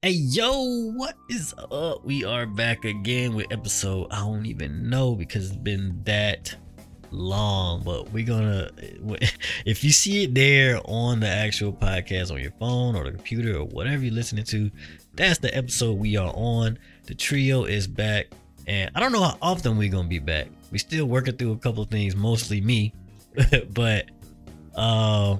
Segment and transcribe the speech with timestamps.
[0.00, 2.04] Hey yo, what is up?
[2.04, 6.54] We are back again with episode I don't even know because it's been that
[7.10, 8.70] long, but we're gonna
[9.66, 13.58] if you see it there on the actual podcast on your phone or the computer
[13.58, 14.70] or whatever you're listening to,
[15.14, 16.78] that's the episode we are on.
[17.06, 18.28] The trio is back,
[18.68, 20.46] and I don't know how often we're gonna be back.
[20.70, 22.94] We still working through a couple things, mostly me,
[23.70, 24.04] but
[24.76, 25.38] uh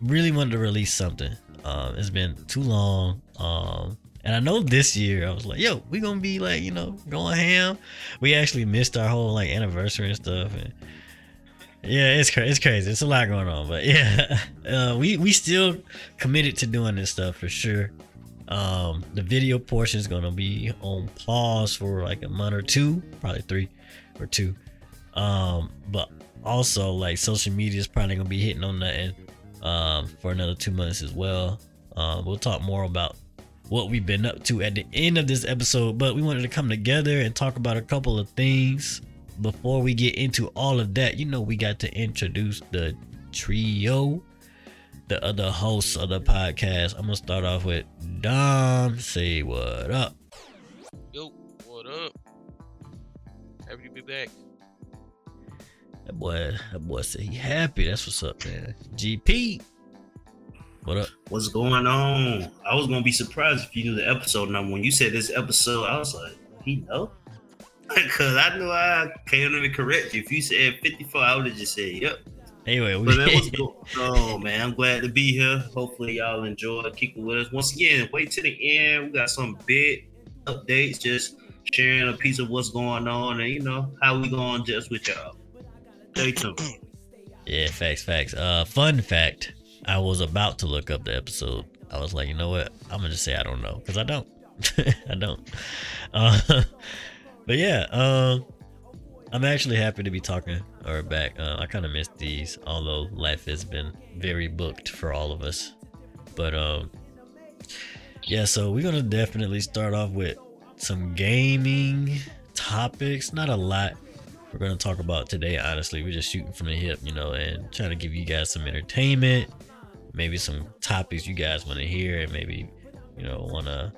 [0.00, 1.30] really wanted to release something.
[1.64, 3.21] Um, it's been too long.
[3.38, 6.70] Um, and I know this year I was like, yo, we gonna be like, you
[6.70, 7.78] know, going ham.
[8.20, 10.52] We actually missed our whole like anniversary and stuff.
[10.54, 10.72] And
[11.82, 12.50] yeah, it's crazy.
[12.50, 12.90] It's crazy.
[12.90, 15.76] It's a lot going on, but yeah, uh, we we still
[16.18, 17.90] committed to doing this stuff for sure.
[18.48, 23.02] Um, the video portion is gonna be on pause for like a month or two,
[23.20, 23.68] probably three
[24.20, 24.54] or two.
[25.14, 26.10] Um, but
[26.44, 29.14] also like social media is probably gonna be hitting on that
[29.62, 31.58] um, for another two months as well.
[31.96, 33.16] Uh, we'll talk more about
[33.68, 36.48] what we've been up to at the end of this episode, but we wanted to
[36.48, 39.00] come together and talk about a couple of things
[39.40, 41.18] before we get into all of that.
[41.18, 42.96] You know, we got to introduce the
[43.32, 44.22] trio,
[45.08, 46.94] the other hosts of the podcast.
[46.94, 47.86] I'm gonna start off with
[48.20, 48.98] Dom.
[48.98, 50.16] Say what up.
[51.12, 51.28] Yo,
[51.66, 52.12] what up?
[53.68, 54.28] Happy to be back.
[56.06, 57.88] That boy, that boy said he happy.
[57.88, 58.74] That's what's up, man.
[58.96, 59.62] GP.
[60.84, 61.08] What up?
[61.28, 62.50] What's going on?
[62.68, 64.72] I was gonna be surprised if you knew the episode number.
[64.72, 66.32] When you said this episode, I was like,
[66.64, 67.10] he know?
[67.94, 70.22] Because I knew I can't even correct you.
[70.22, 72.20] If you said 54, I would have just said, yep.
[72.66, 75.58] Anyway, we But man, what's going Oh man, I'm glad to be here.
[75.74, 77.52] Hopefully y'all enjoy kicking with us.
[77.52, 79.06] Once again, wait to the end.
[79.06, 80.08] We got some big
[80.46, 81.36] updates, just
[81.72, 85.06] sharing a piece of what's going on and you know how we going just with
[85.06, 85.36] y'all.
[86.16, 86.58] Stay tuned.
[87.46, 88.34] Yeah, facts, facts.
[88.34, 89.52] Uh, fun fact:
[89.86, 91.64] I was about to look up the episode.
[91.90, 92.72] I was like, you know what?
[92.90, 94.26] I'm gonna just say I don't know because I don't.
[95.10, 95.40] I don't.
[96.14, 96.40] Uh,
[97.46, 98.44] but yeah, um,
[99.32, 101.38] I'm actually happy to be talking or back.
[101.38, 105.42] Uh, I kind of missed these, although life has been very booked for all of
[105.42, 105.72] us.
[106.36, 106.90] But um,
[108.24, 110.38] yeah, so we're gonna definitely start off with
[110.76, 112.18] some gaming
[112.54, 113.32] topics.
[113.32, 113.94] Not a lot
[114.52, 115.58] we're to talk about today.
[115.58, 118.50] Honestly, we're just shooting from the hip, you know, and trying to give you guys
[118.50, 119.50] some entertainment,
[120.14, 122.68] maybe some topics you guys want to hear, and maybe,
[123.16, 123.92] you know, want to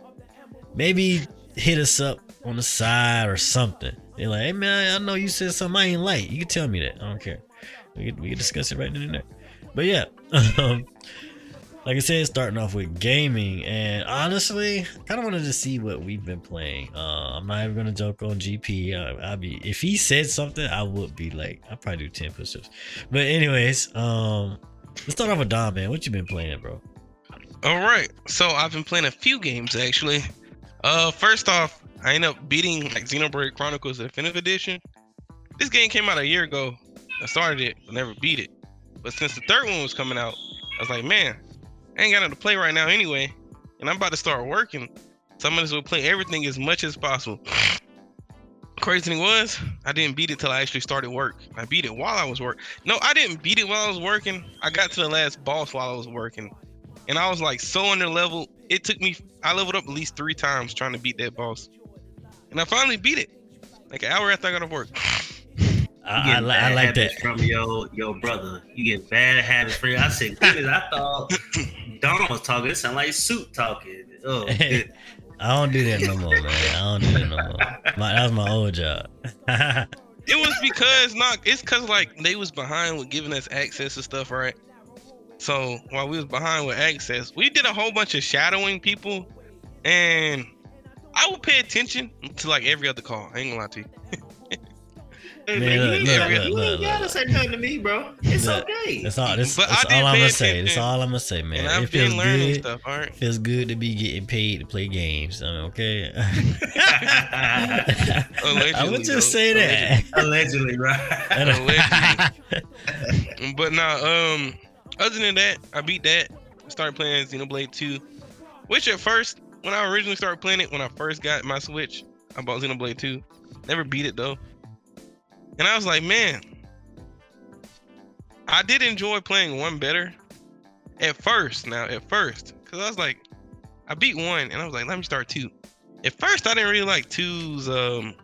[0.74, 1.22] maybe
[1.56, 3.94] hit us up on the side or something.
[4.16, 6.30] They're like, hey man, I know you said something I ain't like.
[6.30, 7.02] You can tell me that.
[7.02, 7.40] I don't care.
[7.96, 9.22] We can, we can discuss it right then and there.
[9.74, 10.04] But yeah,
[10.58, 10.84] um,
[11.84, 16.02] like I said, starting off with gaming, and honestly, kind of wanted to see what
[16.02, 16.94] we've been playing.
[16.94, 18.94] Uh, I'm not even gonna joke on GP.
[18.94, 22.32] Uh, I'll be if he said something, I would be like, I'll probably do ten
[22.32, 22.70] push-ups.
[23.10, 24.58] But anyways, um,
[25.02, 25.90] let's start off with Dom, man.
[25.90, 26.80] What you been playing, bro?
[27.62, 28.10] All right.
[28.26, 30.22] So I've been playing a few games actually.
[30.82, 34.80] Uh, first off, I ended up beating like Xenoblade Chronicles Definitive Edition.
[35.58, 36.74] This game came out a year ago.
[37.22, 38.50] I started it, but never beat it.
[39.02, 40.34] But since the third one was coming out,
[40.78, 41.36] I was like, man,
[41.96, 43.32] I ain't got nothing to play right now anyway,
[43.80, 44.88] and I'm about to start working.
[45.38, 47.40] So I might as well play everything as much as possible.
[48.84, 51.36] Crazy thing was, I didn't beat it till I actually started work.
[51.56, 52.58] I beat it while I was work.
[52.84, 54.44] No, I didn't beat it while I was working.
[54.60, 56.54] I got to the last boss while I was working,
[57.08, 58.46] and I was like so under level.
[58.68, 59.16] It took me.
[59.42, 61.70] I leveled up at least three times trying to beat that boss,
[62.50, 63.30] and I finally beat it.
[63.88, 64.88] Like an hour after I got off work.
[66.04, 67.18] I, I, li- I like that.
[67.20, 68.62] from your your brother.
[68.74, 69.92] You get bad habits from.
[69.92, 69.96] You.
[69.96, 71.32] I said, goodness, I thought
[72.00, 72.70] Don was talking.
[72.70, 74.04] It sounded like Suit talking.
[74.26, 74.92] Oh, good.
[75.40, 76.46] I don't do that no more, man.
[76.46, 77.94] I don't do that no more.
[77.96, 79.08] My, that was my old job.
[80.26, 81.38] It was because not.
[81.44, 84.54] It's cause like they was behind with giving us access to stuff, right?
[85.38, 89.28] So while we was behind with access, we did a whole bunch of shadowing people,
[89.84, 90.46] and
[91.14, 93.30] I would pay attention to like every other call.
[93.34, 93.86] I ain't gonna lie to you.
[95.46, 97.56] Hey, Man, man, look, you ain't, look, gotta- look, you ain't gotta say nothing to
[97.58, 98.12] me, bro.
[98.22, 99.02] It's Look, okay.
[99.02, 99.36] That's all.
[99.36, 100.62] That's, But I that's did all I'm gonna say.
[100.62, 101.58] That's all I'm gonna say, man.
[101.58, 102.54] and it I've feels good.
[102.60, 102.80] stuff.
[102.86, 103.14] All right.
[103.14, 105.42] Feels good to be getting paid to play games.
[105.42, 106.12] I mean, okay.
[106.16, 110.04] I Allegedly, would just say that.
[110.14, 111.26] Allegedly, right?
[111.30, 113.52] Allegedly.
[113.56, 114.54] But now, um,
[114.98, 116.28] other than that, I beat that.
[116.64, 117.98] I started playing Xenoblade 2,
[118.68, 122.04] which at first, when I originally started playing it, when I first got my Switch,
[122.36, 123.22] I bought Xenoblade 2.
[123.68, 124.36] Never beat it though.
[125.58, 126.42] And I was like, man,
[128.48, 130.12] I did enjoy playing one better
[131.00, 131.66] at first.
[131.66, 133.18] Now, at first, because I was like,
[133.88, 135.50] I beat one, and I was like, let me start two.
[136.04, 137.68] At first, I didn't really like two's.
[137.68, 138.14] Um,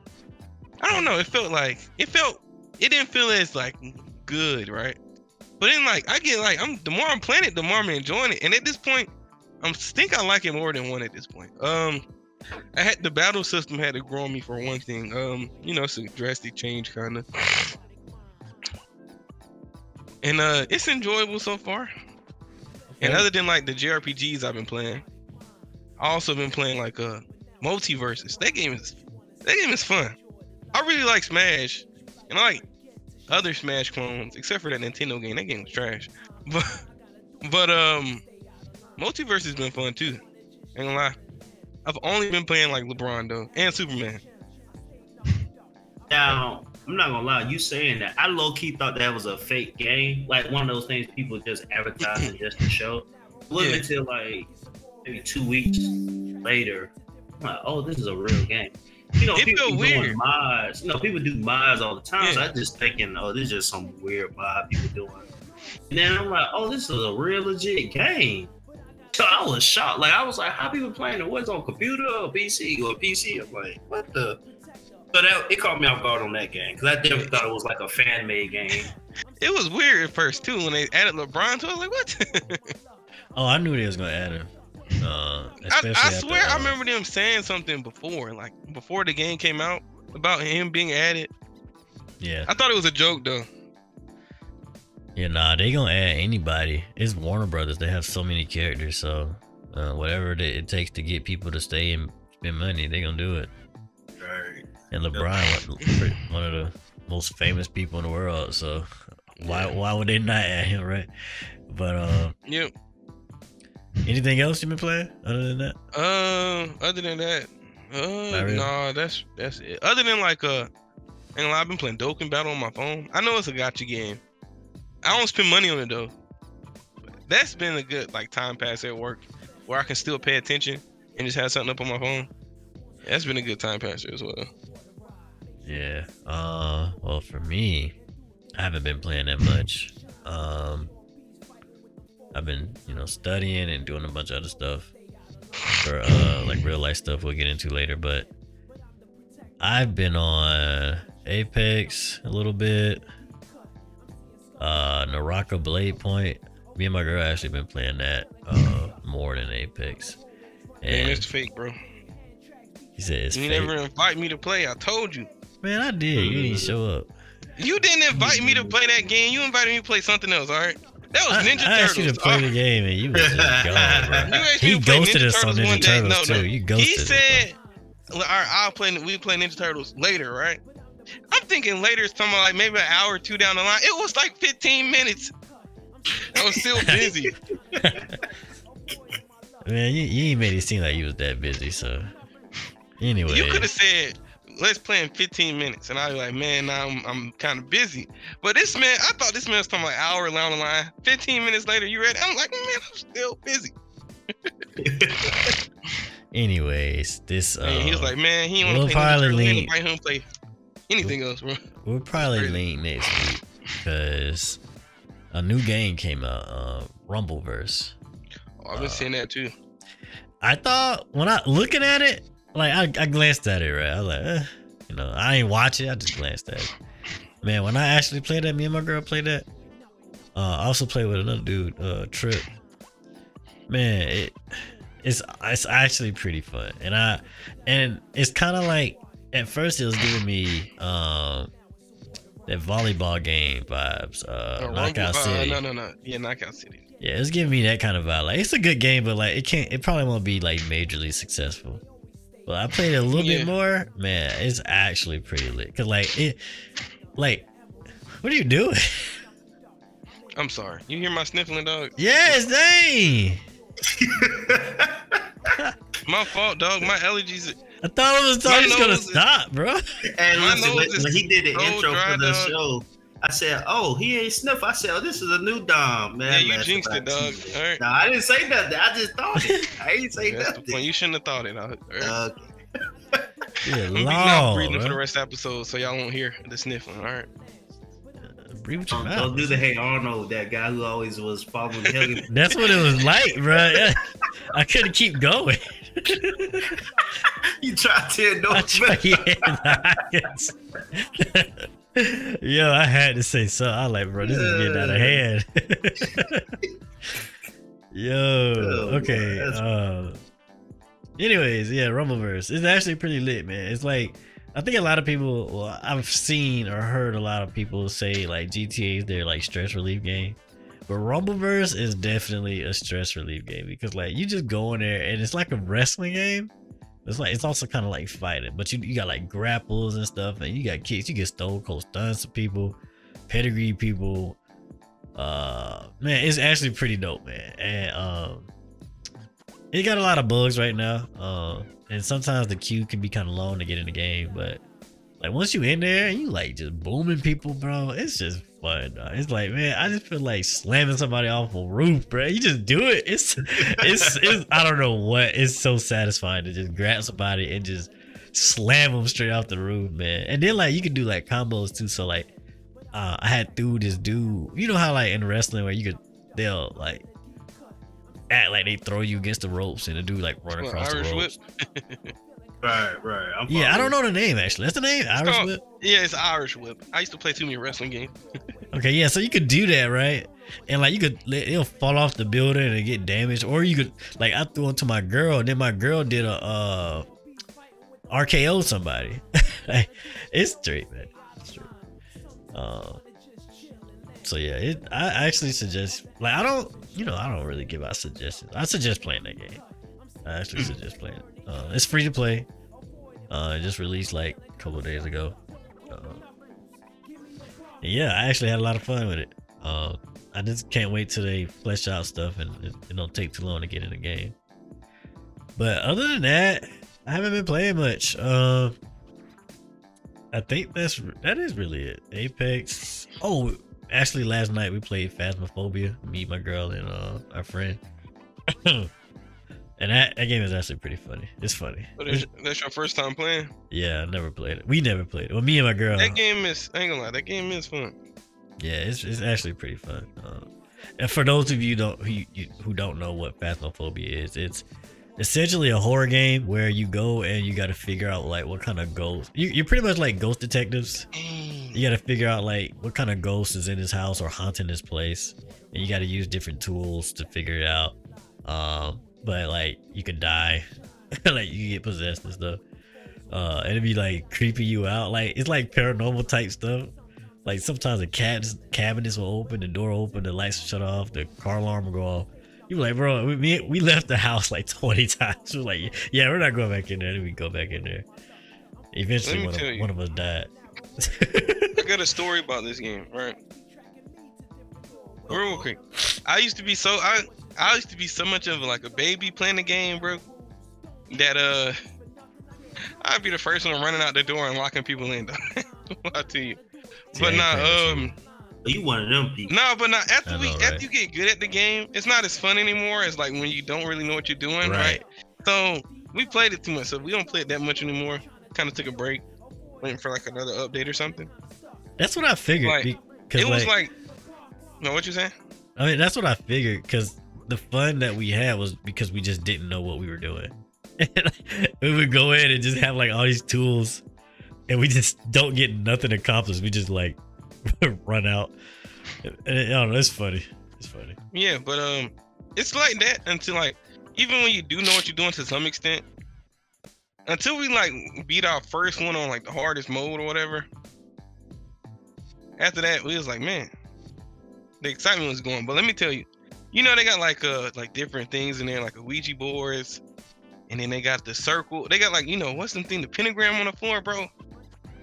[0.83, 1.19] I don't know.
[1.19, 2.43] It felt like it felt.
[2.79, 3.77] It didn't feel as like
[4.27, 4.97] good, right?
[5.59, 7.91] But then, like, I get like, I'm the more I'm playing it, the more I'm
[7.91, 8.43] enjoying it.
[8.43, 9.11] And at this point,
[9.63, 11.51] I think I like it more than one at this point.
[11.63, 12.03] Um,
[12.77, 15.17] I had the battle system had to grow on me for one thing.
[15.17, 17.27] Um, you know, it's a drastic change, kind of,
[20.23, 21.89] and uh, it's enjoyable so far.
[23.03, 25.03] And other than like the JRPGs I've been playing,
[25.99, 27.21] I also been playing like uh
[27.63, 28.39] MultiVersus.
[28.39, 28.95] That game is
[29.41, 30.17] that game is fun.
[30.75, 31.85] I really like Smash,
[32.29, 32.63] and I like
[33.29, 35.37] other Smash clones, except for that Nintendo game.
[35.37, 36.09] That game was trash.
[36.47, 36.65] But
[37.51, 38.23] but um,
[38.99, 40.19] multiverse has been fun too.
[40.77, 41.15] Ain't gonna lie.
[41.87, 44.21] I've only been playing like LeBron though, and Superman.
[46.11, 49.39] Now, I'm not gonna lie, you saying that I low key thought that was a
[49.39, 52.99] fake game, like one of those things people just advertising just to show.
[53.43, 53.77] It wasn't Yeah.
[53.81, 54.47] until like
[55.05, 56.91] maybe two weeks later,
[57.41, 58.71] I'm like, oh, this is a real game.
[59.15, 60.17] You know, It people felt be doing weird.
[60.17, 60.83] mods.
[60.83, 62.33] You know, people do mods all the time.
[62.35, 62.49] So Yeah.
[62.49, 65.23] I just thinking, oh, this is just some weird mod people doing.
[65.91, 68.49] And then I'm like, oh, this is a real legit game.
[69.13, 69.99] So I was shocked.
[69.99, 71.29] Like I was like, how people playing it?
[71.29, 73.43] What's on computer or PC or PC?
[73.43, 74.39] I'm like, what the?
[75.13, 77.53] So that it caught me off guard on that game because I definitely thought it
[77.53, 78.71] was like a fan made game.
[79.41, 81.71] It was weird at first too when they added LeBron to it.
[81.71, 82.61] I was like, what?
[83.37, 84.47] Oh, I knew they was gonna add him.
[85.03, 89.05] Uh, I, especially I after, swear I uh, remember them saying something before, like before
[89.05, 89.83] the game came out
[90.15, 91.31] about him being added.
[92.19, 93.45] Yeah, I thought it was a joke though.
[95.21, 96.83] Yeah, nah, they gonna add anybody.
[96.97, 97.77] It's Warner Brothers.
[97.77, 99.35] They have so many characters, so
[99.75, 103.19] uh, whatever it, it takes to get people to stay and spend money, they gonna
[103.19, 103.51] do it.
[104.19, 104.65] Right.
[104.93, 106.73] And LeBron, one- one of the
[107.07, 108.85] most famous people in the world, so
[109.43, 111.07] why why would they not add him, right?
[111.77, 112.71] But uh, Yep.
[114.09, 115.77] anything else you been playing other than that?
[115.95, 117.43] Uh, other than that,
[117.93, 118.57] uh, really?
[118.57, 119.81] nah, that's that's it.
[119.83, 120.67] Other than like uh,
[121.37, 123.11] and I've been playing Dokkan Battle on my phone.
[123.13, 124.19] I know it's a gacha game.
[125.05, 126.11] I don't spend money on it though.
[127.29, 129.21] That's been a good like time pass at work,
[129.67, 130.81] where I can still pay attention
[131.17, 132.29] and just have something up on my phone.
[133.07, 134.45] That's been a good time passer as well.
[135.65, 136.05] Yeah.
[136.27, 137.95] Uh, well, for me,
[138.59, 139.93] I haven't been playing that much.
[140.27, 140.91] Um,
[142.35, 144.93] I've been, you know, studying and doing a bunch of other stuff
[145.53, 147.23] for uh, like real life stuff.
[147.23, 148.29] We'll get into later, but
[149.61, 153.03] I've been on Apex a little bit.
[154.61, 156.39] Uh, Naraka Blade Point.
[156.77, 160.17] Me and my girl actually been playing that uh more than Apex.
[160.83, 161.71] Man, And it's fake, bro.
[162.93, 163.61] he said it's You fake.
[163.61, 164.67] never invite me to play.
[164.69, 165.27] I told you.
[165.63, 166.25] Man, I did.
[166.27, 167.07] You didn't show up.
[167.59, 169.33] You didn't invite me to play that game.
[169.33, 170.49] You invited me to play something else.
[170.49, 170.77] All right.
[171.13, 172.19] That was I, Ninja I asked you Turtles.
[172.19, 173.71] to play the game and you was just gone, You
[174.31, 174.39] bro.
[174.39, 175.83] asked He me to play ghosted Ninja us on Turtles Ninja.
[175.85, 176.43] Turtles No, no.
[176.43, 176.49] too.
[176.49, 177.55] You ghosted He us, said,
[178.13, 178.97] "All right, I'll play.
[178.97, 180.61] We play Ninja Turtles later, right?"
[181.33, 183.81] I'm thinking later something like maybe an hour or two down the line.
[183.83, 185.33] It was like 15 minutes.
[186.37, 187.31] I was still busy.
[189.67, 191.71] Man, you, you ain't made it seem like you was that busy.
[191.71, 192.03] So
[193.01, 194.19] anyway, You could have said,
[194.61, 197.69] "Let's play in 15 minutes," and I'd be like, "Man, now I'm, I'm kind of
[197.69, 198.09] busy."
[198.43, 200.87] But this man, I thought this man was talking like hour down the line.
[201.03, 202.19] 15 minutes later, you ready?
[202.23, 203.73] I'm like, man, I'm still busy.
[206.35, 210.23] anyways, this uh, And he was like, man, he don't want to play
[210.91, 211.07] Ninja Turtles.
[211.07, 211.55] He lean- invite him to play anything else, bro.
[211.85, 214.59] we'll probably link next week because
[215.33, 217.93] a new game came out, uh, Rumbleverse.
[218.65, 219.51] Oh, I've been Uh, seeing that too.
[220.43, 223.89] I thought when I looking at it, like I, I glanced at it, right?
[223.91, 224.43] I was like, eh,
[224.89, 225.89] you know, I ain't watch it.
[225.89, 226.75] I just glanced at it.
[227.43, 229.47] Man, when I actually played that, me and my girl played that.
[230.37, 232.41] Uh, I also played with another dude, uh, Trip.
[233.69, 234.33] Man, it
[235.05, 237.21] it's it's actually pretty fun, and I
[237.67, 238.99] and it's kind of like
[239.33, 241.51] at first it was giving me um
[242.47, 245.51] that volleyball game vibes, uh, Uh, Rumble- Knockout uh, City.
[245.51, 245.93] no, no, no.
[246.05, 246.87] Yeah, Knockout City.
[246.99, 248.25] Yeah, it's giving me that kind of vibe.
[248.25, 249.73] Like it's a good game, but like it can't.
[249.73, 251.81] It probably won't be like majorly successful.
[252.47, 253.39] But I played it a little Yeah.
[253.39, 253.87] bit more.
[253.97, 255.75] Man, it's actually pretty lit.
[255.77, 256.39] Cause like it,
[257.17, 257.47] like,
[258.23, 258.77] what are you doing?
[260.37, 260.81] I'm sorry.
[260.89, 261.91] You hear my sniffling, dog?
[261.97, 263.39] yes, dang.
[266.09, 266.83] My fault, dog.
[266.83, 267.55] My allergies.
[267.83, 269.75] I thought it was, I My was just gonna is- stop, bro.
[270.19, 272.49] And listen, nose when, is when he did the so intro for the dog.
[272.49, 272.85] show,
[273.23, 276.33] I said, "Oh, he ain't sniff." I said, "Oh, this is a new Dom, man."
[276.47, 277.35] Yeah, you jinxed it, dog.
[277.57, 277.81] All right.
[277.81, 278.79] No, I didn't say nothing.
[278.79, 279.69] I just thought it.
[279.83, 280.73] I ain't say That's the nothing.
[280.73, 280.85] point.
[280.85, 281.53] You shouldn't have thought it.
[281.55, 281.79] dog.
[281.93, 282.03] All right.
[282.03, 282.31] Uh,
[283.67, 286.13] Yeah, I'm beating out long, breathing for the rest of the episode, so y'all won't
[286.15, 286.97] hear the sniffing.
[286.97, 287.27] All right.
[288.71, 291.85] Breathe with your don't, don't do the Hey Arnold, that guy who always was following
[291.87, 292.23] Helen.
[292.31, 293.57] That's what it was like, bro.
[294.55, 295.57] I couldn't keep going.
[297.61, 298.51] you tried to know.
[298.53, 300.23] I tried, yeah,
[302.41, 303.75] Yo, I had to say something.
[303.75, 305.45] I like, bro, this is getting out of hand.
[307.93, 309.41] Yo, Oh, okay.
[309.53, 310.15] Uh,
[311.19, 312.53] anyways, yeah, Rumbleverse.
[312.53, 313.73] It's actually pretty lit, man.
[313.73, 314.15] It's like
[314.55, 315.47] I think a lot of people.
[315.47, 319.43] Well, I've seen or heard a lot of people say like GTA is their like
[319.43, 320.35] stress relief game,
[320.89, 325.03] but Rumbleverse is definitely a stress relief game because like you just go in there
[325.03, 326.51] and it's like a wrestling game.
[327.07, 330.07] It's like it's also kind of like fighting, but you you got like grapples and
[330.07, 331.09] stuff, and you got kicks.
[331.09, 332.75] You get stone cold stunts to people,
[333.29, 334.37] pedigree people.
[335.15, 337.55] Uh, man, it's actually pretty dope, man.
[337.59, 338.45] And um,
[339.73, 341.09] it got a lot of bugs right now.
[341.19, 344.31] Uh, and sometimes the queue can be kind of long to get in the game,
[344.35, 344.59] but
[345.21, 348.95] like once you in there you like just booming people, bro, it's just fun.
[348.95, 349.13] dog.
[349.15, 352.27] It's like, man, I just feel like slamming somebody off a roof, bro.
[352.27, 353.05] You just do it.
[353.07, 354.47] It's, it's, it's.
[354.51, 355.35] I don't know what.
[355.35, 357.91] It's so satisfying to just grab somebody and just
[358.33, 360.27] slam them straight off the roof, man.
[360.29, 361.89] And then like you can do like combos too.
[361.89, 362.29] So like,
[362.93, 364.51] uh, I had through this dude.
[364.55, 365.99] You know how like in wrestling where you could
[366.37, 367.03] they'll like
[368.31, 371.09] act like they throw you against the ropes and the dude like run across Irish
[371.11, 371.31] the whip?
[371.85, 372.13] ropes.
[372.63, 373.33] Right, right.
[373.41, 374.67] I'm Yeah, I don't know the name actually.
[374.67, 375.07] That's the name.
[375.09, 375.61] Irish called- whip.
[375.81, 376.85] Yeah, it's Irish whip.
[376.93, 378.11] I used to play too many wrestling games.
[378.73, 380.29] Okay, yeah, so you could do that, right?
[380.69, 383.91] And like you could it'll fall off the building and get damaged, or you could
[384.21, 387.03] like I threw it to my girl, and then my girl did a uh
[388.13, 389.21] RKO somebody.
[389.69, 389.91] like,
[390.33, 391.07] it's straight, man.
[391.39, 391.67] It's straight.
[392.55, 392.93] Uh,
[394.23, 397.83] so yeah, it I actually suggest like I don't you know I don't really give
[397.83, 398.53] out suggestions.
[398.55, 399.63] I suggest playing that game.
[400.27, 401.49] I actually suggest playing it.
[401.49, 402.47] Uh, it's free to play.
[403.31, 405.35] Uh, it just released like a couple days ago.
[405.91, 405.99] Uh,
[407.83, 409.33] yeah, I actually had a lot of fun with it.
[409.63, 409.97] Uh,
[410.35, 413.45] I just can't wait till they flesh out stuff and it, it don't take too
[413.45, 414.35] long to get in the game.
[415.57, 416.65] But other than that,
[417.07, 418.17] I haven't been playing much.
[418.17, 418.71] Uh,
[420.33, 422.03] I think that's that is really it.
[422.13, 423.09] Apex.
[423.21, 423.53] Oh,
[423.93, 425.95] actually, last night we played Phasmophobia.
[426.05, 427.79] Me, my girl, and uh, our friend.
[428.67, 428.91] and
[429.79, 431.29] that, that game is actually pretty funny.
[431.41, 431.87] It's funny.
[431.97, 433.49] But that's, that's your first time playing.
[433.71, 434.67] Yeah, I never played it.
[434.67, 435.33] We never played it.
[435.33, 435.99] Well, me and my girl.
[435.99, 437.95] That game is, I ain't gonna lie, that game is fun.
[438.61, 440.07] Yeah, it's, it's actually pretty fun.
[440.23, 440.41] Uh,
[440.99, 444.65] and for those of you don't who you, who don't know what Phasmophobia is, it's
[445.21, 448.63] essentially a horror game where you go and you got to figure out like what
[448.63, 449.31] kind of ghost.
[449.35, 451.07] You, you're pretty much like ghost detectives.
[451.13, 454.29] You got to figure out like what kind of ghost is in this house or
[454.29, 455.35] haunting this place,
[455.75, 457.95] and you got to use different tools to figure it out.
[458.47, 460.65] Um, but like you could die,
[461.27, 462.61] like you get possessed and stuff.
[463.31, 465.13] Uh, and it'd be like creeping you out.
[465.13, 466.89] Like it's like paranormal type stuff.
[467.45, 470.83] Like sometimes the cabs, cabinets will open, the door will open, the lights will shut
[470.83, 472.27] off, the car alarm will go off.
[472.71, 475.57] You be like, bro, we, we left the house like 20 times.
[475.57, 477.13] We're like, yeah, we're not going back in there.
[477.13, 478.05] Then we go back in there.
[478.93, 480.47] Eventually, one of, one of us died.
[481.79, 483.37] I got a story about this game, right?
[485.29, 485.81] Real quick.
[486.27, 487.23] I used to be so I
[487.59, 490.19] I used to be so much of like a baby playing the game, bro.
[491.19, 491.73] That uh
[493.03, 495.29] I'd be the first one running out the door and locking people in.
[496.15, 496.57] I tell you.
[497.19, 498.30] But I nah, um with
[498.67, 499.57] You one of them people.
[499.57, 502.07] no, but not after I we know, after you get good at the game, it's
[502.07, 505.03] not as fun anymore as like when you don't really know what you're doing, Right.
[505.03, 505.03] right?
[505.47, 505.81] So
[506.15, 508.21] we played it too much, so we don't play it that much anymore.
[508.55, 509.23] Kind of took a break,
[509.81, 511.29] waiting for like another update or something.
[511.99, 512.69] That's what I figured.
[512.71, 512.99] Like,
[513.29, 513.91] because It was like,
[514.81, 515.33] no, what you saying?
[515.77, 519.21] I mean, that's what I figured because the fun that we had was because we
[519.21, 520.51] just didn't know what we were doing.
[521.81, 524.03] we would go in and just have like all these tools,
[524.69, 526.63] and we just don't get nothing accomplished.
[526.63, 527.17] We just like
[528.05, 528.51] run out.
[529.25, 529.99] And, I don't know.
[529.99, 530.45] It's funny.
[530.79, 531.15] It's funny.
[531.33, 532.11] Yeah, but um,
[532.57, 533.77] it's like that until like
[534.17, 536.05] even when you do know what you're doing to some extent.
[537.27, 540.65] Until we like beat our first one on like the hardest mode or whatever.
[542.59, 543.71] After that, we was like, man,
[544.83, 545.65] the excitement was going.
[545.65, 546.25] But let me tell you,
[546.73, 550.01] you know they got like uh like different things in there, like a Ouija boards,
[550.71, 551.87] and then they got the circle.
[551.89, 554.27] They got like you know what's the thing, the pentagram on the floor, bro.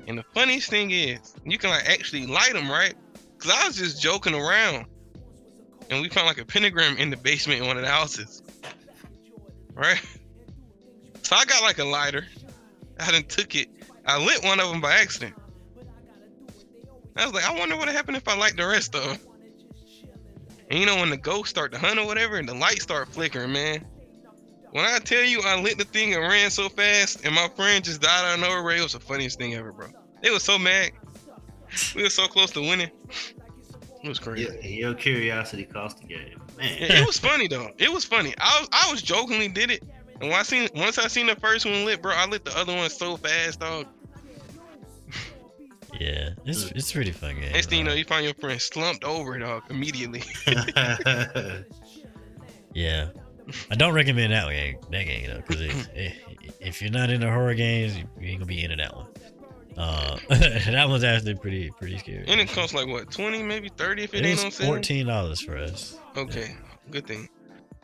[0.08, 2.96] And the funniest thing is, you can like actually light them, right?
[3.38, 4.86] Cause I was just joking around
[5.90, 8.42] and we found like a pentagram in the basement in one of the houses.
[9.74, 10.02] Right?
[11.24, 12.26] So I got like a lighter.
[13.02, 13.68] I done took it.
[14.06, 15.36] I lit one of them by accident.
[17.18, 19.18] I was like, I wonder what happened if I light the rest of them.
[20.70, 23.10] And you know when the ghosts start to hunt or whatever, and the lights start
[23.10, 23.86] flickering, man.
[24.72, 27.84] When I tell you I lit the thing and ran so fast, and my friend
[27.84, 29.88] just died out of nowhere, it was the funniest thing ever, bro.
[30.22, 30.92] They was so mad.
[31.96, 32.92] We were so close to winning.
[34.04, 34.44] It was crazy.
[34.44, 36.78] Your, your curiosity cost the game, man.
[36.80, 37.72] It was funny though.
[37.78, 38.34] It was funny.
[38.40, 39.84] I was I was jokingly did it,
[40.22, 42.58] and when I seen once I seen the first one lit, bro, I lit the
[42.58, 43.88] other one so fast, dog.
[46.00, 46.76] Yeah, it's mm.
[46.76, 47.54] it's pretty fun game.
[47.54, 50.22] Next thing you know, you find your friend slumped over, dog, immediately.
[52.78, 53.08] Yeah,
[53.72, 54.78] I don't recommend that game.
[54.92, 55.88] That game though, because
[56.60, 59.08] if you're not into horror games, you ain't gonna be into that one.
[59.78, 62.26] Uh, that one's actually pretty pretty scary.
[62.28, 64.68] And it costs like what, twenty, maybe thirty if it, It ain't on sale.
[64.68, 65.98] fourteen dollars for us.
[66.16, 66.56] Okay,
[66.90, 67.30] good thing.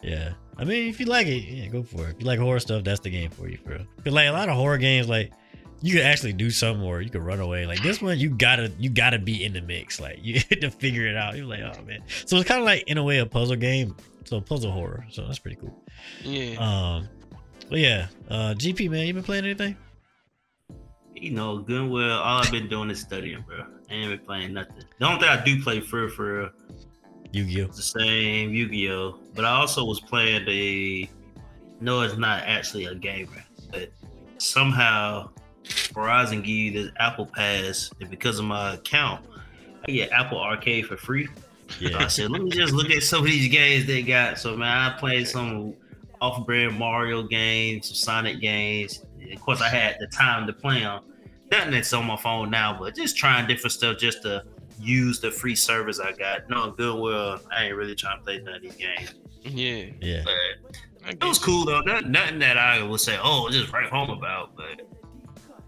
[0.02, 2.16] Yeah, I mean, if you like it, yeah, go for it.
[2.16, 3.78] If you like horror stuff, that's the game for you, bro.
[4.04, 5.32] Cause like a lot of horror games, like
[5.82, 7.66] you can actually do something or you can run away.
[7.66, 10.00] Like this one, you gotta you gotta be in the mix.
[10.00, 11.38] Like you had to figure it out.
[11.38, 12.02] You're like, oh man.
[12.26, 13.96] So it's kind of like in a way a puzzle game.
[14.26, 15.06] So puzzle horror.
[15.12, 15.78] So that's pretty cool.
[16.24, 16.56] Yeah.
[16.58, 17.10] Um,
[17.70, 19.78] but yeah, uh, GP man, you been playing anything?
[21.24, 23.64] You know, good well, all I've been doing is studying, bro.
[23.90, 24.84] I ain't been playing nothing.
[25.00, 26.50] The only thing I do play for for real
[27.32, 27.68] Yu-Gi-Oh.
[27.68, 29.20] the same Yu-Gi-Oh.
[29.34, 31.08] But I also was playing the.
[31.80, 33.30] No, it's not actually a game,
[33.72, 33.90] but
[34.38, 35.30] somehow
[35.64, 39.26] Verizon give you this Apple Pass, and because of my account,
[39.88, 41.30] I get Apple Arcade for free.
[41.80, 44.40] So I said, let me just look at some of these games they got.
[44.40, 45.74] So man, I played some
[46.20, 49.06] off-brand Mario games, some Sonic games.
[49.32, 51.02] Of course, I had the time to play them.
[51.54, 54.44] Nothing that's on my phone now, but just trying different stuff just to
[54.80, 56.50] use the free service I got.
[56.50, 59.14] No, good well, I ain't really trying to play none of these games.
[59.44, 59.92] Yeah.
[60.02, 60.24] yeah,
[61.04, 61.82] But it was cool though.
[61.82, 64.56] Not, nothing that I would say, oh, just write home about.
[64.56, 64.82] But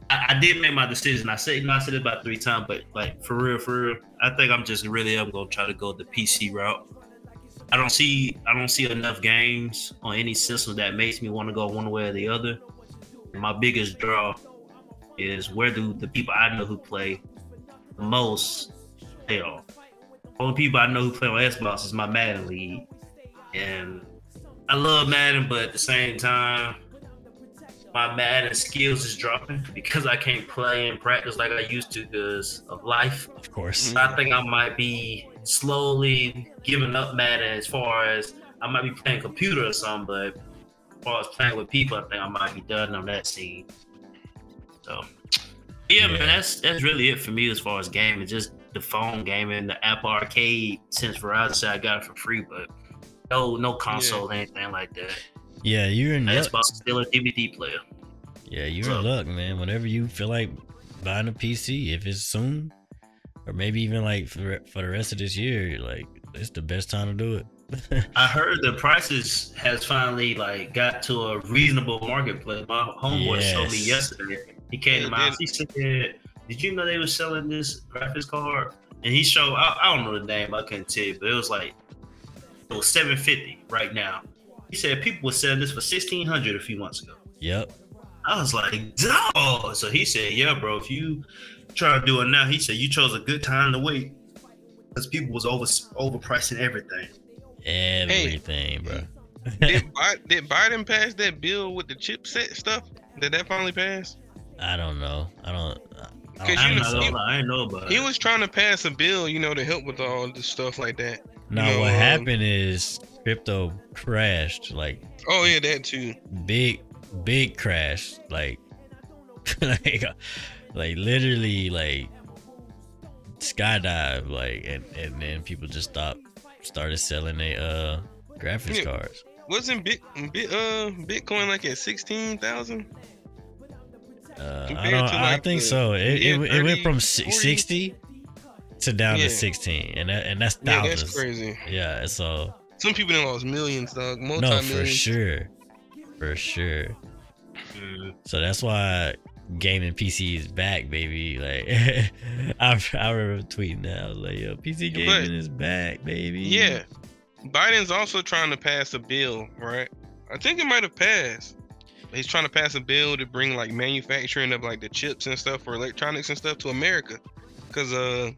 [0.10, 1.30] I, I did make my decision.
[1.30, 3.82] I said, you know, I said it about three times, but like for real, for
[3.82, 6.92] real, I think I'm just really I'm gonna try to go the PC route.
[7.72, 11.48] I don't see I don't see enough games on any system that makes me want
[11.50, 12.58] to go one way or the other.
[13.36, 14.34] My biggest draw
[15.18, 17.22] is where do the people I know who play
[17.98, 18.72] the most
[19.28, 19.64] play on.
[20.40, 22.88] Only people I know who play on Xbox is my Madden League,
[23.54, 24.06] and
[24.68, 26.76] I love Madden, but at the same time,
[27.94, 32.06] my Madden skills is dropping because I can't play and practice like I used to
[32.06, 33.30] because of life.
[33.38, 33.80] of course.
[33.80, 38.84] So I think I might be slowly giving up Madden as far as I might
[38.84, 42.28] be playing computer or something, but as far as playing with people, I think I
[42.28, 43.66] might be done on that scene.
[44.86, 45.02] So
[45.90, 46.08] yeah, Yeah.
[46.08, 48.26] man, that's that's really it for me as far as gaming.
[48.28, 52.42] Just the phone gaming, the Apple Arcade since Verizon said I got it for free,
[52.48, 52.70] but
[53.32, 55.12] no no console, anything like that.
[55.64, 56.36] Yeah, you're in luck.
[56.36, 57.80] Xbox is still a DVD player.
[58.46, 59.60] Yeah, you're So- in luck, man.
[59.60, 60.50] Whenever you feel like
[61.04, 62.72] buying a PC, if it's soon,
[63.48, 66.92] or maybe even like for, for the rest of this year, like it's the best
[66.92, 67.46] time to do it.
[68.16, 72.66] I heard the prices has finally like got to a reasonable marketplace.
[72.70, 74.55] My homeboy showed me yesterday.
[74.76, 75.38] He came to my house.
[75.40, 75.68] He said,
[76.50, 78.74] "Did you know they were selling this graphics card?"
[79.06, 79.54] And he showed.
[79.54, 80.54] I, I don't know the name.
[80.54, 81.74] I couldn't tell you, but it was like
[82.70, 84.24] it was seven fifty right now.
[84.70, 87.14] He said people were selling this for sixteen hundred a few months ago.
[87.40, 87.72] yep.
[88.26, 90.76] I was like, "Dog!" So he said, "Yeah, bro.
[90.76, 91.24] If you
[91.74, 94.12] try to do it now, he said you chose a good time to wait
[94.90, 97.08] because people was over overpricing everything."
[97.66, 99.00] Everything, bro.
[99.62, 102.90] did, Bi- did Biden pass that bill with the CHIPS Act stuff?
[103.22, 104.18] Did that finally pass?
[104.60, 105.28] I don't know.
[105.44, 105.80] I don't.
[106.40, 107.00] I Cause don't you I think know- so.
[107.00, 108.04] didn't I didn't know about He it.
[108.04, 110.98] was trying to pass a bill, you know, to help with all this stuff like
[110.98, 111.22] that.
[111.50, 116.14] Now No, what um, happened is crypto crashed, like Oh yeah, that too.
[116.46, 116.82] big,
[117.24, 118.60] big crash, like,
[119.62, 120.04] like,
[120.74, 122.10] like literally like
[123.40, 126.20] skydive, like, and and then people just stopped,
[126.62, 128.00] started selling their uh
[128.40, 128.84] graphics Yeah.
[128.86, 129.24] cards.
[129.48, 130.02] Wasn't bit,
[130.34, 132.86] bit uh Bitcoin like at sixteen thousand?
[134.40, 135.08] Uh, I don't.
[135.08, 135.94] to, I think the- so.
[135.94, 137.32] It, yeah, it, it went from 40.
[137.32, 137.96] sixty
[138.82, 139.26] to down Yeah.
[139.26, 141.02] to sixteen, and that, and that's Yeah, thousands.
[141.04, 141.58] that's crazy.
[141.70, 144.20] Yeah, so Some people done lost millions, dog.
[144.20, 145.50] No, for sure,
[146.20, 146.88] for sure.
[147.78, 148.14] Mm.
[148.26, 149.16] So that's why
[149.60, 151.38] gaming PC is back, baby.
[151.40, 152.12] Like
[152.60, 154.04] I, I remember tweeting that.
[154.04, 156.84] I was like, "Yo, PC But- gaming is back, baby." Yeah.
[157.46, 159.88] Biden's also trying to pass a bill, right?
[160.34, 161.56] I think it might have passed.
[162.14, 165.38] He's trying to pass a bill to bring like manufacturing of like the chips and
[165.38, 167.18] stuff for electronics and stuff to America.
[167.72, 168.32] Cause uh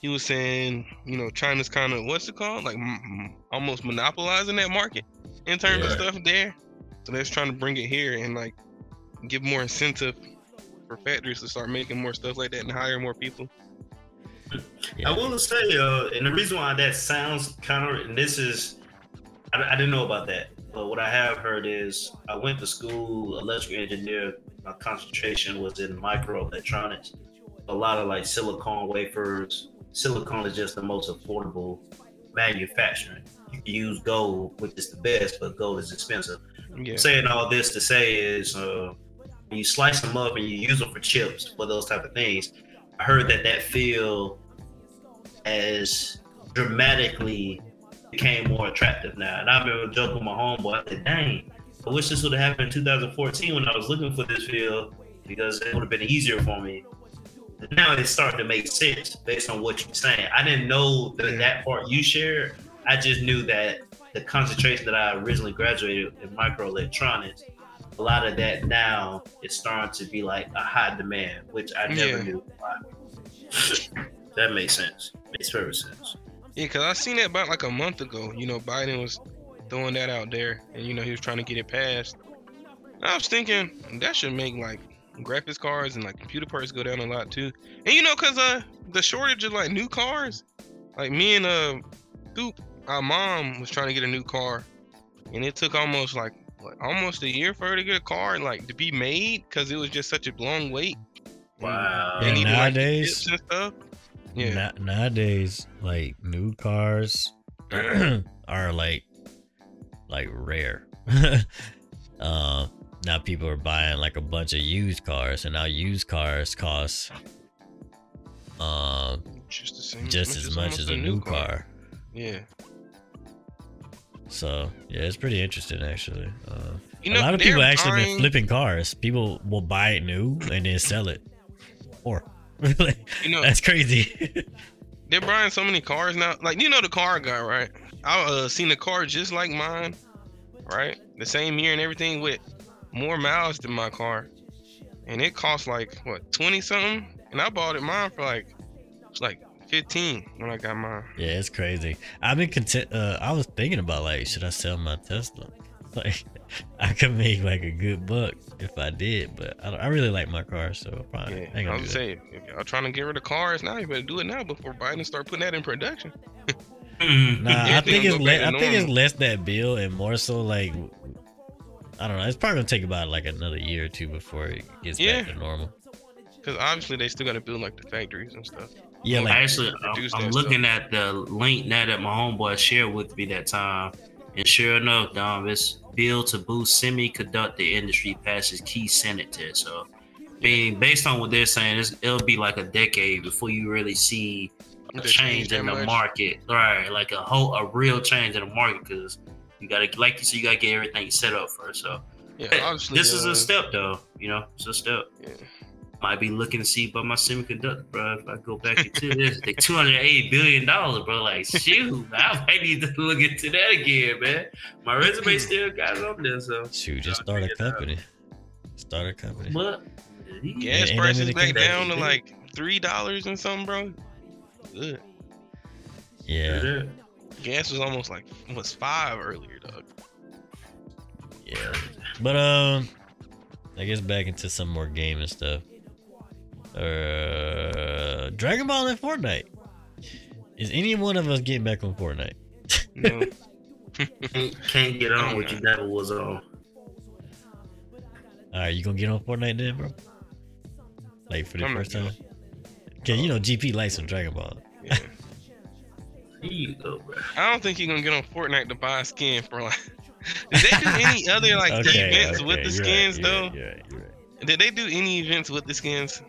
[0.00, 2.64] he was saying, you know, China's kind of what's it called?
[2.64, 5.04] Like m- m- almost monopolizing that market
[5.46, 6.54] in terms of stuff there.
[7.04, 8.54] So they're trying to bring it here and like
[9.28, 10.16] give more incentive
[10.88, 13.48] for factories to start making more stuff like that and hire more people.
[14.96, 15.10] Yeah.
[15.10, 18.76] I will say, uh, and the reason why that sounds kind of, and this is,
[19.52, 22.66] I, I didn't know about that, but what I have heard is I went to
[22.66, 24.34] school, electrical engineer.
[24.64, 27.14] My concentration was in microelectronics.
[27.68, 29.68] A lot of like silicon wafers.
[29.92, 31.78] Silicon is just the most affordable
[32.34, 33.22] manufacturing.
[33.52, 36.40] You can use gold, which is the best, but gold is expensive.
[36.74, 36.96] Yeah.
[36.96, 38.94] saying all this to say is uh,
[39.48, 42.12] when you slice them up and you use them for chips for those type of
[42.14, 42.54] things
[42.98, 44.38] i heard that that field
[45.44, 46.20] has
[46.54, 47.60] dramatically
[48.12, 49.40] became more attractive now.
[49.40, 51.50] And I remember joking with my homeboy, I said, dang,
[51.86, 54.94] I wish this would have happened in 2014 when I was looking for this field
[55.26, 56.84] because it would have been easier for me.
[57.72, 60.28] Now it's starting to make sense based on what you're saying.
[60.36, 62.54] I didn't know that that part you shared.
[62.86, 63.78] I just knew that
[64.14, 67.42] the concentration that I originally graduated in microelectronics,
[67.98, 71.86] a lot of that now is starting to be like a high demand, which I
[71.86, 72.22] never Yeah.
[72.22, 72.42] knew.
[74.36, 75.12] that makes sense.
[75.30, 76.16] Makes perfect sense.
[76.54, 78.32] Yeah, cause I seen that about like a month ago.
[78.36, 79.18] You know, Biden was
[79.70, 82.16] throwing that out there, and you know he was trying to get it passed.
[83.02, 84.80] I was thinking that should make like
[85.20, 87.50] graphics cards and like computer parts go down a lot too.
[87.86, 88.60] And you know, cause uh
[88.92, 90.44] the shortage of like new cars,
[90.96, 91.78] like me and uh
[92.32, 94.62] Scoop, our mom was trying to get a new car,
[95.32, 98.38] and it took almost like what, almost a year for her to get a car
[98.38, 100.96] like to be made, cause it was just such a long wait.
[101.60, 102.18] Wow.
[102.20, 103.74] They Yeah, needed, like, nowadays- chips and stuff.
[104.34, 104.54] Yeah.
[104.54, 107.32] Na- nowadays, like new cars
[108.48, 109.04] are like
[110.08, 110.86] like rare.
[112.20, 112.66] uh,
[113.06, 117.10] now people are buying like a bunch of used cars, and now used cars cost
[118.60, 120.08] um just the same.
[120.08, 121.66] just as much almost as a new car.
[122.14, 122.40] Yeah.
[124.28, 126.30] So yeah, it's pretty interesting actually.
[126.48, 128.94] Uh, You a lot of people actually been flipping cars.
[128.94, 131.20] People will buy it new and then sell it,
[132.04, 132.24] or
[133.22, 134.44] You know, that's crazy.
[135.08, 136.34] they're buying so many cars now.
[136.42, 137.70] Like you know the car guy, right?
[138.04, 139.94] I uh seen a car just like mine,
[140.66, 140.98] right?
[141.18, 142.38] The same year and everything with
[142.92, 144.28] more miles than my car,
[145.06, 148.46] and it cost like what twenty something, and I bought it mine for like
[149.10, 151.04] it's like fifteen when I got mine.
[151.16, 151.96] Yeah, it's crazy.
[152.22, 152.92] I've been content.
[152.92, 155.48] Uh, I was thinking about like, should I sell my Tesla?
[155.94, 156.24] Like,
[156.78, 160.28] I could make like a good buck if I did, but I, I really like
[160.28, 161.88] my car, so probably Yeah, I ain't I gonna that.
[161.90, 164.42] saying, if y'all trying to get rid of cars now, you better do it now
[164.44, 166.12] before Biden start putting that in production.
[167.00, 167.42] Mhm.
[167.42, 170.40] Nah, I think it's le- I to think it's less that bill and more so
[170.42, 170.72] like,
[171.98, 172.24] I don't know.
[172.26, 175.22] It's probably gonna take about like another year or two before it gets Yeah.
[175.22, 175.72] back to normal.
[176.36, 178.70] Because obviously they still got to build like the factories and stuff.
[179.04, 182.92] Yeah, like Actually, I'm, I'm that looking at the link now that my homeboy shared
[182.92, 183.92] with me that time,
[184.36, 189.64] and sure enough, Dom, it's bill to boost semiconductor industry passes key Senate test.
[189.64, 189.86] So,
[190.40, 193.94] being based on what they're saying, it's, it'll be like a decade before you really
[193.94, 194.50] see
[194.94, 195.86] a change in the much.
[195.86, 196.90] market, right?
[196.90, 199.18] Like a whole, a real change in the market because
[199.60, 201.82] you gotta, like you said, you gotta get everything set up first.
[201.82, 202.00] So,
[202.38, 204.00] Yeah, Hey, this is uh, a step, though.
[204.18, 205.04] You know, it's a step.
[205.20, 205.28] Yeah.
[206.02, 208.14] Might be looking to see about my semiconductor, bro.
[208.18, 211.22] If I go back into this, they two hundred eighty billion dollars, bro.
[211.22, 214.46] Like, shoot, I might need to look into that again, man.
[214.84, 216.64] My resume still got it on there, so.
[216.72, 217.74] shoot, just I'll start a figure it out.
[217.78, 217.98] company.
[218.74, 219.50] Start a company.
[219.52, 219.84] But
[220.58, 223.92] Gas And- and prices back they down to like three dollars and something, bro.
[224.74, 225.00] Good.
[226.26, 226.82] Yeah,
[227.44, 228.24] Gas was almost like
[228.56, 229.84] was five earlier, dog.
[231.46, 231.72] yeah.
[232.20, 232.88] But um,
[233.78, 235.62] I guess back into some more gaming stuff.
[236.74, 239.44] Uh, Dragon Ball and Fortnite.
[240.56, 242.34] Is any one of us getting back on Fortnite?
[242.94, 243.20] No.
[244.32, 246.40] can't, can't get on what you never was on.
[248.54, 249.88] All right, you gonna get on Fortnite then, bro?
[251.30, 252.12] Like for the I'm first time?
[253.00, 254.56] Okay, you know GP likes some Dragon Ball.
[254.84, 254.96] yeah.
[256.82, 257.00] Go.
[257.36, 259.78] I don't think you're gonna get on Fortnite to buy a skin for like.
[260.52, 263.42] Did they do any other like Okay, events with the skins right, though?
[263.48, 264.46] right, right, right.
[264.46, 266.20] Did they do any events with the skins?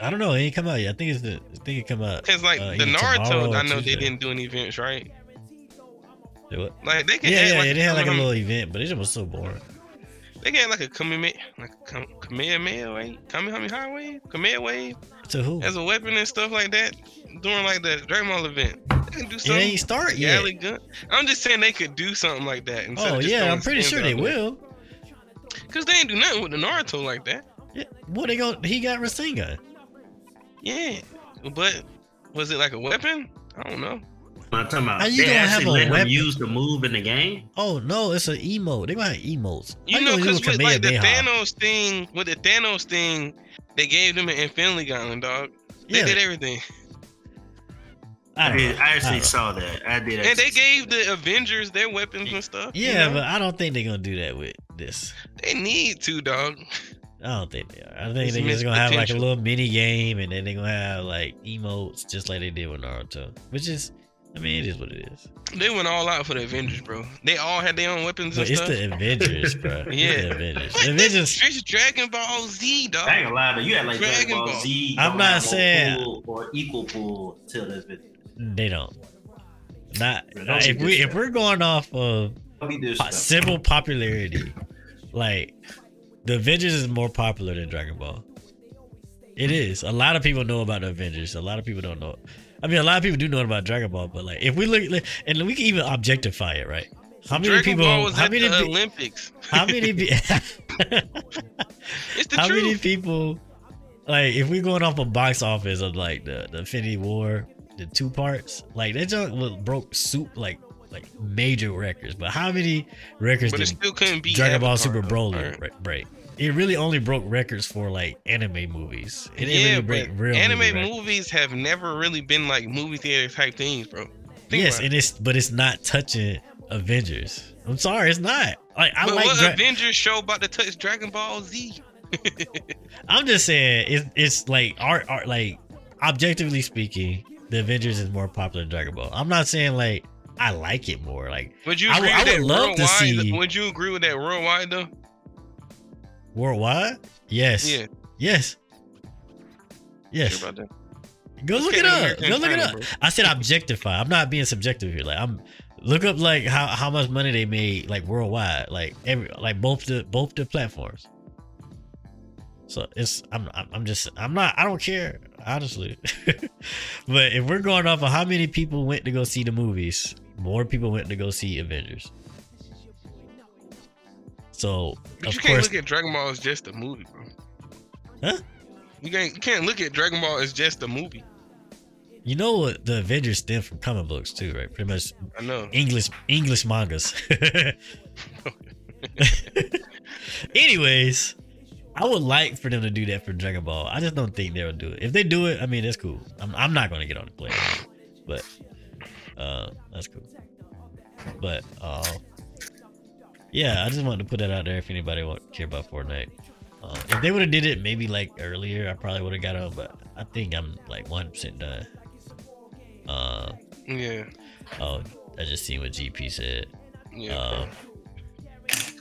[0.00, 0.32] I don't know.
[0.34, 0.94] It ain't come out yet.
[0.94, 1.34] I think it's the.
[1.34, 2.24] I think it come out.
[2.26, 3.94] Cause like uh, the Naruto, I know Tuesday.
[3.94, 5.10] they didn't do any events, right?
[6.50, 6.72] Do it.
[6.84, 7.72] Like they can Yeah, yeah, like yeah.
[7.72, 9.60] They had like a little event, but it was so boring.
[10.42, 14.96] They got like a Kamehameha, like a Kam- Kamehameha wave, Kamehameha wave, Kamehameha wave
[15.30, 15.60] To who?
[15.62, 16.94] as a weapon and stuff like that
[17.40, 18.80] during like the Dragon Ball event.
[18.88, 19.62] They can do It something.
[19.62, 20.60] ain't start like yet.
[20.60, 20.78] gun.
[21.10, 22.86] I'm just saying they could do something like that.
[22.96, 24.22] Oh of just yeah, I'm pretty sure they there.
[24.22, 24.58] will.
[25.70, 27.44] Cause they ain't do nothing with the Naruto like that.
[27.74, 27.84] Yeah.
[28.06, 29.58] What they going He got Rasengan.
[30.66, 31.00] Yeah,
[31.54, 31.84] but
[32.34, 33.28] was it like a weapon?
[33.56, 34.00] I don't know.
[34.52, 36.08] I'm talking about How you they gonna have a let weapon?
[36.08, 37.48] use the move in the game.
[37.56, 38.88] Oh no, it's an emote.
[38.88, 39.76] They gonna have emotes.
[39.86, 41.22] You How know, because a with like the Kamehameha?
[41.22, 43.32] Thanos thing, with the Thanos thing,
[43.76, 45.50] they gave them an Infinity Gauntlet, dog.
[45.88, 46.58] They Yeah, did everything,
[48.36, 48.76] I I, don't did.
[48.76, 49.88] I I actually don't saw that.
[49.88, 50.20] I did.
[50.20, 52.72] and they actually- gave the Avengers their weapons and stuff.
[52.74, 53.14] you Yeah, know?
[53.14, 55.12] but I don't think they're gonna do that with this.
[55.42, 56.58] they need to, dog.
[57.24, 57.94] I don't think they are.
[57.98, 60.68] I think they're just gonna have like a little mini game, and then they're gonna
[60.68, 63.36] have like emotes, just like they did with Naruto.
[63.50, 63.92] Which is,
[64.36, 65.26] I mean, it is what it is.
[65.54, 67.04] They went all out for the Avengers, bro.
[67.24, 68.68] They all had their own weapons But and it's stuff.
[68.68, 69.84] the Avengers, bro.
[69.86, 70.22] It's Yeah.
[70.22, 70.72] the Avengers.
[70.74, 71.42] But The this Avengers.
[71.56, 73.08] is Dragon Ball Z, dog.
[73.08, 73.70] I ain't gonna lie to you.
[73.70, 74.60] You had like Dragon Dragon Ball Ball.
[74.60, 74.96] Z.
[74.98, 78.10] I'm don't not saying- pull or equal pull till this video.
[78.36, 78.94] They don't.
[79.98, 83.12] Not don't if be we if we're going off of Don't be po- disrespectful.
[83.18, 84.52] civil popularity,
[85.12, 85.54] like
[86.26, 88.24] the Avengers is more popular than Dragon Ball.
[89.36, 89.82] It is.
[89.82, 91.34] A lot of people know about the Avengers.
[91.34, 92.16] A lot of people don't know.
[92.62, 94.66] I mean, a lot of people do know about Dragon Ball, but like, if we
[94.66, 96.88] look, and we can even objectify it, right?
[97.28, 98.12] How many Dragon people?
[98.12, 98.48] How many?
[98.48, 99.32] the Olympics.
[99.50, 99.92] how many?
[99.92, 100.06] pe-
[102.16, 102.62] It's the how truth.
[102.62, 103.38] many people?
[104.08, 107.86] Like, if we're going off a box office of like the the Infinity War, the
[107.86, 110.58] two parts, like that junk was- broke soup like
[110.90, 112.14] like major records.
[112.14, 112.86] But how many
[113.18, 115.02] records but it did still couldn't be Dragon Ball Super.
[115.02, 115.60] Broly Alright.
[115.60, 116.06] re- break?
[116.38, 119.30] It really only broke records for like anime movies.
[119.36, 122.68] It didn't Yeah, really break but real anime movie movies have never really been like
[122.68, 124.06] movie theater type things, bro.
[124.48, 126.38] Think yes, and it's but it's not touching
[126.70, 127.54] Avengers.
[127.66, 128.56] I'm sorry, it's not.
[128.76, 129.24] Like I but like.
[129.24, 131.80] what Dra- Avengers show about to touch Dragon Ball Z?
[133.08, 135.58] I'm just saying it's it's like art art like
[136.02, 139.08] objectively speaking, the Avengers is more popular than Dragon Ball.
[139.12, 140.04] I'm not saying like
[140.38, 141.30] I like it more.
[141.30, 142.88] Like Would you I agree would- I with that love to worldwide?
[142.98, 144.88] see- Would you agree with that worldwide though?
[146.34, 146.96] worldwide,
[147.28, 147.86] yes, Yeah.
[148.18, 148.56] yes,
[150.10, 150.32] yes.
[150.38, 151.46] Sure about that.
[151.46, 152.18] Go look it up.
[152.20, 152.76] Go look it up.
[153.02, 153.98] I said objectify.
[154.00, 155.04] I'm not being subjective here.
[155.04, 155.40] Like I'm
[155.82, 159.84] look up like how, how much money they made like worldwide, like every like both
[159.86, 161.06] the both the platforms.
[162.68, 165.96] So it's I'm I'm I'm just I'm not I don't care honestly,
[167.06, 170.14] but if we're going off of how many people went to go see the movies,
[170.38, 172.10] more people went to go see Avengers.
[174.52, 177.22] So But you can't course, look at Dragon Ball as just a movie, bro.
[178.22, 178.38] Huh?
[179.02, 181.22] You can't you can't look at Dragon Ball as just a movie.
[182.24, 184.72] you know what the Avengers stem from comic books too, right?
[184.72, 185.68] Pretty much I know.
[185.72, 187.14] English English mangas.
[190.54, 191.34] Anyways,
[191.94, 193.86] I would like for them to do that for Dragon Ball.
[193.86, 195.02] I just don't think they'll do it.
[195.02, 196.20] If they do it, I mean that's cool.
[196.40, 197.52] I'm, I'm not gonna get on the plane,
[198.26, 198.42] but
[199.36, 200.22] uh, that's cool.
[201.40, 202.04] But uh,
[203.52, 206.30] yeah, I just wanted to put that out there if anybody want care about Fortnite.
[206.82, 209.56] Uh, if they would have did it maybe like earlier, I probably would have got
[209.56, 209.72] on.
[209.74, 211.86] But I think I'm like one percent done.
[213.08, 213.52] Uh,
[213.86, 214.24] Yeah.
[214.80, 215.02] oh,
[215.38, 216.66] I just seen what GP said.
[217.14, 217.34] Yeah.
[217.36, 217.66] Uh,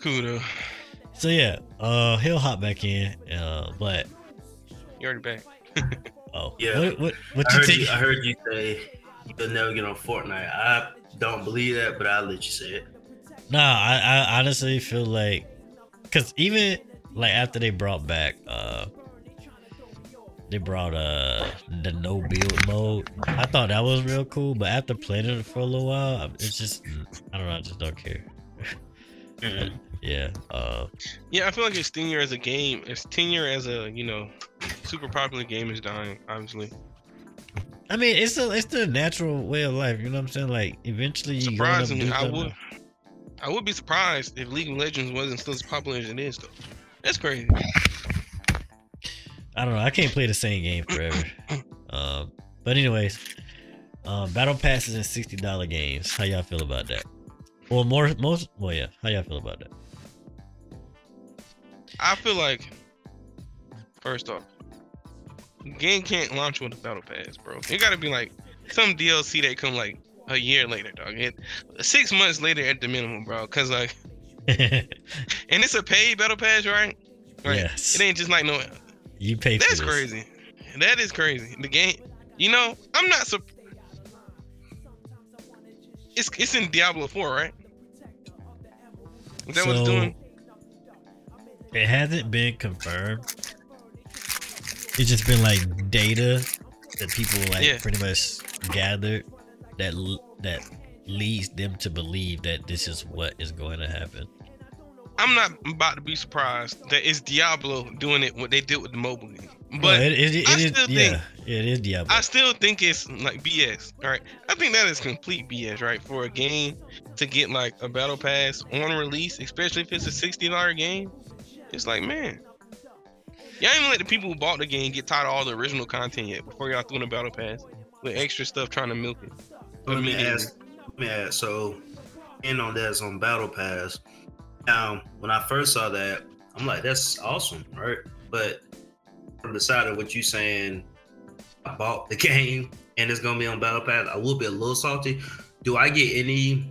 [0.01, 0.39] cool though.
[1.13, 3.13] So yeah, uh, he'll hop back in.
[3.31, 4.07] Uh, but
[4.99, 5.43] You already back.
[6.33, 6.79] oh, Yeah.
[6.79, 7.79] what what, what I you heard think?
[7.81, 8.99] you, I heard you say
[9.37, 10.53] you'll never get on Fortnite.
[10.53, 12.87] I don't believe that, but I'll let you say it.
[13.49, 15.45] Nah, I, I honestly feel like,
[16.11, 16.79] cause even
[17.13, 18.87] like after they brought back, uh,
[20.49, 21.47] they brought uh
[21.83, 23.09] the no build mode.
[23.27, 26.57] I thought that was real cool, but after playing it for a little while, it's
[26.57, 26.83] just
[27.33, 28.23] I don't know, I just don't care.
[29.41, 29.71] Mhm.
[30.01, 30.29] Yeah.
[30.51, 30.85] Uh,
[31.31, 34.29] Yeah, I feel like its tenure as a game, its tenure as a you know
[34.83, 36.19] super popular game is dying.
[36.29, 36.71] Obviously,
[37.89, 39.99] I mean, it's a it's the natural way of life.
[39.99, 40.47] You know what I'm saying?
[40.47, 42.53] Like eventually, you surprisingly, I would,
[43.41, 46.37] I would be surprised if League of Legends wasn't still as popular as it is
[46.37, 46.47] though.
[47.03, 47.47] That's crazy.
[49.55, 49.79] I don't know.
[49.79, 51.23] I can't play the same game forever.
[51.91, 52.31] um,
[52.63, 53.19] but anyways,
[54.05, 56.15] um, battle passes and sixty dollar games.
[56.15, 57.03] How y'all feel about that?
[57.69, 58.49] Well, more most.
[58.57, 58.87] Well, yeah.
[59.03, 59.71] How y'all feel about that?
[61.99, 62.69] I feel like
[64.01, 64.43] first off,
[65.71, 67.59] game can't launch with a battle pass, bro.
[67.69, 68.31] It gotta be like
[68.69, 71.19] some DLC that come like a year later, dog.
[71.19, 71.35] It,
[71.81, 73.47] six months later at the minimum, bro.
[73.47, 73.95] Cause like,
[74.47, 74.87] and
[75.49, 76.97] it's a paid battle pass, right?
[77.43, 77.57] Right.
[77.57, 77.95] Yes.
[77.95, 78.59] It ain't just like no.
[79.19, 80.23] you pay for That's crazy.
[80.79, 81.55] That is crazy.
[81.59, 81.95] The game,
[82.37, 83.27] you know, I'm not.
[83.27, 83.49] Sup-
[86.15, 87.53] it's it's in Diablo 4, right?
[89.47, 90.15] Is that what it's doing?
[91.73, 93.23] It hasn't been confirmed.
[94.97, 96.45] It's just been like data
[96.99, 97.77] that people like Yeah.
[97.79, 98.39] pretty much
[98.71, 99.25] gathered
[99.77, 99.93] that
[100.41, 100.61] that
[101.07, 104.27] leads them to believe that this is what is going to happen.
[105.17, 108.91] I'm not about to be surprised that it's Diablo doing it what they did with
[108.91, 109.49] the mobile game.
[109.71, 112.13] But But it, it, it I is still yeah, it is Diablo.
[112.15, 113.93] I still think it's like BS.
[114.03, 115.81] All right, I think that is complete BS.
[115.81, 116.77] Right, for a game
[117.15, 121.11] to get like a battle pass on release, especially if it's a sixty dollar game,
[121.71, 122.39] it's like man,
[123.59, 125.85] y'all even let the people who bought the game get tired of all the original
[125.85, 127.63] content yet before y'all threw in a battle pass
[128.03, 129.31] with extra stuff trying to milk it.
[129.87, 130.55] Let me ask.
[130.89, 131.33] Let me ask.
[131.33, 131.77] So,
[132.43, 133.99] in on that is on Battle Pass.
[134.67, 136.23] Now, when I first saw that,
[136.55, 137.97] I'm like, that's awesome, right?
[138.31, 138.61] But
[139.41, 140.83] from the side of what you saying,
[141.65, 144.07] I bought the game and it's gonna be on Battle Pass.
[144.11, 145.21] I will be a little salty.
[145.63, 146.69] Do I get any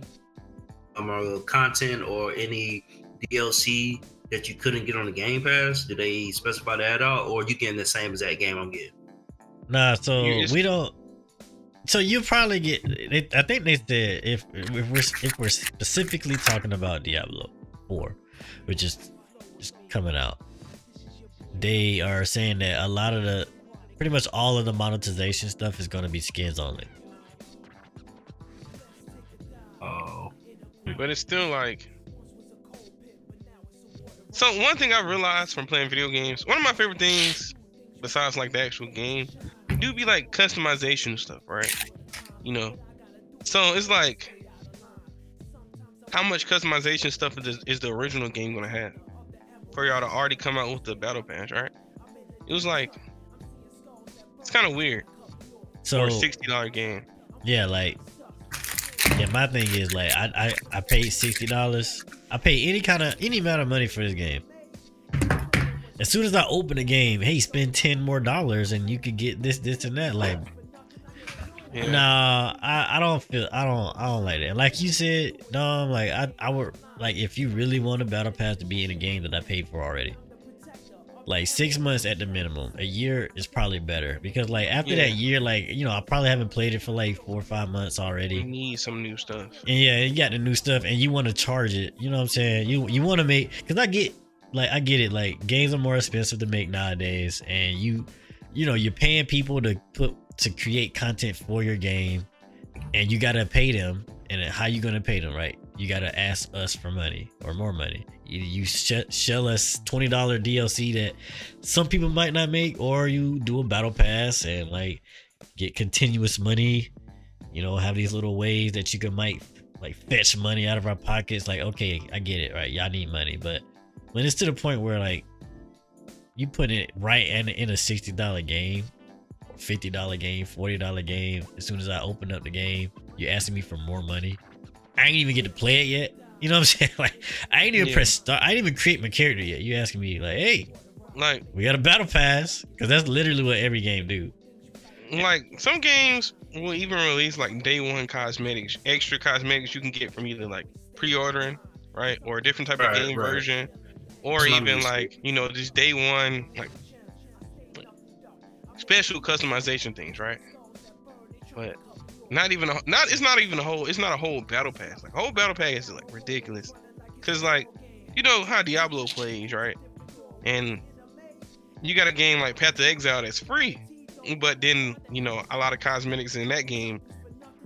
[0.95, 2.85] um, uh, content or any
[3.29, 5.85] DLC that you couldn't get on the Game Pass?
[5.85, 8.91] Do they specify that at all, or you getting the same exact game I'm getting?
[9.69, 10.93] Nah, so just- we don't.
[11.87, 12.83] so you probably get.
[12.83, 17.49] They, I think they said if if we're if we're specifically talking about Diablo
[17.87, 18.15] Four,
[18.65, 19.11] which is
[19.57, 20.39] just coming out,
[21.59, 23.47] they are saying that a lot of the,
[23.97, 26.85] pretty much all of the monetization stuff is going to be skins only.
[29.81, 30.31] Oh,
[30.97, 31.89] But it's still like.
[34.35, 37.53] So one thing I realized from playing video games, one of my favorite things,
[38.01, 39.29] besides like the actual game,
[39.79, 41.73] do be like customization stuff, right?
[42.43, 42.77] You know,
[43.45, 44.45] so it's like,
[46.11, 48.91] how much customization stuff is the, is the original game gonna have
[49.73, 51.71] for y'all to already come out with the battle pass, right?
[52.45, 52.93] It was like,
[54.41, 55.05] it's kind of weird
[55.83, 57.05] So for a sixty dollar game.
[57.45, 57.97] Yeah, like
[59.17, 62.03] yeah, my thing is like I I, I paid sixty dollars.
[62.35, 64.43] I pay any kind of any amount of money for this game.
[66.01, 69.15] As soon as I open the game, hey, spend ten more dollars and you could
[69.15, 70.13] get this, this, and that.
[70.13, 70.39] Like,
[71.73, 71.89] Yeah.
[71.91, 74.57] nah, I, I don't feel I don't I don't like that.
[74.57, 78.33] Like you said, Dom, like I I would like if you really want a battle
[78.33, 80.13] pass to be in a game that I paid for already.
[81.27, 82.73] Like six months at the minimum.
[82.77, 85.03] A year is probably better because like after Yeah.
[85.07, 87.69] that year, like you know, I probably haven't played it for like four or five
[87.69, 88.43] months already.
[88.43, 89.47] need some new stuff.
[89.67, 91.95] And yeah, you got the new stuff, and you want to charge it.
[91.99, 92.69] You know what I'm saying?
[92.69, 94.13] You you want to make because I get
[94.53, 95.11] like I get it.
[95.11, 98.05] Like games are more expensive to make nowadays, and you
[98.53, 102.25] you know you're paying people to put to create content for your game,
[102.93, 104.05] and you gotta pay them.
[104.29, 105.33] And how you gonna pay them?
[105.33, 105.57] Right?
[105.77, 108.05] You gotta ask us for money or more money.
[108.25, 111.13] Either you sh- shell us twenty dollar DLC that
[111.61, 115.01] some people might not make, or you do a battle pass and like
[115.57, 116.91] get continuous money
[117.55, 119.41] you know, have these little ways that you can might
[119.81, 121.47] like fetch money out of our pockets.
[121.47, 122.69] Like, okay, I get it, right?
[122.69, 123.61] Y'all need money, but
[124.11, 125.23] when it's to the point where like
[126.35, 128.83] you put it right in in a sixty dollar game,
[129.55, 131.45] fifty dollar game, forty dollar game.
[131.55, 134.37] As soon as I open up the game, you're asking me for more money.
[134.97, 136.11] I ain't even get to play it yet.
[136.41, 136.91] You know what I'm saying?
[136.99, 137.13] Like,
[137.51, 137.93] I ain't even Yeah.
[137.93, 138.41] press start.
[138.41, 139.61] I didn't even create my character yet.
[139.61, 140.67] You asking me like, hey,
[141.15, 144.31] Like we got a battle pass because that's literally what every game do.
[145.11, 150.13] like some games will even release like day one cosmetics, extra cosmetics you can get
[150.13, 151.57] from either like pre-ordering,
[151.93, 153.33] right, or a different type Right, of game right.
[153.33, 153.67] version,
[154.23, 156.71] or That's even like you know just day one like
[158.77, 160.39] special customization things, right?
[161.55, 161.77] But
[162.29, 165.03] not even a, not it's not even a whole it's not a whole battle pass.
[165.03, 166.73] Like a whole battle pass is like ridiculous,
[167.21, 167.67] cause like
[168.15, 169.77] you know how Diablo plays, right?
[170.45, 170.79] And
[171.81, 173.77] you got a game like Path to Exile that's free,
[174.39, 177.01] but then you know a lot of cosmetics in that game.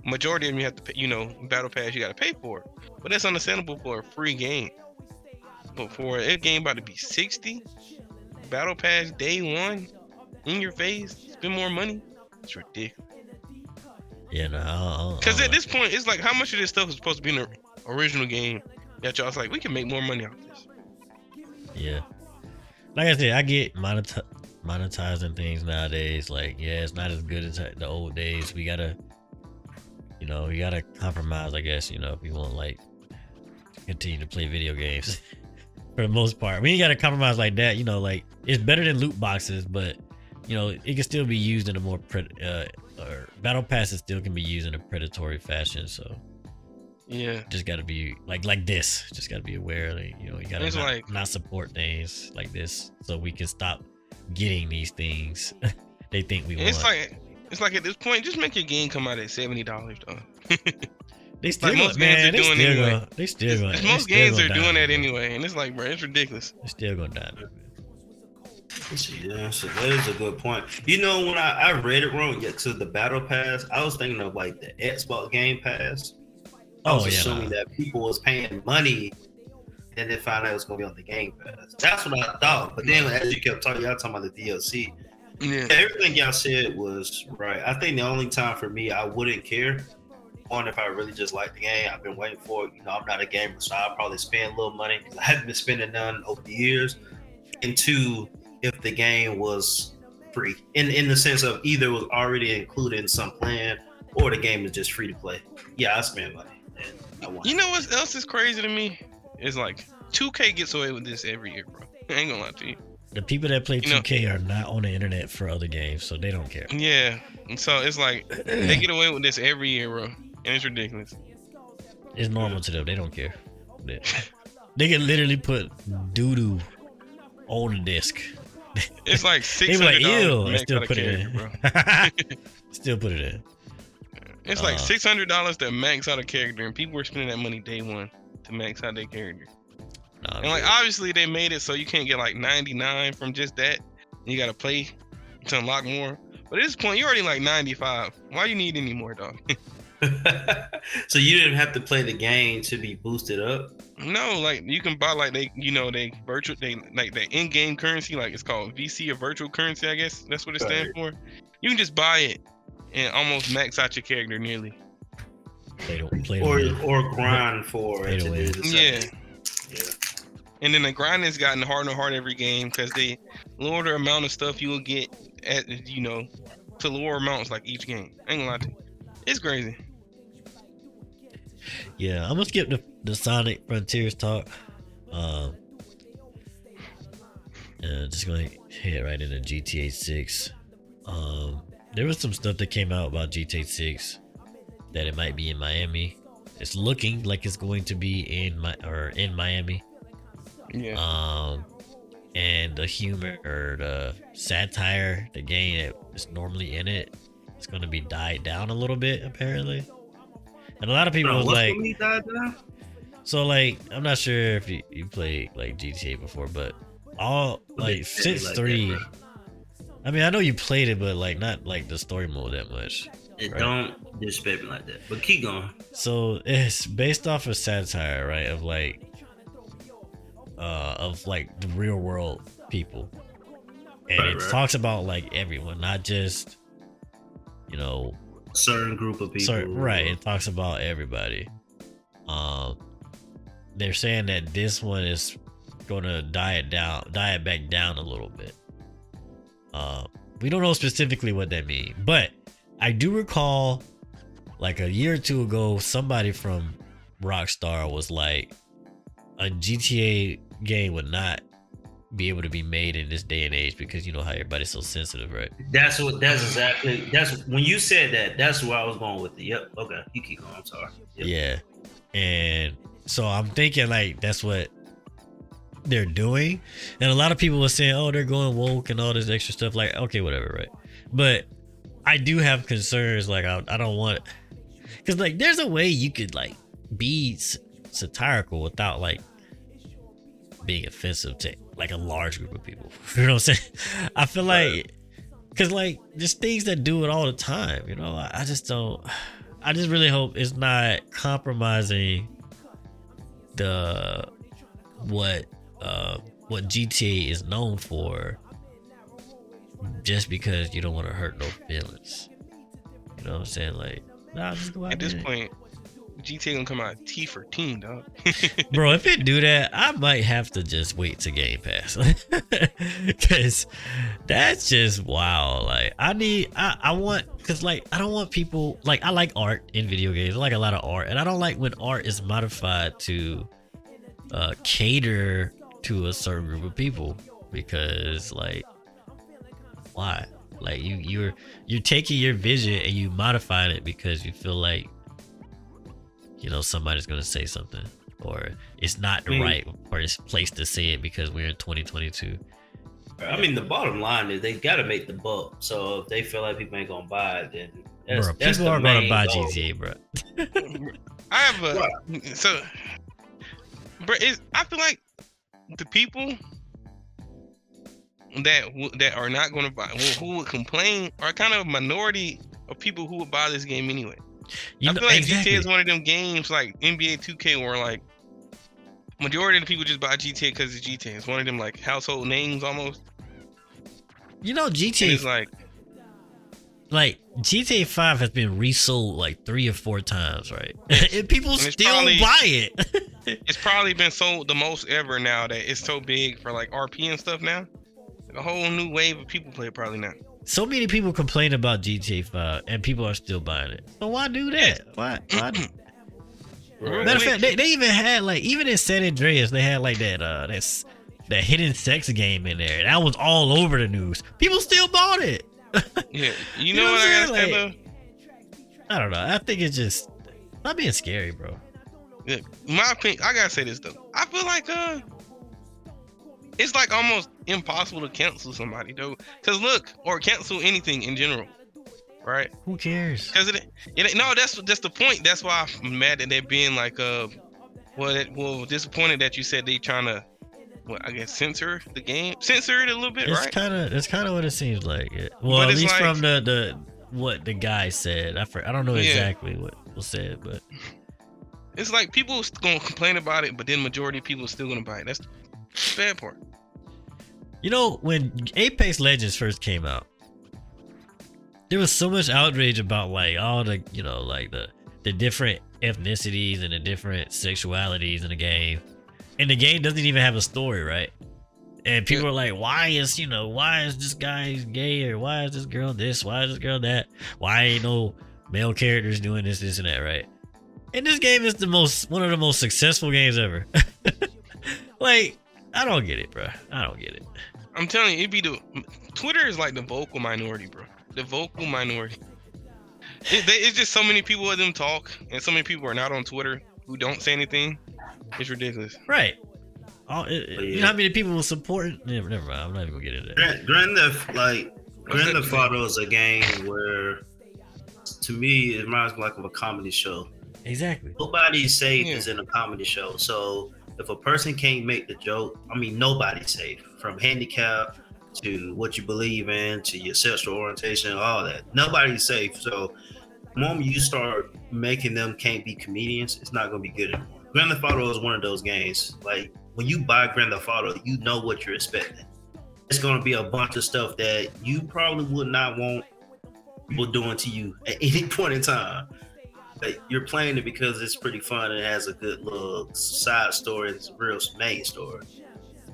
[0.04, 2.32] Majority of them you have to pay, you know, battle pass you got to pay
[2.40, 2.66] for, it.
[3.02, 4.70] but that's understandable for a free game.
[5.76, 7.62] But for a game about to be sixty,
[8.48, 9.88] battle pass day one,
[10.46, 12.00] in your face, spend more money.
[12.42, 13.09] It's ridiculous.
[14.30, 16.58] Yeah, no, I don't- I don't- Because at this point, it's like how much of
[16.58, 17.48] this stuff is supposed to be in the
[17.86, 18.62] original game
[19.02, 20.66] that y'all's like, we can make more money off this.
[21.74, 22.00] Yeah.
[22.96, 24.22] Like I said, I get moneti-
[24.66, 26.28] monetizing things nowadays.
[26.30, 28.52] Like, yeah, it's not as good as the old days.
[28.54, 28.96] We gotta,
[30.20, 32.78] you know, we gotta compromise, I guess, you know, if you want like
[33.86, 35.20] continue to play video games
[35.96, 36.62] for the most part.
[36.62, 39.96] We ain't gotta compromise like that, you know, like it's better than loot boxes, but
[40.46, 42.66] you know, it can still be used in a more pred- uh
[43.02, 46.16] or battle passes still can be used in a predatory fashion, so
[47.06, 47.42] Yeah.
[47.48, 49.04] just got to be like like this.
[49.14, 51.28] Just got to be aware that you know you got to It's not, like- not
[51.28, 53.82] support things like this, so we can stop
[54.34, 55.54] getting these things
[56.10, 56.96] they think we it's want.
[56.96, 57.16] like
[57.50, 60.18] it's like at this point, just make your game come out at seventy dollars though.
[61.40, 62.90] they still like most games man, are they doing still anyway.
[62.90, 65.86] gonna, they still gonna, most still games are doing that anyway, and it's like, bro,
[65.86, 66.52] it's ridiculous.
[66.62, 67.30] They still gonna die.
[69.22, 70.64] Yeah, so that is a good point.
[70.86, 73.96] You know, when I, I read it wrong, yeah, to the battle pass, I was
[73.96, 76.14] thinking of like the Xbox Game Pass.
[76.84, 77.56] I oh, was Oh, yeah, assuming nah.
[77.56, 79.12] that people was paying money
[79.96, 81.74] and then found out it was gonna be on the Game Pass.
[81.78, 82.76] That's what I thought.
[82.76, 84.86] But then as you kept talking, y'all talking about the DLC.
[84.86, 84.94] Yeah.
[85.40, 87.62] Yeah, everything y'all said was right.
[87.64, 89.84] I think the only time for me I wouldn't care
[90.50, 91.88] on if I really just like the game.
[91.92, 92.72] I've been waiting for it.
[92.74, 95.22] You know, I'm not a gamer, so I'll probably spend a little money because I
[95.22, 96.96] haven't been spending none over the years.
[97.62, 98.28] And two,
[98.62, 99.92] if the game was
[100.32, 103.78] free, in in the sense of either it was already included in some plan
[104.14, 105.40] or the game is just free to play.
[105.76, 106.50] Yeah, I spend money.
[107.22, 108.98] I You know what else is crazy to me?
[109.38, 111.82] It's like 2K gets away with this every year, bro.
[112.10, 112.76] I ain't gonna lie to you.
[113.12, 116.04] The people that play You know- 2K are not on the internet for other games,
[116.04, 116.66] so they don't care.
[116.70, 117.18] Yeah.
[117.48, 120.04] And so it's like they get away with this every year, bro.
[120.04, 120.16] And
[120.54, 121.14] it's ridiculous.
[122.16, 122.84] It's normal to them.
[122.84, 123.34] They don't care.
[123.84, 124.00] They,
[124.76, 125.70] they can literally put
[126.14, 126.60] doo doo
[127.48, 128.20] on the disc.
[129.06, 131.32] It's like six like, dollars still put it in.
[131.32, 131.48] bro.
[132.70, 133.42] still put it in.
[134.44, 137.28] It's like Uh, six hundred dollars to max out a character, and people were spending
[137.28, 138.10] that money day one
[138.44, 139.46] to max out their character.
[140.22, 143.32] Nah, And like obviously they made it so you can't get like ninety nine from
[143.32, 143.80] just that.
[144.26, 144.88] You gotta play
[145.46, 146.18] to unlock more.
[146.48, 148.12] But at this point, you're already like ninety five.
[148.30, 149.38] Why you need any more, dog?
[151.08, 153.70] so you didn't have to play the game to be boosted up.
[153.98, 157.48] no, like you can buy like they, you know, they virtual, they like the in
[157.50, 160.90] game currency, like it's called VC or virtual currency, I guess that's what it stands
[160.94, 161.12] for.
[161.62, 162.40] You can just buy it
[162.92, 164.76] and almost max out your character nearly.
[165.78, 166.80] play to, play to Or win.
[166.82, 169.00] or grind for Pay it to to do Yeah.
[169.70, 169.82] Yeah.
[170.62, 173.18] And then the grind has gotten harder and harder every game because they
[173.58, 175.08] lower the amount of stuff you will get
[175.46, 176.26] at you know
[176.80, 178.12] to lower amounts like each game.
[178.26, 178.76] I ain't gonna lie to you.
[179.26, 179.76] It's crazy.
[181.98, 184.46] Yeah, I'm gonna skip the, the Sonic Frontiers talk.
[185.12, 185.56] Um,
[188.10, 188.48] just gonna
[188.82, 190.50] head right into GTA 6.
[191.06, 191.62] Um,
[191.94, 194.18] there was some stuff that came out about GTA 6
[194.92, 196.16] that it might be in Miami.
[196.58, 199.82] It's looking like it's going to be in my or in Miami.
[200.72, 200.96] Yeah.
[200.98, 201.64] Um,
[202.34, 207.14] and the humor or the satire, the game that is normally in it,
[207.56, 209.84] it's gonna be died down a little bit apparently.
[210.80, 212.24] And a lot of people Bro, was like, died
[213.24, 216.74] so like I'm not sure if you, you played like GTA before, but
[217.18, 218.90] all like since like three.
[218.90, 218.98] bro.
[220.04, 222.70] I mean, I know you played it, but like not like the story mode that
[222.70, 223.08] much.
[223.38, 223.58] It Right.
[223.58, 225.00] don't disrespect me like that.
[225.08, 225.70] But keep going.
[225.92, 228.46] So it's based off of satire, right?
[228.46, 229.02] Of like,
[230.58, 233.08] uh, of like the real world people,
[234.08, 234.50] and Right, it right.
[234.50, 236.58] talks about like everyone, not just,
[237.68, 238.14] you know,
[238.54, 239.46] Certain group of people.
[239.46, 241.48] So right, it talks about everybody.
[242.28, 242.78] Um,
[243.76, 245.36] they're saying that this one is
[245.86, 248.54] gonna diet down, diet back down a little bit.
[249.72, 250.06] Um,
[250.40, 252.30] we don't know specifically what that means, but
[252.80, 253.82] I do recall,
[254.58, 256.74] like a year or two ago, somebody from
[257.22, 258.52] Rockstar was like,
[259.38, 261.40] a GTA game would not
[262.16, 264.70] be able to be made in this day and age because you know how everybody's
[264.70, 265.52] so sensitive, right?
[265.70, 266.20] That's what.
[266.20, 267.08] That's exactly.
[267.12, 268.36] That's when you said that.
[268.36, 269.44] That's where I was going with it.
[269.44, 269.70] Yep.
[269.78, 270.00] Okay.
[270.12, 270.54] You keep going.
[270.54, 270.90] I'm sorry.
[271.16, 271.26] Yep.
[271.26, 271.58] Yeah.
[272.18, 274.68] And so I'm thinking like that's what
[275.84, 276.60] they're doing.
[277.00, 279.52] And a lot of people were saying, oh, they're going woke and all this extra
[279.52, 279.74] stuff.
[279.74, 280.68] Like, okay, whatever, right?
[281.12, 281.46] But
[282.06, 283.28] I do have concerns.
[283.28, 284.20] Like, I, I don't want,
[284.96, 286.54] because like, there's a way you could like
[286.96, 289.20] be satirical without like
[290.64, 292.92] being offensive to like a large group of people.
[293.16, 294.10] You know what I'm saying?
[294.14, 294.92] I feel like,
[295.48, 297.88] because like, there's things that do it all the time.
[297.88, 299.04] You know, I, I just don't.
[299.62, 302.28] I just really hope it's not compromising
[303.56, 304.24] the
[305.08, 305.46] what
[305.82, 306.18] uh
[306.48, 308.38] what GTA is known for
[310.02, 312.28] just because you don't want to hurt no feelings.
[313.18, 313.74] You know what I'm saying?
[313.74, 314.02] Like,
[314.34, 315.22] nah, just go out At this there.
[315.22, 315.52] point,
[316.20, 318.04] GTA gonna come out T for teen, dog.
[318.72, 321.96] Bro, if it do that, I might have to just wait to Game Pass.
[323.28, 323.66] Cause
[324.26, 325.62] that's just wow.
[325.64, 329.32] Like I need I, I want cause like I don't want people like I like
[329.36, 330.36] art in video games.
[330.36, 331.08] I like a lot of art.
[331.08, 333.48] And I don't like when art is modified to
[334.32, 335.52] uh cater
[335.82, 337.16] to a certain group of people.
[337.50, 338.64] Because like
[339.94, 340.26] why?
[340.60, 341.34] Like you you're
[341.66, 344.88] you're taking your vision and you modifying it because you feel like
[346.40, 347.84] you know somebody's gonna say something
[348.22, 349.42] or it's not the Mm.
[349.42, 352.38] right or it's place to say it because we're in 2022
[353.22, 355.56] I mean, the bottom line is they got to make the buck.
[355.58, 357.70] So if they feel like people ain't gonna buy it, then
[358.08, 359.44] that's, bro that's people the are gonna buy goal.
[359.44, 359.92] gta bro
[361.30, 362.62] I have a so,
[364.06, 364.16] bro.
[364.20, 365.00] It's, I feel like
[365.76, 366.32] the people
[368.42, 371.60] that w- that are not going to buy, who, who would complain, are kind of
[371.66, 374.16] a minority of people who would buy this game anyway.
[374.78, 375.52] You I know feel like exactly.
[375.52, 378.00] GTA is one of them games like NBA 2K where like
[379.20, 381.16] majority of the people just buy GTA because it's GTA.
[381.16, 383.02] It's one of them like household names almost.
[384.42, 385.48] you know gta it's like
[386.90, 390.74] like gta 5 has been resold like three or four times right
[391.12, 395.46] and people And still probably- buy it it's probably been sold the most ever now
[395.46, 397.66] that it's so big for like RP and stuff now.
[398.26, 400.12] Like a whole new wave of people play it probably now.
[400.44, 404.28] So many people complain about gta 5 and people are still buying it so why
[404.28, 405.52] do that why, why
[406.80, 407.04] Right.
[407.04, 409.98] Matter of fact, they, they even had like even in San Andreas, they had like
[409.98, 410.86] that uh that's
[411.28, 412.84] that hidden sex game in there.
[412.84, 414.22] That was all over the news.
[414.38, 415.44] People still bought it.
[416.10, 417.74] Yeah, you You know, know what what I I'm gotta say saying?
[418.88, 419.20] I don't know.
[419.20, 420.08] I think it's just
[420.64, 421.54] not being scary, bro.
[422.26, 424.06] Yeah, my opinion, I gotta say this though.
[424.14, 425.00] I feel like uh,
[426.58, 429.16] it's like almost impossible to cancel somebody though.
[429.42, 431.46] Cause look, or cancel anything in general.
[432.24, 432.50] right?
[432.64, 433.28] Who cares?
[433.28, 435.24] Because it, it, no, that's that's the point.
[435.24, 437.28] That's why I'm mad that they're being like, uh,
[437.96, 440.24] well, it, well, disappointed that you said they trying to,
[440.86, 443.52] well, I guess censor the game, censor it a little bit, It's right?
[443.52, 445.08] kind of it's kind of what it seems like.
[445.42, 446.78] Well, But at least like- from the the
[447.10, 448.36] what the guy said.
[448.36, 449.10] I for, I don't know Yeah.
[449.10, 450.60] exactly what was said, but
[451.76, 455.00] It's like people gonna complain about it, but then majority of people still gonna buy
[455.00, 455.06] it.
[455.06, 455.20] That's
[455.96, 456.20] bad
[457.62, 460.06] you know when Apex Legends first came out,
[461.68, 464.68] there was so much outrage about like all the you know like the
[465.02, 468.80] the different ethnicities and the different sexualities in the game,
[469.38, 471.10] and the game doesn't even have a story, right?
[471.86, 475.44] And people are like, why is you know why is this guy gay or why
[475.44, 476.24] is this girl this?
[476.24, 477.08] Why is this girl that?
[477.38, 478.14] Why ain't no
[478.50, 480.26] male characters doing this, this, and that, right?
[480.92, 483.66] And this game is the most one of the most successful games ever.
[485.00, 485.38] like,
[485.74, 486.46] I don't get it, bro.
[486.72, 487.24] I don't get it.
[487.76, 488.58] I'm telling you, it'd be the
[489.14, 490.84] Twitter is like the vocal minority, bro.
[491.14, 492.16] The vocal minority.
[493.30, 495.94] It, they, it's just so many people of them talk, and so many people are
[495.94, 497.78] not on Twitter who don't say anything.
[498.38, 498.96] It's ridiculous.
[499.06, 499.34] Right.
[500.08, 501.92] All, it, it- You know how many people will support?
[502.06, 502.60] Never, never mind.
[502.60, 503.36] I'm not even gonna get into that.
[503.36, 505.42] Grand, Grand Theft, like What's Grand that?
[505.42, 507.20] Theft Auto is a game where,
[508.22, 510.28] to me, it reminds me like of a comedy show.
[510.64, 511.14] Exactly.
[511.18, 512.14] Nobody's safe Yeah.
[512.16, 513.16] is in a comedy show.
[513.16, 516.82] So if a person can't make the joke, I mean, nobody's safe.
[516.98, 517.96] From handicap
[518.42, 521.62] to what you believe in to your sexual orientation, all that.
[521.74, 522.60] Nobody's safe.
[522.60, 522.94] So
[523.54, 527.40] the moment you start making them can't be comedians, it's not gonna be good anymore.
[527.52, 529.16] Grand Theft Auto is one of those games.
[529.24, 532.26] Like when you buy Grand Theft Auto, you know what you're expecting.
[532.88, 536.04] It's gonna be a bunch of stuff that you probably would not want
[536.88, 539.08] people doing to you at any point in time.
[540.08, 543.90] You're playing it because it's pretty fun and it has a good little side story.
[543.90, 545.24] It's a real main story.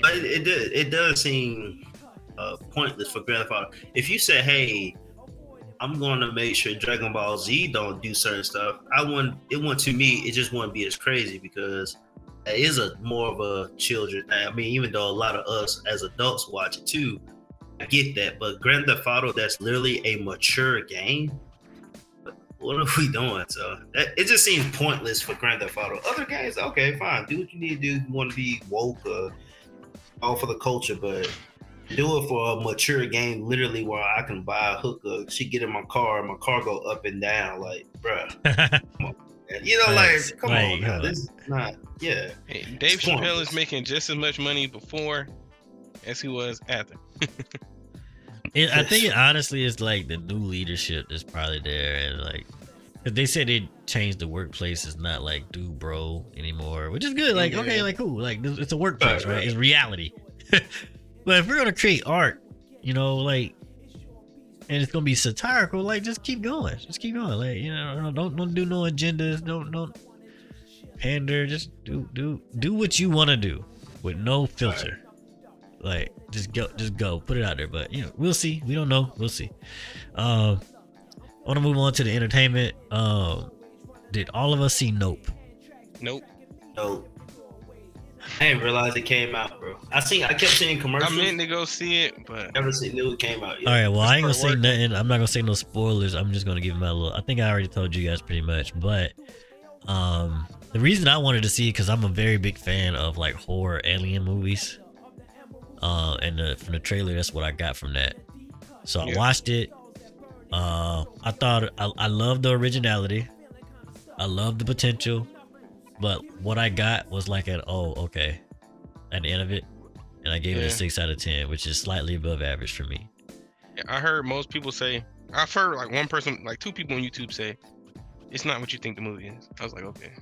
[0.01, 1.85] But it, it does it does seem
[2.39, 3.71] uh, pointless for Grand Theft Auto.
[3.95, 4.95] If you said, "Hey,
[5.81, 9.37] I'm going to make sure Dragon Ball Z don't do certain stuff," I wouldn't.
[9.51, 10.23] It wouldn't to me.
[10.27, 11.97] It just wouldn't be as crazy because
[12.47, 14.25] it is a more of a children.
[14.31, 17.21] I mean, even though a lot of us as adults watch it too,
[17.81, 18.39] I get that.
[18.39, 21.33] But Grand Theft Auto, that's literally a mature game.
[22.59, 23.45] What are we doing?
[23.49, 26.01] So that, it just seems pointless for Grand Theft Auto.
[26.09, 27.27] Other games, okay, fine.
[27.27, 27.89] Do what you need to do.
[27.95, 29.35] You want to be woke or
[30.23, 31.31] all for the culture, but
[31.95, 35.25] do it for a mature game, literally where I can buy a hooker.
[35.31, 37.61] She get in my car, my car go up and down.
[37.61, 38.83] Like, bruh,
[39.63, 40.31] you know, Facts.
[40.33, 41.01] like, come Like, on, now.
[41.03, 42.31] this is not, yeah.
[42.47, 43.49] Hey, Dave It's Chappelle pointless.
[43.51, 45.29] is making just as much money before
[46.07, 46.95] as he was after.
[48.55, 52.47] It, I think it honestly is like the new leadership that's probably there, and like,
[53.05, 54.85] cause they said they changed the workplace.
[54.85, 57.37] It's not like do bro anymore, which is good.
[57.37, 57.61] Like, Yeah.
[57.61, 57.85] okay, mm-hmm.
[57.85, 58.21] like cool.
[58.21, 59.37] Like it's a workplace, Right, right?
[59.39, 59.47] right.
[59.47, 60.13] It's reality.
[60.51, 62.43] but if we're gonna create art,
[62.83, 63.55] you know, like,
[64.69, 67.39] and it's gonna be satirical, like just keep going, just keep going.
[67.39, 69.97] Like, you know, don't don't do no agendas, don't don't
[70.99, 71.47] pander.
[71.47, 73.65] Just do do do what you want to do
[74.03, 75.01] with no filter.
[75.87, 77.69] Like just go, just go, put it out there.
[77.69, 78.61] But you know, we'll see.
[78.67, 79.13] We don't know.
[79.17, 79.51] We'll see.
[80.17, 80.61] Um,
[81.21, 82.75] I want to move on to the entertainment.
[82.91, 83.53] Um,
[84.11, 85.29] did all of us see Nope?
[86.01, 86.25] Nope.
[86.77, 87.09] Nope.
[88.41, 89.79] I didn't realize it came out, bro.
[89.93, 91.13] I seen, I kept seeing commercials.
[91.13, 91.37] I commercials.
[91.37, 93.69] meant to go see it, but Never seen knew it came out yet.
[93.69, 93.89] All right.
[93.89, 94.93] Well, I ain't gonna This say part nothing.
[94.93, 96.15] I'm not gonna say no spoilers.
[96.15, 97.17] I'm just gonna give him a little.
[97.17, 98.79] I think I already told you guys pretty much.
[98.79, 99.13] But
[99.87, 103.17] um, the reason I wanted to see it because I'm a very big fan of
[103.17, 104.81] like horror alien movies.
[105.83, 108.17] Uh, and the, from the trailer, that's what I got from that.
[108.85, 109.17] So I Yeah.
[109.17, 109.71] watched it.
[110.53, 113.27] Uh, I thought I, I love the originality.
[114.19, 115.27] I love the potential,
[116.01, 118.41] but what I got was like an oh okay,
[119.13, 119.65] at the end of it,
[120.25, 122.85] and I gave it a six out of ten, which is slightly above average for
[122.85, 123.11] me.
[123.89, 125.05] I heard most people say,
[125.35, 127.57] I've heard like one person, like two people on YouTube say,
[128.31, 129.51] it's not what you think the movie is.
[129.61, 130.13] I was like, okay.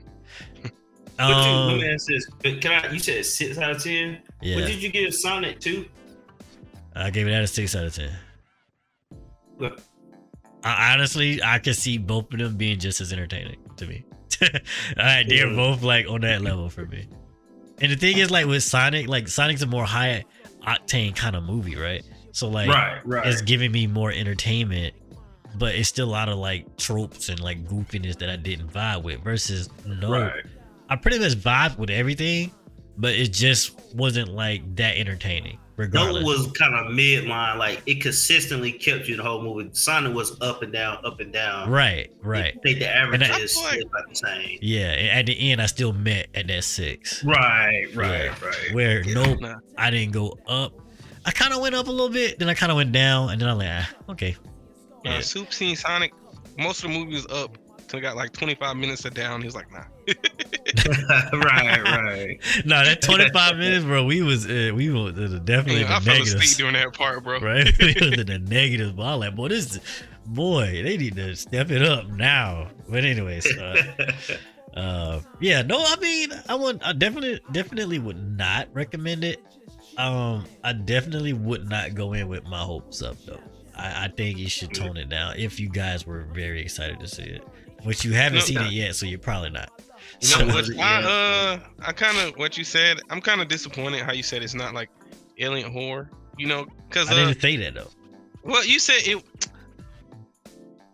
[1.19, 2.27] You, Um, let me ask this.
[2.43, 2.93] But Can I?
[2.93, 4.19] You said six out of ten.
[4.43, 4.57] Yeah.
[4.57, 5.87] What did you give Sonic two?
[6.97, 8.11] I gave it out a six out of ten.
[10.63, 14.05] I, honestly, I could see both of them being just as entertaining to me.
[14.97, 15.57] Right, they're Yeah.
[15.57, 17.07] both like on that level for me.
[17.81, 20.25] And the thing is, like with Sonic, like Sonic's a more high
[20.67, 22.03] octane kind of movie, right?
[22.33, 23.27] So like, right, right.
[23.27, 24.95] it's giving me more entertainment,
[25.57, 29.03] but it's still a lot of like tropes and like goofiness that I didn't vibe
[29.03, 29.21] with.
[29.23, 30.45] Versus no, right.
[30.89, 32.51] I pretty much vibed with everything,
[32.97, 35.59] but it just wasn't like that entertaining.
[35.77, 37.59] Nope Regardless, was kind of midline.
[37.59, 39.71] Like it consistently kept you the whole movie.
[39.73, 41.69] Sonic was up and down, up and down.
[41.69, 42.55] right, right.
[42.57, 44.59] I think the averages I- I feel like- is about the same.
[44.63, 47.25] Yeah, and at the end, I still met at that six.
[47.25, 48.35] Right, right, Yeah.
[48.47, 48.73] right.
[48.75, 49.57] Where nope, Nah.
[49.77, 50.75] I didn't go up.
[51.27, 53.41] I kind of went up a little bit, then I kind of went down, and
[53.41, 54.37] then I'm like, ah, okay.
[55.05, 55.17] Yeah.
[55.17, 56.13] Uh, Soup seen Sonic.
[56.57, 57.59] Most of the movie was up
[57.95, 59.41] till it got like 25 minutes of down.
[59.41, 59.85] He was like, nah.
[61.33, 62.39] right, right.
[62.65, 64.05] no, that 25 minutes, bro.
[64.05, 67.25] We was uh, we was uh, definitely Man, I the fell asleep negatives, that part,
[67.25, 67.41] bro.
[67.41, 67.73] right?
[67.79, 69.81] we was in the negatives, but I was like, boy, this,
[70.27, 72.69] boy, they need to step it up now.
[72.89, 74.13] But anyways, uh,
[74.75, 79.43] uh, yeah, no, I mean, I would, I definitely, definitely would not recommend it.
[79.97, 83.41] Um, I definitely would not go in with my hopes up though.
[83.77, 87.09] I, I think you should tone it down if you guys were very excited to
[87.09, 87.45] see it,
[87.85, 88.65] which you haven't No, seen no.
[88.65, 89.71] it yet, so you're probably not.
[90.21, 90.69] You So- know what?
[90.79, 93.01] I uh, I kind of what you said.
[93.11, 94.91] I'm kind of disappointed how you said it's not like
[95.39, 96.11] alien horror.
[96.37, 97.91] You know, because I uh, didn't say that though.
[98.43, 99.23] well, you said it.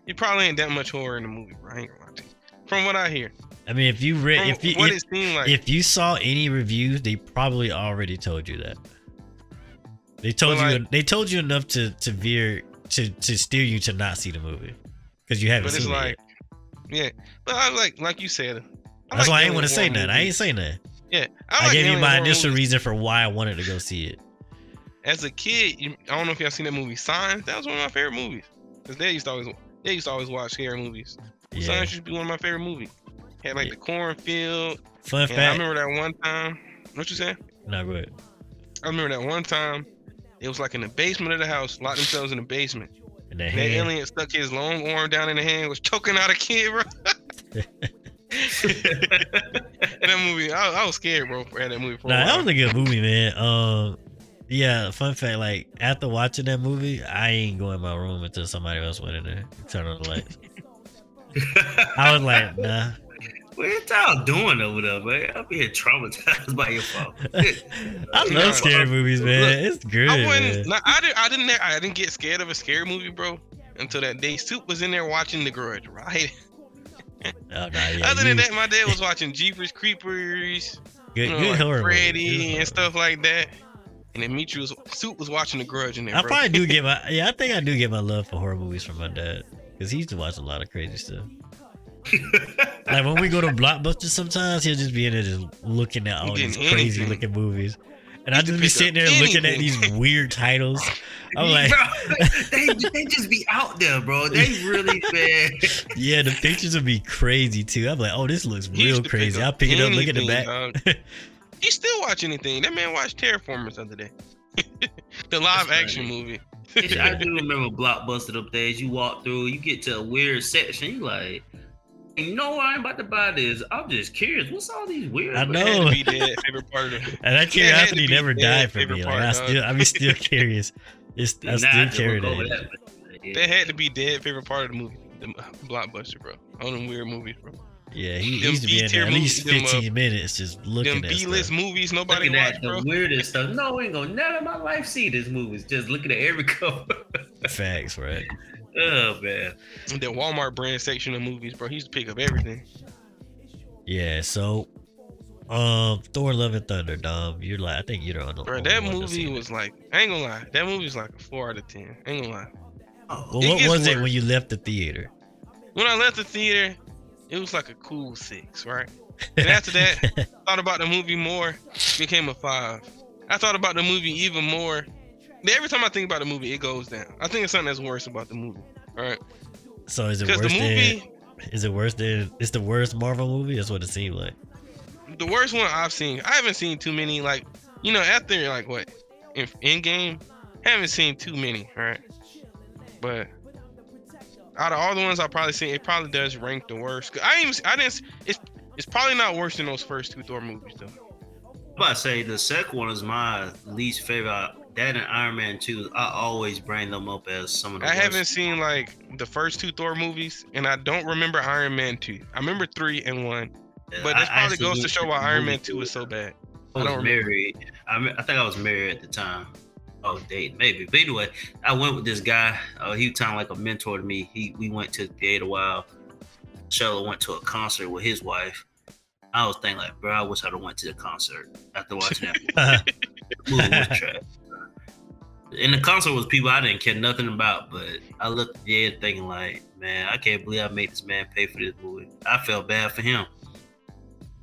[0.07, 1.72] You probably ain't that much horror in the movie, bro.
[1.72, 2.28] I ain't gonna lie to you.
[2.66, 3.32] From what I hear,
[3.68, 6.14] I mean, if you read, if you, what if, it seemed like, if you saw
[6.16, 8.76] any reviews, they probably already told you that.
[10.18, 10.78] They told But, you.
[10.80, 14.30] like- they told you enough to to veer to to steer you to not see
[14.30, 14.74] the movie
[15.24, 15.97] because you haven't but it's seen it.
[15.97, 16.29] like, yet.
[16.91, 17.11] Yeah.
[17.45, 18.59] But I like, like you said.
[19.12, 20.11] I That's like why I ain't want to say nothing.
[20.11, 20.78] I ain't saying that.
[21.11, 22.61] Yeah, I, like gave you my initial movies.
[22.61, 24.20] reason for why I wanted to go see it.
[25.05, 27.45] As a kid, you, I don't know if y'all seen that movie Signs.
[27.47, 28.45] That was one of my favorite movies.
[28.86, 29.49] Cause they used to always,
[29.82, 31.18] they used to always watch scary movies.
[31.53, 31.66] Yeah.
[31.66, 32.91] Signs used to be one of my favorite movies.
[33.43, 33.70] Had like Yeah.
[33.70, 34.80] the cornfield.
[35.03, 36.59] Fun And I remember that one time.
[36.95, 37.38] What you saying?
[37.66, 38.12] No, go ahead.
[38.84, 39.86] I remember that one time.
[40.41, 42.91] It was like in the basement of the house, locked themselves in the basement.
[43.30, 43.72] And the That hand.
[43.72, 46.82] alien stuck his long arm down in the hand, was choking out a kid, bro.
[48.30, 51.96] that movie, I, I was scared, bro, for that movie.
[51.96, 53.36] For a Nah, that was a good movie, man.
[53.36, 53.96] Um,
[54.48, 54.90] yeah.
[54.90, 58.80] Fun fact, like after watching that movie, I ain't go in my room until somebody
[58.80, 60.38] else went in there, turn on the lights.
[61.96, 62.92] I was like, nah.
[63.68, 65.30] What y'all doing over there, man?
[65.36, 67.14] I'm here traumatized by your fault.
[68.14, 69.64] I love scary movies, man.
[69.64, 70.08] It's good.
[70.08, 70.66] I wasn't.
[70.68, 71.18] Nah, I didn't.
[71.18, 71.50] I didn't.
[71.64, 73.38] I didn't get scared of a scary movie, bro,
[73.78, 74.36] until that day.
[74.36, 76.32] Soup was in there watching The Grudge, right?
[77.24, 80.80] Oh, nah, yeah, Other you- than that, my dad was watching Jeepers Creepers,
[81.14, 83.48] good, you know, good like horror good Freddy horror and stuff like that.
[84.14, 86.28] And then Mitri was Soup was watching The Grudge in there, I bro.
[86.28, 87.28] probably do get my yeah.
[87.28, 89.98] I think I do get my love for horror movies from my dad because he
[89.98, 91.24] used to watch a lot of crazy stuff.
[92.86, 96.20] Like when we go to Blockbuster, sometimes he'll just be in there just looking at
[96.22, 97.09] all these crazy anything.
[97.09, 97.78] looking movies,
[98.26, 100.82] and I can just be sitting up there looking at these weird titles.
[101.36, 102.16] I'm like, Bro,
[102.51, 104.28] they, they just be out there, bro.
[104.28, 105.51] They really bad.
[105.96, 107.88] yeah, the pictures would be crazy too.
[107.88, 109.40] I'm like, oh, this looks real used to pick crazy.
[109.40, 110.46] I'll pick it up, look at the back.
[110.46, 110.74] dog.
[111.61, 112.62] He still watch anything.
[112.62, 114.11] That man watched Terra Formars the other day.
[115.28, 116.22] the live That's action funny.
[116.22, 116.40] movie.
[116.98, 118.80] I do remember Blockbuster up days.
[118.80, 120.94] You walk through, you get to a weird section.
[120.94, 121.44] You like,
[122.20, 123.62] you know, I ain't about to buy this.
[123.70, 124.50] I'm just curious.
[124.50, 125.36] What's all these weird?
[125.36, 125.86] I know.
[125.88, 128.78] had to favorite part of the And that That had to curiosity never died for
[128.80, 129.02] me.
[129.02, 129.34] part, Like I dog.
[129.48, 130.72] still, I be still curious.
[131.16, 132.68] It's, I still just carry that.
[133.22, 133.34] that.
[133.34, 134.96] That had to be dead favorite part of the movie.
[135.20, 135.26] The
[135.66, 136.32] blockbuster, bro.
[136.62, 137.52] All them weird movies, bro.
[137.92, 140.36] Yeah, he Them used to be in there at least movies, them, uh, 15 minutes
[140.36, 141.58] just looking Them at B-list stuff.
[141.58, 142.80] movies nobody Looking watch, at bro.
[142.80, 143.50] the weirdest stuff.
[143.50, 145.64] No, ain't gonna never in my life see this movies.
[145.64, 146.86] Just looking at every cover.
[147.48, 148.24] Facts, right?
[148.78, 149.54] Oh man.
[149.88, 151.68] The Walmart brand section of movies, bro.
[151.68, 152.62] He used to pick up everything.
[153.86, 154.68] Yeah, so
[155.48, 157.42] um Thor Love and Thunder, Dom.
[157.42, 159.32] You're like I think you're on the Bro, that movie see it.
[159.32, 160.44] was like, I ain't gonna lie.
[160.52, 161.96] That movie was like a four out of ten.
[162.06, 162.46] Ain't gonna lie.
[163.08, 165.10] Oh, Well, it what gets was it when you left the theater?
[165.72, 166.76] When I left the theater,
[167.28, 168.88] it was like a cool six, right?
[169.36, 171.56] And after that, thought about the movie more,
[171.98, 172.80] became a five.
[173.28, 174.86] I thought about the movie even more.
[175.49, 177.07] Every time I think about the movie, it goes down.
[177.20, 178.61] I think it's something that's worse about the movie.
[178.99, 179.18] All right,
[179.86, 180.99] so is it worse the movie,
[181.38, 183.57] than is it worse than it's the worst Marvel movie?
[183.57, 184.34] That's what it seemed like.
[185.18, 186.20] the worst one I've seen.
[186.24, 187.20] I haven't seen too many.
[187.20, 187.45] Like,
[187.82, 188.91] you know, after like what,
[189.34, 190.18] in, in game,
[190.62, 191.70] haven't seen too many.
[191.76, 192.01] All right,
[193.01, 193.28] but
[194.57, 197.16] out of all the ones I probably seen, it probably does rank the worst.
[197.22, 198.03] I ain't even, I didn't.
[198.26, 198.41] It's
[198.76, 200.86] it's probably not worse than those first two Thor movies though.
[200.86, 204.53] I'm about to say the second one is my least favorite.
[204.76, 207.90] That and Iron Man 2, I always bring them up as some of the I
[207.90, 208.02] worst.
[208.02, 212.20] haven't seen like the first two Thor movies, and I don't remember Iron Man two.
[212.34, 213.50] I remember three and one,
[214.02, 216.34] but I that probably goes to show why Iron Man two is so bad.
[216.74, 217.24] I I was don't remember.
[217.24, 217.56] married.
[217.88, 219.48] I, I think I was married at the time.
[220.04, 220.86] Oh, date maybe.
[220.86, 221.28] But anyway,
[221.64, 222.58] I went with this guy.
[222.78, 224.30] Uh, he was kind of like a mentor to me.
[224.32, 225.84] He we went to the theater a while.
[226.70, 228.64] Shella went to a concert with his wife.
[229.34, 232.28] I was thinking like, bro, I wish I'd have went to the concert after watching
[232.54, 232.86] that
[233.48, 233.62] movie.
[233.62, 234.14] movie was trash.
[235.59, 237.86] And the concert was people I didn't care nothing about, but
[238.20, 241.26] I looked at the end thinking like, man, I can't believe I made this man
[241.34, 242.09] pay for this movie.
[242.26, 243.26] I felt bad for him.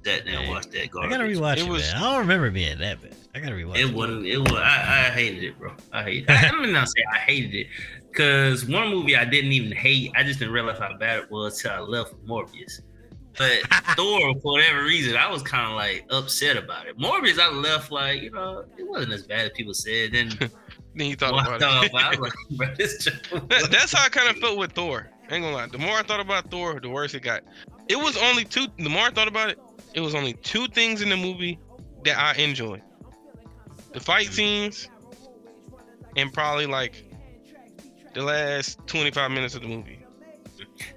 [0.03, 1.97] That there watch Man, watched that I gotta rewatch It it, was- man.
[2.03, 3.15] I don't remember being that bad.
[3.35, 3.93] I gotta rewatch It it.
[3.93, 4.25] wasn't.
[4.25, 4.53] It was.
[4.53, 5.73] I, I hated it, bro.
[5.91, 6.23] I hate.
[6.23, 6.29] It.
[6.31, 7.67] I, I mean, not say I hated it,
[8.09, 10.11] because one movie I didn't even hate.
[10.15, 12.81] I just didn't realize how bad it was till I left with Morbius.
[13.37, 13.59] But
[13.95, 16.97] Thor, for whatever reason, I was kind of like upset about it.
[16.97, 20.13] Morbius, I left like you know, it wasn't as bad as people said.
[20.13, 20.31] Then
[20.97, 21.91] Then you thought I about it.
[21.91, 23.13] about it, like, bro, this joke-
[23.49, 25.09] That- that's how I kind of felt with Thor.
[25.29, 25.67] Ain't gonna lie.
[25.67, 27.43] The more I thought about Thor, the worse it got.
[27.89, 28.67] It was only two.
[28.77, 29.59] The more I thought about it,
[29.93, 31.59] it was only two things in the movie
[32.05, 32.81] that I enjoyed:
[33.93, 34.31] the fight mm.
[34.33, 34.89] scenes,
[36.15, 37.03] and probably like
[38.13, 39.99] the last 25 minutes of the movie.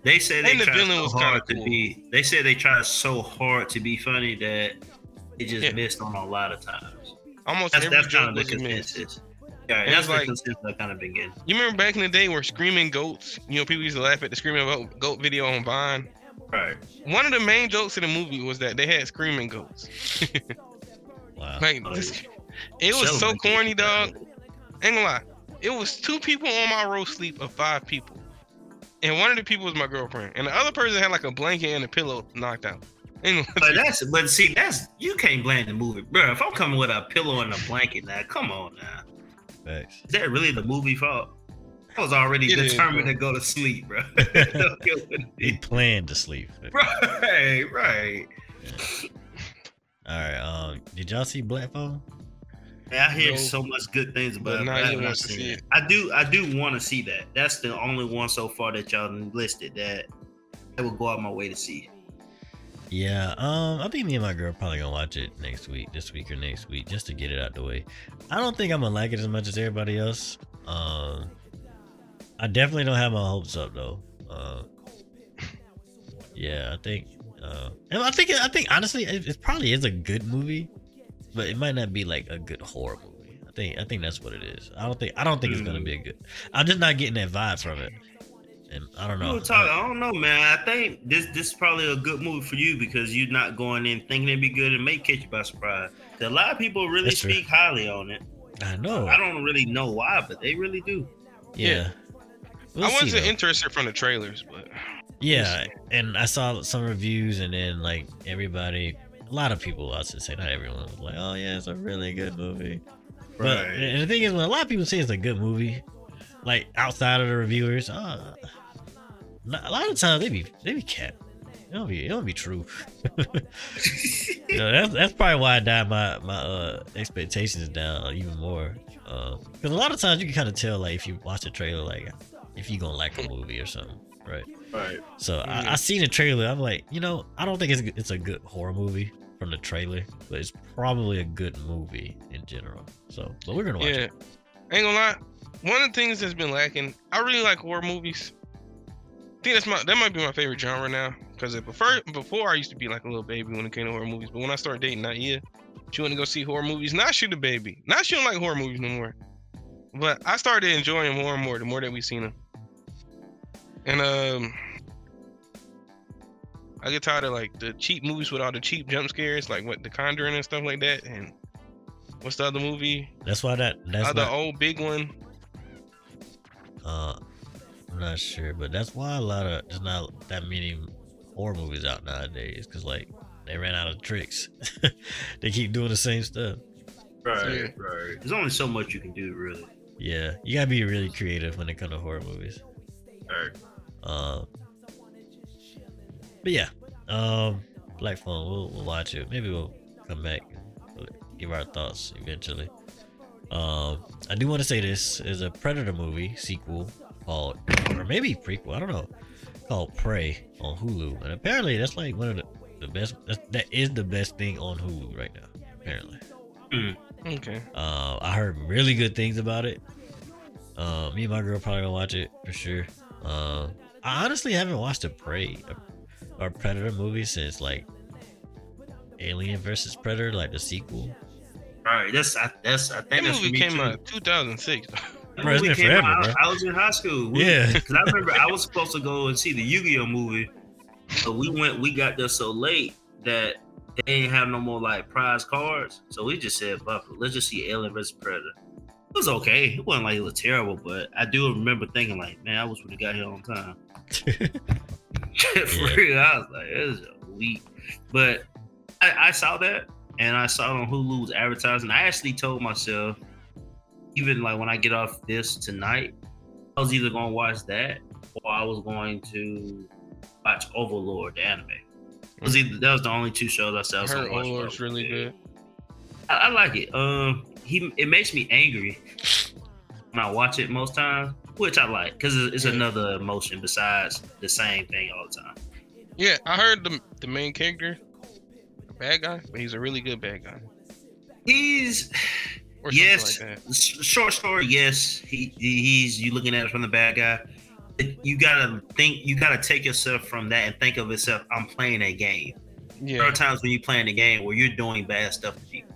[0.04, 2.04] They said they the tried so hard to be.
[2.12, 4.72] They said they tried so hard to be funny that
[5.38, 5.72] it just Yeah.
[5.72, 7.14] missed on a lot of times.
[7.46, 8.92] Almost That's every that's joke was a miss.
[8.92, 9.20] consensus.
[9.70, 10.28] Yeah, that's like-
[10.64, 11.02] I kind of.
[11.02, 13.38] You remember back in the day where screaming goats?
[13.48, 16.08] You know, people used to laugh at the screaming goat, goat video on Vine.
[16.52, 16.76] Right.
[17.04, 19.88] One of the main jokes in the movie was that they had screaming goats.
[21.36, 21.58] Wow.
[21.62, 22.22] Like Oh, this,
[22.80, 24.08] it was so corny, dog.
[24.82, 25.22] Ain't gonna lie.
[25.62, 28.16] It was two people on my row sleep of five people.
[29.02, 30.32] And one of the people was my girlfriend.
[30.36, 32.82] And the other person had like a blanket and a pillow knocked out.
[33.22, 36.32] Gonna But that's but see that's you can't blame the movie, bro.
[36.32, 39.02] If I'm coming with a pillow and a blanket now, come on now.
[39.64, 39.96] Facts.
[40.04, 41.30] Is that really the movie fault?
[41.96, 43.12] I was already It is, determined bro.
[43.12, 44.00] to go to sleep, bro.
[45.38, 46.50] He planned to sleep.
[46.72, 48.26] right, right.
[50.06, 50.38] All right.
[50.38, 52.00] Um, did y'all see Black Phone?
[52.90, 54.64] Man, I hear No, so much good things about it.
[54.64, 55.58] now I haven't seen it.
[55.58, 55.62] it.
[55.72, 57.24] I do I do want to see that.
[57.34, 60.06] That's the only one so far that y'all listed that
[60.78, 61.88] I would go out my way to see.
[62.90, 63.34] Yeah.
[63.38, 66.30] Um, I think me and my girl probably gonna watch it next week, this week
[66.30, 67.84] or next week, just to get it out the way.
[68.30, 70.38] I don't think I'm gonna like it as much as everybody else.
[70.66, 71.30] Um,
[72.38, 74.00] I definitely don't have my hopes up though.
[74.28, 74.62] Uh,
[76.34, 77.06] yeah, I think.
[77.40, 80.68] Uh, and I think I think honestly, it, it probably is a good movie,
[81.34, 83.38] but it might not be like a good horror movie.
[83.48, 84.70] I think I think that's what it is.
[84.76, 86.18] I don't think I don't think it's gonna be a good.
[86.52, 87.92] I'm just not getting that vibe from it,
[88.70, 89.34] and I don't know.
[89.34, 90.58] were talking, I don't know, man.
[90.58, 93.86] I think this this is probably a good movie for you because you're not going
[93.86, 95.90] in thinking it'd be good and may catch you by surprise.
[96.20, 97.32] A lot of people really That's true.
[97.32, 98.22] speak highly on it.
[98.62, 99.06] I know.
[99.08, 101.08] I don't really know why, but they really do.
[101.54, 101.90] Yeah.
[102.74, 104.68] We'll I wasn't interested from the trailers, but
[105.20, 108.96] Yeah, and I saw some reviews, and then like everybody,
[109.28, 111.74] a lot of people, I should say, not everyone, was like, "Oh yeah, it's a
[111.74, 112.80] really good movie."
[113.36, 115.82] But and the thing is, when a lot of people say it's a good movie,
[116.44, 118.38] like outside of the reviewers, uh, not-
[119.46, 121.14] a lot of times they be they be cap.
[121.70, 122.66] It don't be it don't be true.
[123.16, 128.76] you know, that's that's probably why I died my my uh, expectations down even more.
[129.04, 131.50] Because a lot of times you can kind of tell like if you watch the
[131.50, 132.08] trailer, like
[132.56, 134.44] if you gonna like a movie or something, right?
[134.72, 135.00] right.
[135.16, 135.38] So.
[135.40, 136.46] I, I seen the trailer.
[136.46, 139.56] I'm like, you know, I don't think it's it's a good horror movie from the
[139.56, 142.84] trailer, but it's probably a good movie in general.
[143.08, 143.94] So, but we're gonna watch yeah.
[143.94, 144.12] it.
[144.70, 145.16] Ain't gonna lie.
[145.62, 148.32] One of the things that's been lacking, I really like horror movies.
[149.40, 151.14] I think that's my that might be my favorite genre now.
[151.38, 153.86] Cause it before before I used to be like a little baby when it came
[153.86, 154.28] to horror movies.
[154.30, 155.40] But when I started dating that year,
[155.92, 156.92] she wanted to go see horror movies.
[156.92, 157.82] Now she the baby.
[157.86, 159.14] Now she don't like horror movies no more.
[159.94, 162.34] But I started enjoying them more and more the more that we seen them.
[163.86, 164.52] And um
[166.82, 169.64] I get tired of like the cheap movies with all the cheap jump scares, like
[169.64, 171.04] what the Conjuring and stuff like that.
[171.04, 171.32] And
[172.20, 173.10] what's the other movie?
[173.24, 175.10] That's why that that's Uh, the old big one.
[176.84, 177.18] uh,
[178.00, 180.78] not sure, but that's why a lot of there's not that many
[181.34, 183.08] horror movies out nowadays because like
[183.46, 184.48] they ran out of tricks.
[185.40, 186.56] they keep doing the same stuff.
[187.24, 187.60] Right, Yeah.
[187.76, 188.16] right.
[188.18, 189.66] There's only so much you can do, really.
[189.98, 192.62] Yeah, you gotta be really creative when it comes to horror movies.
[193.28, 193.56] Right.
[194.02, 194.46] Um,
[196.42, 196.68] but yeah,
[197.08, 197.60] um,
[197.98, 199.28] Black Phone, we'll, we'll watch it.
[199.30, 199.74] Maybe we'll
[200.08, 200.40] come back,
[200.96, 202.68] and give our thoughts eventually.
[203.50, 206.88] Um, I do want to say this is a Predator movie sequel
[207.30, 207.58] called,
[207.96, 209.08] or maybe prequel, I don't know,
[209.68, 212.42] called Prey on Hulu, and apparently that's like one of the,
[212.80, 213.14] the best.
[213.24, 215.46] That's, that is the best thing on Hulu right now.
[215.80, 216.18] Apparently,
[217.26, 217.62] Okay.
[217.74, 219.80] uh, I heard really good things about it.
[220.76, 222.86] Uh, me and my girl probably gonna watch it for sure.
[223.24, 223.68] Uh,
[224.02, 225.56] I honestly haven't watched a Prey
[226.40, 227.86] or Predator movie since like
[229.20, 231.14] Alien versus Predator, like the sequel.
[231.86, 233.82] All right, That's I, that's I think that's for movie came too.
[233.82, 234.88] out 2006.
[235.36, 236.32] That Bro, it's movie came forever, out- bro.
[236.42, 237.30] I was in high school.
[237.30, 237.72] We- Yeah.
[237.72, 240.50] Cause I remember I was supposed to go and see the Yu-Gi-Oh movie,
[241.24, 241.80] but we went.
[241.80, 243.56] We got there so late that
[243.96, 246.02] they didn't have no more like prize cards.
[246.10, 248.52] So we just said, "Fuck it, let's just see Alien vs Predator."
[248.86, 249.74] It was okay.
[249.74, 252.78] It wasn't like it was terrible, but I do remember thinking like, "Man, I wish
[252.88, 253.76] we got here on time."
[254.14, 254.30] For
[255.66, 255.94] Yeah.
[255.94, 257.62] real, I was like, "This is a week,"
[258.12, 258.44] but
[259.00, 259.86] I, I saw that,
[260.18, 261.90] and I saw it on Hulu's advertising.
[261.90, 263.16] I actually told myself,
[264.16, 266.14] even like when I get off this tonight,
[266.76, 267.98] I was either gonna watch that
[268.42, 269.88] or I was going to
[270.44, 271.68] watch Overlord, the anime.
[272.36, 273.98] It was either, that was the only two shows I saw.
[273.98, 274.46] I was Her gonna watch.
[274.46, 275.34] Overlord's really good.
[276.28, 276.94] I, I like it.
[276.94, 278.98] Um, he it makes me angry
[280.12, 282.72] when I watch it most times, which I like because it's, it's Yeah.
[282.72, 285.54] another emotion besides the same thing all the time.
[286.16, 287.98] Yeah, I heard the the main character,
[288.98, 290.60] bad guy, but he's a really good bad guy.
[291.44, 292.10] He's
[292.90, 293.74] yes, something like that.
[293.74, 294.66] short story.
[294.66, 297.40] Yes, he, he he's you looking at it from the bad guy.
[298.22, 299.26] You gotta think.
[299.26, 301.42] You gotta take yourself from that and think of yourself.
[301.52, 302.54] I'm playing a game.
[303.02, 303.18] Yeah.
[303.18, 305.94] There are times when you're playing a game where you're doing bad stuff to people.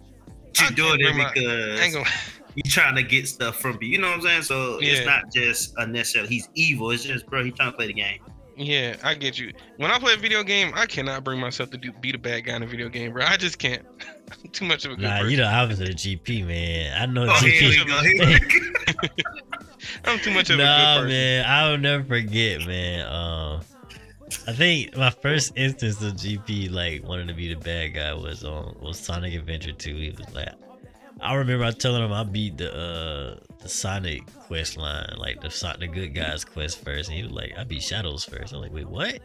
[0.61, 2.09] I You're doing it bring my- I because
[2.55, 3.89] you're trying to get stuff from people.
[3.89, 4.43] You know what I'm saying?
[4.43, 4.93] So Yeah.
[4.95, 6.91] it's not just a necessarily he's evil.
[6.91, 8.20] It's just bro, he's trying to play the game.
[8.57, 9.53] Yeah, I get you.
[9.79, 12.45] When I play a video game, I cannot bring myself to do be the bad
[12.45, 13.25] guy in a video game, bro.
[13.25, 13.83] I just can't.
[14.31, 15.31] I'm too much of a good Nah, person.
[15.31, 17.01] you the opposite of GP, man.
[17.01, 17.87] I know Oh, GP.
[17.87, 17.99] go.
[18.01, 19.09] Here we go.
[20.05, 21.09] I'm too much of a Nah, good person.
[21.09, 23.07] man, I will never forget, man.
[23.07, 23.61] Um,
[24.47, 28.45] I think my first instance of GP like wanting to be the bad guy was
[28.45, 29.95] on was Sonic Adventure 2.
[29.97, 30.49] He was like,
[31.25, 35.49] I remember I telling him I beat the uh the Sonic quest line, like the
[35.79, 38.53] the good guys quest first, and he was like, I beat Shadows first.
[38.53, 39.20] I'm like, wait, what?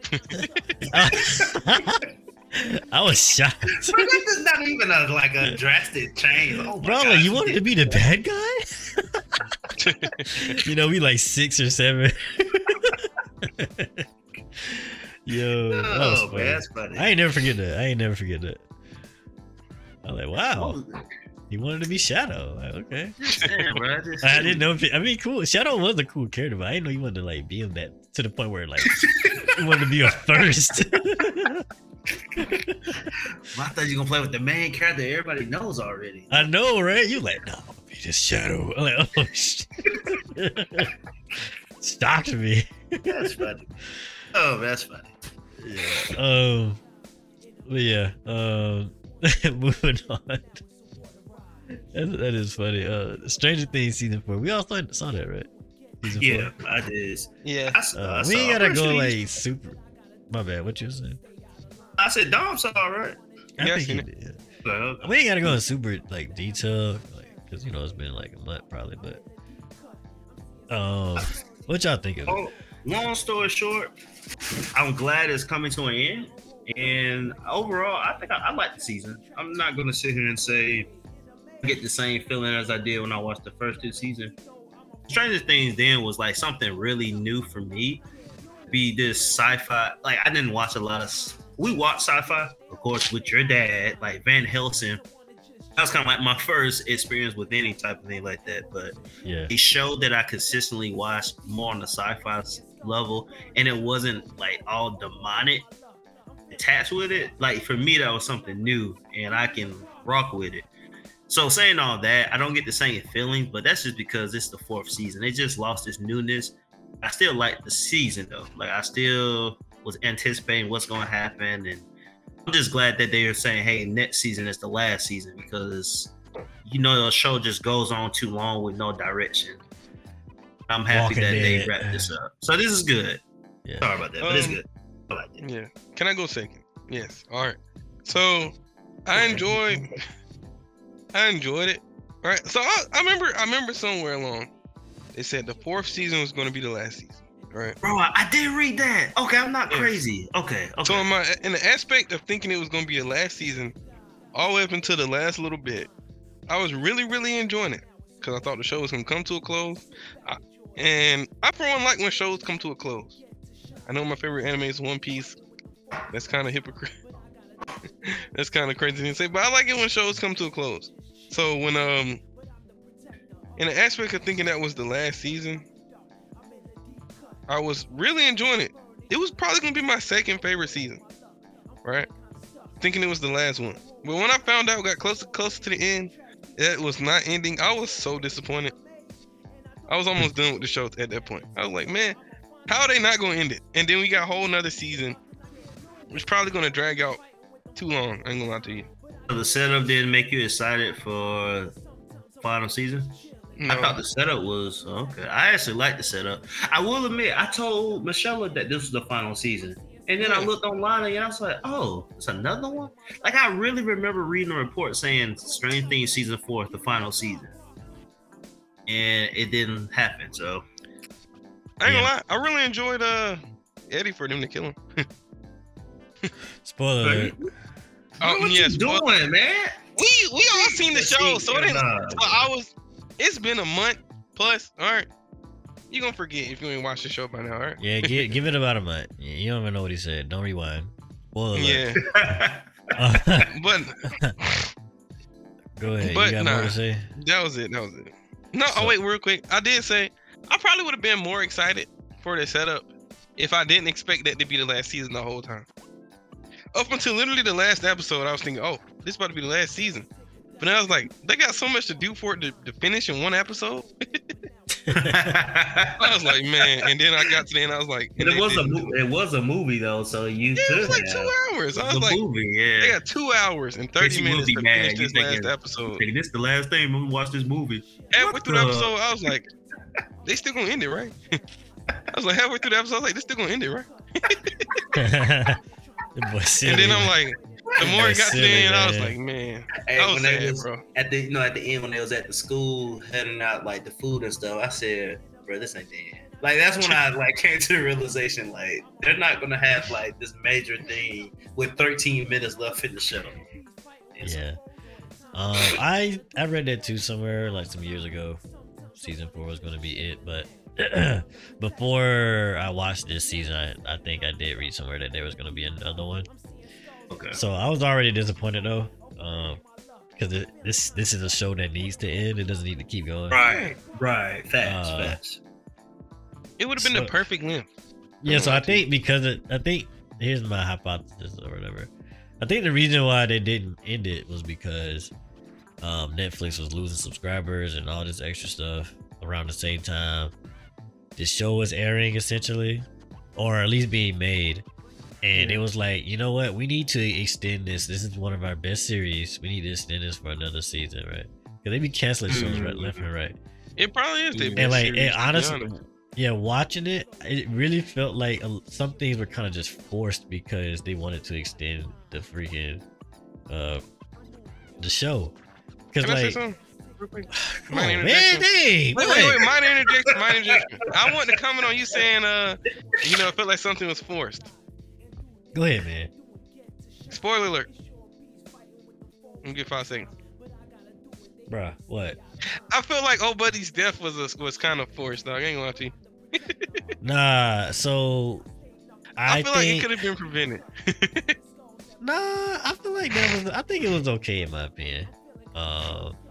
[2.90, 3.60] I was shocked.
[3.60, 6.58] Bro, this is not even a, like a drastic change.
[6.58, 8.56] Oh Bro, like, you wanted to be the bad guy?
[10.64, 12.10] you know, we like six or seven.
[15.26, 16.42] Yo, that was Oh funny.
[16.44, 16.98] man, that's funny.
[16.98, 17.78] I ain't never forget that.
[17.78, 18.58] I ain't never forget that.
[20.04, 20.82] I'm like, wow,
[21.50, 22.54] he wanted to be Shadow.
[22.56, 23.12] Like, okay,
[23.46, 24.70] Damn, bro, I, just- I didn't know.
[24.72, 25.44] If it, I mean, cool.
[25.44, 27.74] Shadow was a cool character, but I didn't know you wanted to like be him
[27.74, 28.80] that to the point where like
[29.58, 30.82] you wanted to be a first.
[32.36, 32.44] I
[33.68, 36.26] thought you were gonna play with the main character everybody knows already.
[36.30, 37.06] I know, right?
[37.08, 38.72] You like, no, I'm gonna be the Shadow.
[38.76, 39.66] I'm like, oh shit.
[41.82, 42.64] Shocked me.
[43.04, 43.66] That's funny.
[44.34, 45.08] Oh, that's funny.
[45.64, 46.16] Yeah.
[46.16, 46.76] Um.
[47.68, 48.10] But yeah.
[48.26, 48.90] Um.
[49.56, 50.38] moving on.
[51.94, 52.84] That, that is funny.
[52.86, 54.38] Uh, Stranger Things season four.
[54.38, 55.46] We all saw, saw that, right?
[56.04, 57.18] Season Yeah, I did.
[57.44, 57.70] yeah.
[57.74, 58.02] I, s- four.
[58.02, 59.76] I Uh, saw- we ain't gotta go sure he- like super.
[60.32, 60.64] My bad.
[60.64, 61.18] What you was saying?
[61.98, 63.16] I said Dom saw all right.
[63.58, 64.36] I Yeah, think he did.
[64.64, 65.08] Like, okay.
[65.08, 68.34] We ain't gotta go in super like detail, like, cause you know it's been like
[68.34, 68.96] a month probably.
[69.02, 69.22] But
[70.74, 71.18] um,
[71.66, 72.30] what y'all think of it?
[72.30, 72.50] Oh,
[72.84, 73.90] long story short,
[74.76, 76.26] I'm glad it's coming to an end.
[76.76, 79.16] And overall, I think I, I like the season.
[79.36, 80.86] I'm not gonna sit here and say I
[81.62, 84.32] get the same feeling as I did when I watched the first two seasons.
[85.08, 88.02] Stranger Things then was like something really new for me.
[88.70, 89.92] Be this sci-fi.
[90.04, 91.36] Like I didn't watch a lot of.
[91.56, 94.98] We watched sci-fi, of course, with your dad, like Van Helsing.
[95.76, 98.70] That was kind of like my first experience with any type of thing like that.
[98.72, 98.92] But
[99.24, 99.46] Yeah.
[99.50, 102.42] a show that I consistently watched more on the sci-fi
[102.84, 105.62] level, and it wasn't like all demonic
[106.52, 107.30] attached with it.
[107.38, 110.64] Like for me, that was something new, and I can rock with it.
[111.30, 114.48] So saying all that, I don't get the same feeling, but that's just because it's
[114.48, 115.22] the fourth season.
[115.22, 116.54] It just lost its newness.
[117.04, 118.46] I still like the season though.
[118.56, 121.80] Like I still was anticipating what's going to happen, and
[122.46, 126.12] I'm just glad that they are saying, "Hey, next season is the last season," because
[126.64, 129.56] you know the show just goes on too long with no direction.
[130.68, 131.68] I'm happy Walking that they Dead.
[131.68, 132.32] wrapped this up.
[132.42, 133.20] So this is good.
[133.64, 133.78] Yeah.
[133.78, 134.66] Sorry about that, but it's Um, good.
[135.10, 135.48] I like it.
[135.48, 135.66] Yeah.
[135.94, 136.58] Can I go second?
[136.90, 137.24] Yes.
[137.30, 137.56] All right.
[138.02, 138.52] So
[139.06, 139.88] I enjoyed.
[141.14, 141.80] I enjoyed it.
[142.24, 142.46] All right.
[142.46, 143.26] So I, I remember.
[143.36, 144.48] I remember somewhere along,
[145.14, 147.14] they said the fourth season was going to be the last season.
[147.52, 147.78] Right.
[147.80, 149.12] Bro, I, I did read that.
[149.18, 149.78] Okay, I'm not Yeah.
[149.78, 150.28] crazy.
[150.36, 150.84] Okay, okay.
[150.84, 153.36] So in my in the aspect of thinking it was going to be the last
[153.36, 153.74] season,
[154.34, 155.88] all the way up until the last little bit,
[156.48, 157.82] I was really really enjoying it
[158.20, 159.88] because I thought the show was going to come to a close,
[160.28, 160.36] I,
[160.76, 163.24] and I for one like when shows come to a close.
[163.88, 165.34] I know my favorite anime is One Piece.
[166.12, 166.92] That's kind of hypocrite.
[168.32, 170.50] That's kind of crazy to say, but I like it when shows come to a
[170.50, 170.92] close.
[171.30, 172.20] So when um,
[173.58, 175.64] in the aspect of thinking that was the last season,
[177.48, 178.72] I was really enjoying it.
[179.10, 181.00] It was probably gonna be my second favorite season,
[181.84, 182.08] right?
[182.80, 185.70] Thinking it was the last one, but when I found out, got closer closer to
[185.70, 186.10] the end,
[186.56, 187.60] that was not ending.
[187.60, 188.72] I was so disappointed.
[189.88, 191.44] I was almost done with the show at that point.
[191.56, 192.14] I was like, man,
[192.68, 193.60] how are they not gonna end it?
[193.74, 195.16] And then we got a whole nother season,
[196.08, 197.18] which probably gonna drag out
[197.74, 198.22] too long.
[198.26, 198.84] I ain't gonna lie to you.
[199.28, 201.70] So the setup didn't make you excited for
[202.42, 203.10] final season?
[203.56, 203.74] No.
[203.74, 205.24] I thought the setup was okay.
[205.24, 206.44] I actually like the setup.
[206.72, 209.76] I will admit, I told Michelle that this was the final season,
[210.08, 212.90] And then I looked online and I was like, oh, it's another one.
[213.22, 217.12] Like I really remember reading a report saying Strange Things season four is the final
[217.12, 217.48] season,
[218.88, 220.32] and it didn't happen.
[220.32, 220.64] So
[221.80, 222.00] I ain't Yeah.
[222.00, 222.22] gonna lie.
[222.30, 223.36] I really enjoyed uh
[223.90, 224.74] Eddie for them to kill him.
[226.64, 227.34] Spoiler alert.
[228.22, 229.54] Oh what yeah, you spoil- doing, man?
[229.98, 231.74] we we all seen the show, so it ain't.
[231.74, 231.98] Nah.
[232.10, 232.74] But I was.
[233.18, 233.98] It's been a month
[234.34, 234.72] plus.
[234.78, 235.06] All right,
[235.90, 237.54] you gonna forget if you ain't watched the show by now.
[237.54, 237.76] All right.
[237.80, 239.08] Yeah, give, give it about a month.
[239.18, 240.28] Yeah, You don't even know what he said.
[240.28, 240.86] Don't rewind.
[241.30, 241.96] Spoiler alert.
[242.16, 242.60] Yeah,
[243.62, 243.80] but
[245.80, 246.14] Go ahead.
[246.14, 246.62] But you got more nah.
[246.62, 246.96] to say?
[247.26, 247.70] that was it.
[247.72, 248.12] That was it.
[248.52, 249.44] No, oh, So- oh wait, real quick.
[249.52, 250.10] I did say
[250.50, 251.88] I probably would have been more excited
[252.22, 252.84] for the setup
[253.36, 255.66] if I didn't expect that to be the last season the whole time.
[256.74, 259.46] Up until literally the last episode, I was thinking, oh, this about to be the
[259.48, 260.06] last season.
[260.58, 262.72] But then I was like, they got so much to do for it to, to
[262.74, 263.82] finish in one episode.
[264.86, 266.82] I was like, man.
[266.88, 269.00] And then I got to the end, I was like, it was a mo- it.
[269.04, 271.12] it was a movie though, so you Yeah, could it was like have.
[271.14, 271.78] two hours.
[271.78, 272.80] I It was was a like, movie, yeah.
[272.80, 274.82] they got two hours and 30 minutes to mad.
[274.82, 275.96] finish this thinking- last episode.
[276.00, 276.84] Hey, this is the last thing.
[276.86, 277.82] I'm gonna watch this movie.
[278.12, 279.46] halfway What through the the- episode, I was like,
[280.26, 281.12] they still gonna end it, right?
[281.88, 283.70] I was like, halfway through the episode, I was like, they still gonna end it,
[283.70, 283.86] right?
[286.14, 287.34] The boy And then I'm like,
[287.80, 290.22] the more it got to the Silly, end, I was like, man, Hey, that was
[290.22, 290.82] when sad, was bro.
[290.96, 293.64] at the you know at the end when they was at the school heading out
[293.64, 296.18] like the food and stuff, I said, bro, this ain't the end.
[296.42, 300.18] Like that's when I like came to the realization like they're not gonna have like
[300.18, 303.22] this major thing with 13 minutes left in the show.
[304.18, 304.54] And so- Yeah.
[305.32, 308.36] Um, I I read that too somewhere like some years ago.
[308.94, 310.46] Season four was going to be it, but
[311.60, 315.34] before I watched this season, I, I think I did read somewhere that there was
[315.34, 316.24] going to be another one.
[317.10, 317.32] Okay.
[317.32, 319.58] So I was already disappointed though, um,
[320.10, 322.38] because this this is a show that needs to end.
[322.38, 323.30] It doesn't need to keep going.
[323.30, 323.76] Right.
[323.98, 324.46] Right.
[324.46, 324.88] Facts.
[324.88, 325.40] Uh, facts.
[326.58, 327.68] It would have been So- the perfect length.
[328.22, 329.86] Yeah, so I think because it, I think
[330.20, 331.88] here's my hypothesis or whatever.
[332.42, 335.10] I think the reason why they didn't end it was because
[335.82, 340.30] um, Netflix was losing subscribers and all this extra stuff around the same time.
[341.20, 342.82] The show was airing essentially,
[343.36, 344.64] or at least being made,
[345.22, 347.86] and it was like, you know what, we need to extend this.
[347.86, 349.38] This is one of our best series.
[349.42, 351.26] We need to extend this for another season, right?
[351.44, 353.36] Because they be canceling shows right, left and right.
[353.76, 354.36] It probably is.
[354.36, 355.82] their And, like, series, and honestly- honest.
[356.16, 360.80] yeah, watching it, it really felt like some things were kind of just forced because
[360.80, 362.80] they wanted to extend the freaking
[363.50, 363.78] uh
[364.80, 365.34] the show.
[365.92, 366.50] Because Can I say like, something?
[366.50, 366.69] Real quick?
[367.08, 367.22] Come
[367.78, 368.40] on, man, interjection.
[368.40, 369.40] dang, Wait, wait, wait.
[369.40, 370.18] Minor interjection.
[370.18, 370.78] Minor interjection.
[370.94, 372.56] I want to comment on you saying, uh,
[373.04, 374.50] you know, it felt like something was forced.
[375.54, 376.08] Go ahead, man.
[377.08, 377.70] Spoiler alert.
[379.36, 380.10] Let me get five seconds.
[381.50, 382.18] Bruh, what?
[382.72, 385.42] I feel like old buddy's death was a, was kind of forced, dog.
[385.42, 385.92] I ain't gonna lie to you.
[387.02, 388.42] Nah, so
[389.16, 390.62] I, I, feel like it could have been prevented.
[392.00, 393.52] nah, I feel like that was.
[393.52, 395.08] I think it was okay in my opinion.
[395.54, 396.29] Uh, I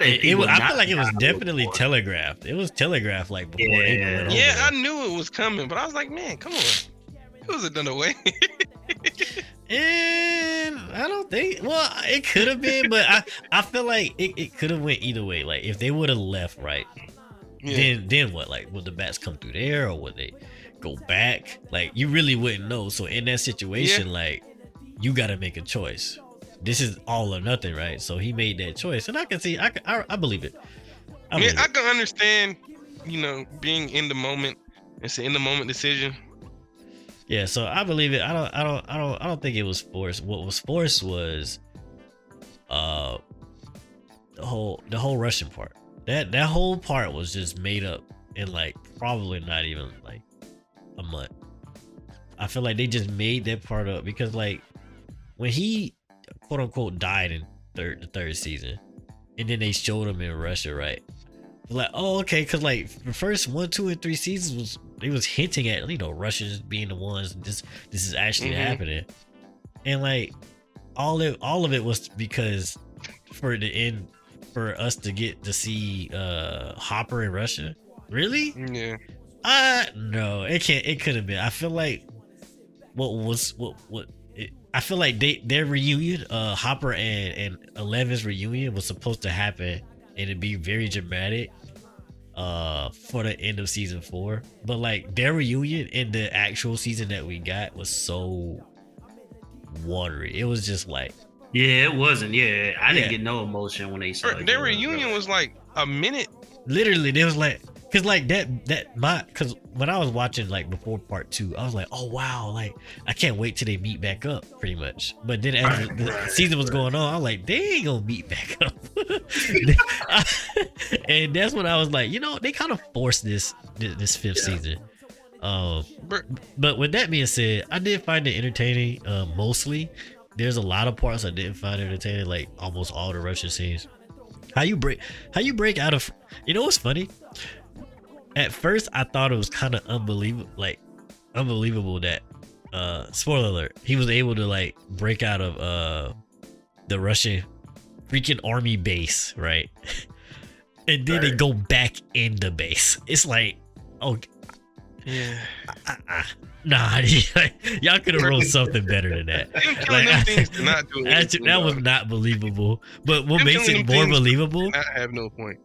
[0.00, 1.76] it, it was, I feel like it was definitely for it.
[1.76, 2.44] telegraphed.
[2.46, 3.82] It was telegraphed like before Yeah.
[3.82, 4.36] April went over.
[4.36, 6.60] yeah, I knew it was coming, but I was like, man, come on.
[6.60, 8.14] It was done away.
[9.70, 11.62] And I don't think.
[11.62, 15.00] Well, it could have been, but I I feel like it, it could have went
[15.00, 15.44] either way.
[15.44, 16.86] Like if they would have left right,
[17.62, 17.76] yeah.
[17.76, 18.50] then then what?
[18.50, 20.32] Like would the bats come through there or would they
[20.80, 21.58] go back?
[21.70, 22.90] Like you really wouldn't know.
[22.90, 24.42] So in that situation, like
[25.00, 26.18] you got to make a choice.
[26.62, 28.00] This is all or nothing, right?
[28.00, 29.58] So he made that choice, and I can see.
[29.58, 30.54] I can, I, I believe it.
[31.30, 32.56] I mean, I can understand,
[33.06, 34.58] you know, being in the moment.
[35.00, 36.14] It's an in the moment decision.
[37.26, 38.20] Yeah, so I believe it.
[38.20, 40.22] I don't I don't I don't I don't think it was forced.
[40.22, 41.58] What was forced was
[42.68, 43.18] uh
[44.34, 45.72] the whole the whole Russian part.
[46.06, 48.02] That that whole part was just made up
[48.36, 50.22] in like probably not even like
[50.98, 51.32] a month.
[52.38, 54.60] I feel like they just made that part up because like
[55.36, 55.94] when he
[56.52, 58.78] quote unquote died in third the third season
[59.38, 61.02] and then they showed him in Russia, right?
[61.70, 65.24] Like, oh, okay, because like the first one, two, and three seasons was they was
[65.24, 68.56] hinting at you know Russians being the ones this this is actually Mhm.
[68.66, 69.04] happening,
[69.86, 70.34] and like
[70.94, 72.76] all it all of it was because
[73.32, 74.08] for the end
[74.52, 77.74] for us to get to see uh Hopper in Russia.
[78.10, 78.52] Really?
[78.54, 78.96] Yeah.
[79.42, 80.84] Uh no, it can't.
[80.84, 81.38] It could have been.
[81.38, 82.06] I feel like
[82.92, 84.08] what was what what.
[84.72, 89.22] It, I feel like they their reunion, uh, Hopper and and Eleven's reunion was supposed
[89.22, 89.80] to happen,
[90.16, 91.50] and it'd be very dramatic,
[92.34, 94.42] uh, for the end of season four.
[94.64, 98.64] But like their reunion in the actual season that we got was so
[99.84, 100.38] watery.
[100.38, 101.12] It was just like
[101.52, 102.34] Yeah, it wasn't.
[102.34, 105.86] Yeah, I didn't get no emotion when they saw Their, their reunion was like a
[105.86, 106.28] minute.
[106.66, 107.60] literally there was like
[107.92, 111.64] Cause like that that my cause when I was watching like before part two, I
[111.64, 112.74] was like, oh wow, like
[113.06, 115.14] I can't wait till they meet back up, pretty much.
[115.24, 116.72] But then as Right, the, right, season was right.
[116.72, 118.74] going on, I was like, they ain't gonna meet back up.
[121.08, 124.16] and that's when I was like, you know, they kind of forced this this, this
[124.16, 124.56] fifth Yeah.
[124.56, 124.78] season.
[125.42, 126.20] Um, Bro,
[126.56, 129.04] but with that being said, I did find it entertaining.
[129.06, 129.90] Uh, mostly,
[130.36, 133.88] there's a lot of parts I didn't find entertaining, like almost all the Russian scenes.
[134.54, 135.00] How you break?
[135.34, 136.10] How you break out of?
[136.46, 137.08] You know what's funny?
[138.36, 140.80] At first, I thought it was kind of unbelievable, like
[141.34, 142.22] unbelievable that.
[142.72, 146.14] Uh, spoiler alert: he was able to like break out of uh
[146.88, 147.44] the Russian
[148.08, 149.70] freaking army base, right?
[150.88, 152.98] and then they go back in the base.
[153.06, 153.56] It's like,
[154.00, 154.18] oh,
[155.04, 155.38] yeah.
[155.86, 156.22] uh, uh,
[156.64, 156.98] nah,
[157.82, 159.50] y'all could have wrote something better than that.
[159.88, 162.82] Like, them things did not do That, that was not believable.
[163.04, 165.58] But what makes it more believable, I have no point.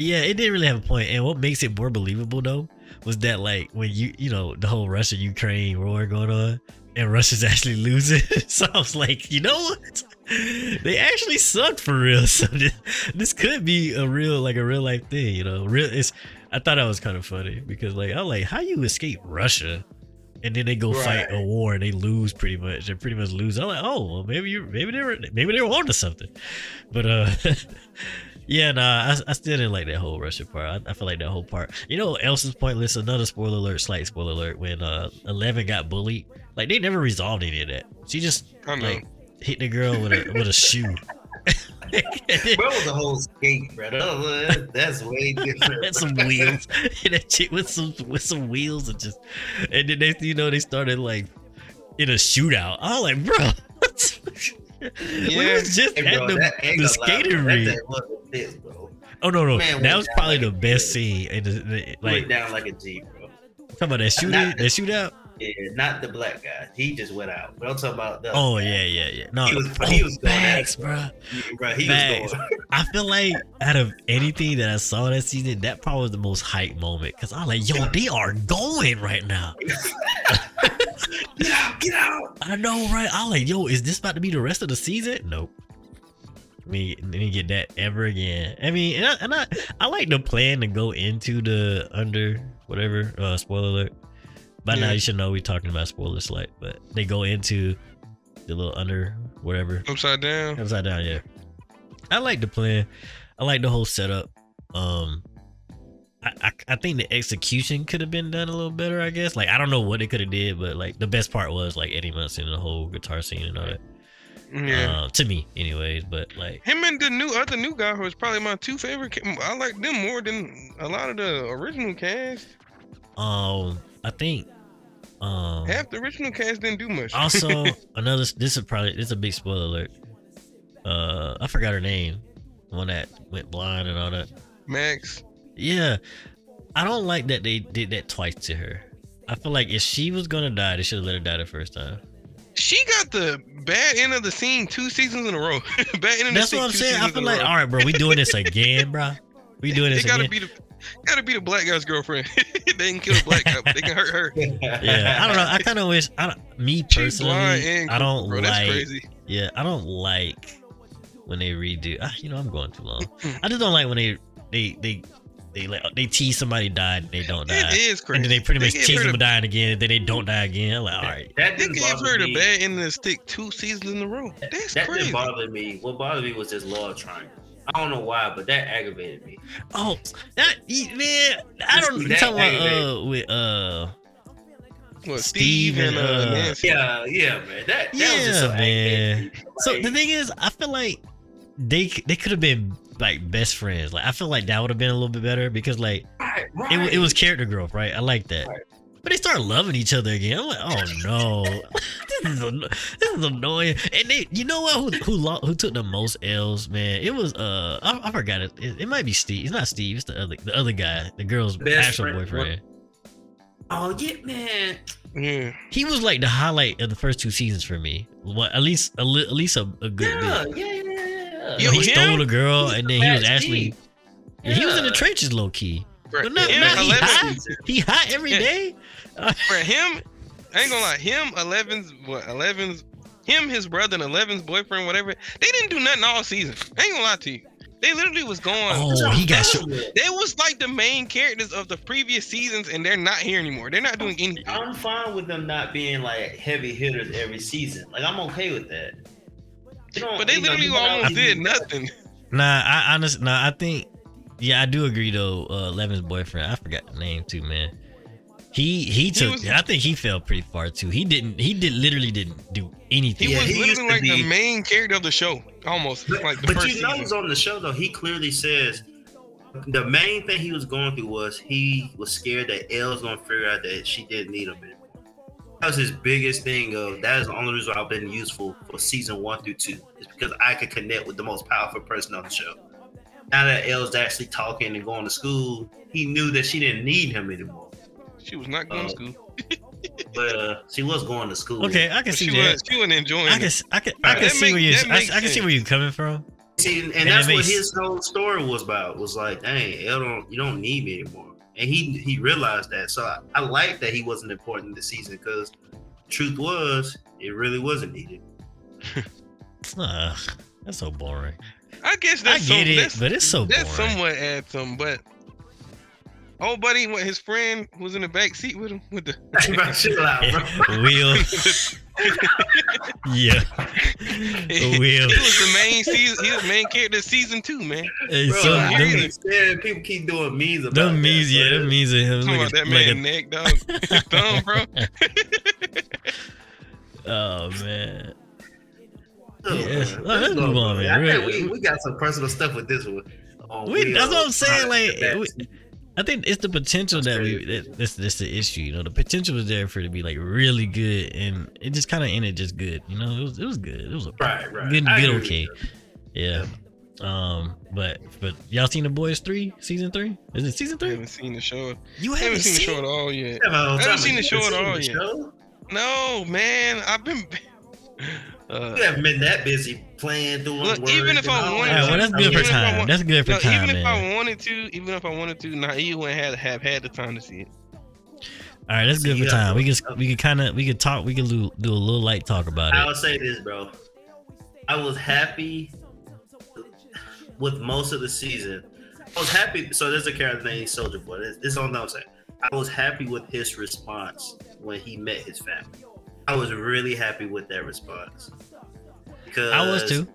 [0.00, 1.10] Yeah, it didn't really have a point.
[1.10, 2.68] And what makes it more believable though
[3.04, 6.60] was that like when you you know the whole Russia Ukraine war going on,
[6.96, 8.20] and Russia's actually losing.
[8.48, 10.04] so I was like, you know what?
[10.82, 12.26] They actually sucked for real.
[12.26, 12.72] So this,
[13.14, 15.34] this could be a real like a real life thing.
[15.34, 15.88] You know, real.
[15.90, 16.12] It's.
[16.52, 19.20] I thought that was kind of funny because like I was like, how you escape
[19.24, 19.84] Russia?
[20.42, 22.86] And then they go fight a war and they lose pretty much.
[22.86, 23.58] They pretty much lose.
[23.58, 26.30] I'm like, oh, well, maybe you, maybe they were, maybe they were onto something.
[26.90, 27.30] But uh,
[28.50, 28.82] yeah, nah,
[29.12, 30.82] I, I still didn't like that whole Russia part.
[30.86, 31.70] I, I feel like that whole part.
[31.88, 32.96] You know, what else is pointless.
[32.96, 34.58] Another spoiler alert, slight spoiler alert.
[34.58, 36.26] When uh, Eleven got bullied,
[36.56, 37.84] like they never resolved any of that.
[38.06, 38.84] She just I know.
[38.86, 39.06] like
[39.40, 40.94] hit the girl with a with a shoe.
[42.56, 43.90] Bro was a whole skate, bro.
[43.90, 45.84] That- That's way different.
[45.84, 46.68] Had some wheels,
[47.04, 49.18] and that chick with some with some wheels, and just,
[49.72, 51.26] and then next thing you know, they started like
[51.98, 52.78] in a shootout.
[52.80, 53.50] I was like, bro,
[54.80, 54.92] what?
[55.00, 55.54] we Yeah.
[55.54, 57.66] was just Hey, at the, that the skating rink.
[57.66, 58.90] That thing this, bro.
[59.22, 61.26] Oh no, no, Man that was probably like the best G.
[61.26, 61.28] scene.
[61.32, 63.28] And the, the, Like, like went down like a G, bro.
[63.68, 65.12] talking about that shooting, Not- that shootout.
[65.38, 66.68] Yeah, not the black guy.
[66.76, 67.54] He just went out.
[67.58, 68.30] But I'm talking about the.
[68.34, 69.24] Oh yeah, yeah, yeah.
[69.32, 71.04] No, He was- oh, he was going at facts, it, bro.
[71.56, 71.70] bro.
[71.74, 72.22] He Facts.
[72.24, 72.48] was going.
[72.70, 76.18] I feel like out of anything that I saw that season, that probably was the
[76.18, 79.54] most hype moment because I was like, yo, they are going right now.
[81.38, 81.80] Get out!
[81.80, 82.38] Get out!
[82.42, 83.08] I know, right?
[83.12, 85.18] I like, yo, is this about to be the rest of the season?
[85.28, 85.50] Nope.
[86.66, 88.56] Me, didn't get that ever again.
[88.62, 89.46] I mean, and I, and I,
[89.80, 93.12] I like the plan to go into the under whatever.
[93.18, 93.92] Uh, spoiler alert.
[94.64, 97.74] By now you should know we're talking about spoiler slight, but they go into
[98.46, 100.60] the little under whatever Upside down.
[100.60, 101.04] upside down.
[101.04, 101.20] Yeah,
[102.10, 102.86] I like the plan.
[103.38, 104.30] I like the whole setup.
[104.74, 105.22] Um,
[106.22, 109.00] I, I, I think the execution could have been done a little better.
[109.00, 109.36] I guess.
[109.36, 111.76] Like I don't know what they could have did, but like the best part was
[111.76, 113.80] like Eddie Munson and the whole guitar scene and all that.
[114.52, 115.02] Yeah.
[115.04, 116.04] Uh, to me, anyways.
[116.04, 119.16] But like, Him and the new other new guy was probably my two favorite.
[119.24, 122.48] I like them more than a lot of the original cast.
[123.16, 124.48] um, I think,
[125.20, 127.14] um, Half the original cast didn't do much.
[127.14, 127.64] also
[127.94, 128.24] another.
[128.36, 129.90] This is probably this is a big spoiler alert.
[130.84, 132.20] Uh, I forgot her name.
[132.70, 134.28] The one that went blind and all that.
[134.66, 135.22] Max.
[135.60, 135.96] Yeah,
[136.74, 138.82] I don't like that they did that twice to her.
[139.28, 141.46] I feel like if she was gonna die, they should have let her die the
[141.46, 142.00] first time.
[142.54, 145.60] She got the bad end of the scene two seasons in a row.
[146.00, 147.00] bad end of That's the what I'm saying.
[147.00, 149.12] I feel like, all right, bro, we doing this again, bro.
[149.60, 150.30] We doing They this gotta again.
[150.30, 150.50] be the
[151.04, 152.28] gotta be the black guy's girlfriend.
[152.78, 154.32] they can kill the black guy, but they can hurt her.
[154.34, 155.46] Yeah, I don't know.
[155.46, 156.08] I kind of wish.
[156.18, 158.40] I don't, me personally, and I don't bro.
[158.40, 158.68] That's like.
[158.68, 159.08] crazy.
[159.26, 160.58] Yeah, I don't like
[161.26, 161.98] when they redo.
[162.02, 163.02] Ah, you know, I'm going too long.
[163.42, 164.18] I just don't like when they
[164.50, 165.02] they they
[165.52, 168.16] they like they tease somebody died and they don't die, It is crazy.
[168.16, 170.44] and then they pretty much tease them the- dying again, and then they don't die
[170.44, 170.76] again.
[170.76, 173.24] I'm like, all right, That They didn't gave her the bad end of the stick
[173.26, 174.32] two seasons in a row.
[174.40, 175.04] That's that crazy.
[175.06, 175.78] didn't bother me.
[175.80, 177.30] What bothered me was this love triangle.
[177.74, 179.38] I don't know why, but that aggravated me.
[179.74, 179.98] Oh,
[180.36, 182.00] that man, I don't.
[182.00, 183.86] You That talking about uh with uh
[185.04, 186.68] What, Steve Steve, and, and uh, uh, Nancy.
[186.68, 187.64] Yeah, yeah, man.
[187.66, 188.56] That, that was Yeah, just so man.
[188.58, 189.30] aggravating.
[189.58, 191.00] So the thing is, I feel like
[191.58, 193.92] they they could have been like best friends.
[193.92, 196.44] Like I feel like that would have been a little bit better because like right,
[196.44, 196.92] it, right.
[196.92, 197.92] it was character growth, right?
[197.94, 198.46] I like that.
[198.48, 198.60] Right.
[199.02, 200.38] But they start loving each other again.
[200.38, 201.44] I'm like, oh no,
[202.22, 203.76] this is anno- this is annoying.
[203.94, 204.94] And they, you know what?
[204.94, 207.00] Who who lo- who took the most L's, man?
[207.02, 208.52] It was uh, I, I forgot it.
[208.60, 208.80] it.
[208.82, 209.44] It might be Steve.
[209.46, 209.96] It's not Steve.
[209.96, 212.18] It's the other the other guy, the girl's Best actual friend.
[212.18, 212.60] boyfriend.
[213.70, 214.76] Oh yeah, man.
[215.14, 215.52] Yeah.
[215.70, 218.06] He was like the highlight of the first two seasons for me.
[218.22, 220.56] What at least a li- at least a, a good Yeah, bit.
[220.56, 220.79] yeah, yeah,
[221.50, 221.58] yeah, yeah.
[221.58, 221.94] You know, he him?
[221.94, 223.76] stole a girl, He's and then he was best actually Steve.
[224.44, 225.86] yeah, he was in the trenches low key.
[226.10, 227.36] Bro, But not- him, not he 11 high.
[227.66, 228.38] He hot every Yeah.
[228.38, 228.74] day.
[229.16, 230.02] Bro, him,
[230.54, 232.84] I ain't gonna lie, him, 11's, what, 11's,
[233.24, 236.54] him, his brother, and 11's boyfriend, whatever, they didn't do nothing all season.
[236.78, 237.40] I ain't gonna lie to you.
[237.80, 238.74] They literally was going.
[238.76, 239.66] Oh, he got shot.
[239.70, 243.70] They was like the main characters of the previous seasons, and they're not here anymore.
[243.70, 244.44] They're not doing anything.
[244.48, 247.86] I'm fine with them not being like heavy hitters every season.
[247.90, 248.92] Like I'm okay with that.
[249.94, 251.90] You don't- But they literally you almost did nothing.
[252.32, 253.86] Nah, I honestly, nah, I think,
[254.38, 255.46] yeah, I do agree though.
[255.50, 257.76] Uh, Levin's boyfriend, I forgot the name too, man.
[258.52, 259.32] He he took.
[259.32, 260.90] was- I think he fell pretty far too.
[260.90, 261.38] He didn't.
[261.40, 263.28] He did literally didn't do anything.
[263.28, 266.22] He Yeah, was he literally to like the main character of the show, almost But,
[266.24, 267.00] like the but first you know, season.
[267.00, 267.72] he's on the show though.
[267.72, 268.82] He clearly says
[269.68, 273.18] the main thing he was going through was he was scared that El was gonna
[273.18, 274.79] figure out that she didn't need him anymore.
[275.60, 276.74] That was his biggest thing.
[276.74, 279.78] Of that is the only reason I've been useful for season one through two.
[279.98, 282.54] Is because I could connect with the most powerful person on the show.
[283.30, 287.10] Now that El's actually talking and going to school, he knew that she didn't need
[287.12, 287.68] him anymore.
[288.22, 289.34] She was not going Uh, to school.
[290.14, 291.64] But uh, she was going to school.
[291.64, 292.52] Okay, I can see she that.
[292.52, 293.62] was she wasn't enjoying I can, it.
[293.72, 295.34] I can, I can That see make- where you, that I, makes I can see
[295.34, 295.44] sense.
[295.46, 296.24] where you're coming from.
[296.58, 298.98] See, and, And that's it what his whole story was about.
[298.98, 301.29] Was like, dang, El don't, you don't need me anymore.
[301.60, 302.90] And he he realized that.
[302.90, 305.52] So I, I like that he wasn't important this season because
[306.08, 308.22] truth was it really wasn't needed.
[308.96, 309.04] Ugh,
[309.78, 310.16] uh,
[310.64, 311.34] that's so boring.
[311.84, 313.90] I guess that's I get some, it, that's, but it's so that boring.
[313.90, 314.78] somewhat adds some.
[314.78, 315.00] But
[316.40, 319.14] oh, buddy, what his friend was in the back seat with him with the.
[319.54, 320.82] Bro, yeah, out, bro.
[320.82, 321.16] Will,
[323.14, 323.40] yeah,
[324.48, 326.24] he was the main season.
[326.24, 327.84] He was the main character season two, man.
[328.08, 331.48] Hey, Bro, so I them, understand people keep doing memes about them that, memes, yeah,
[331.50, 331.58] bro.
[331.58, 333.48] them memes of him Talking about looking that like man a, neck, dog.
[333.88, 334.64] His thumb, bro.
[337.06, 338.14] oh man.
[339.44, 339.78] Oh, Yeah, man.
[339.78, 340.84] let's- let's move on, bro.
[340.84, 341.20] man.
[341.20, 343.02] I we, we got some personal stuff with this one.
[343.50, 345.48] Oh, We- that's what I'm saying, like, we-
[345.96, 348.62] I think it's the potential That's that we that, that's that's the issue.
[348.62, 351.70] You know, the potential was there for it to be like really good, and it
[351.70, 352.82] just kind of ended just good.
[352.88, 353.80] You know, it was it was good.
[353.80, 354.70] It was a right, right.
[354.70, 355.48] good, I good, okay.
[356.14, 356.46] Yeah.
[357.00, 360.16] Um, but but y'all seen the boys three season three?
[360.34, 360.90] Is it season I three?
[360.90, 361.74] haven't seen the show.
[361.98, 363.40] You haven't haven't seen the seen show at all yet.
[363.42, 364.92] Yeah, man, I haven't seen the show at all yet.
[364.92, 365.32] show?
[365.72, 366.82] No, man.
[366.86, 367.26] I've been.
[368.48, 371.52] Uh, You haven't been that busy playing, doing Look, work even if and I wanted
[371.52, 371.90] All right, that.
[371.90, 372.76] well, that's I good mean, for even if I time.
[372.78, 374.12] want- That's good for no, time, even if man.
[374.12, 376.88] I wanted to, even if I wanted to, nah, you wouldn't have have had the
[376.88, 377.48] time to see it.
[378.68, 379.54] All right, that's So good for time.
[379.56, 381.04] We can we can kind of we could talk.
[381.04, 382.76] We can do, do a little light talk about it.
[382.76, 383.70] I'll say this, bro.
[384.68, 385.72] I was happy
[387.38, 388.64] with most of the season.
[389.16, 389.72] I was happy.
[389.72, 391.18] So there's a character named Soldier Boy.
[391.18, 392.04] This, this is all I'm saying.
[392.42, 395.84] I was happy with his response when he met his family.
[396.28, 398.30] I was really happy with that response
[399.30, 400.06] because I was too.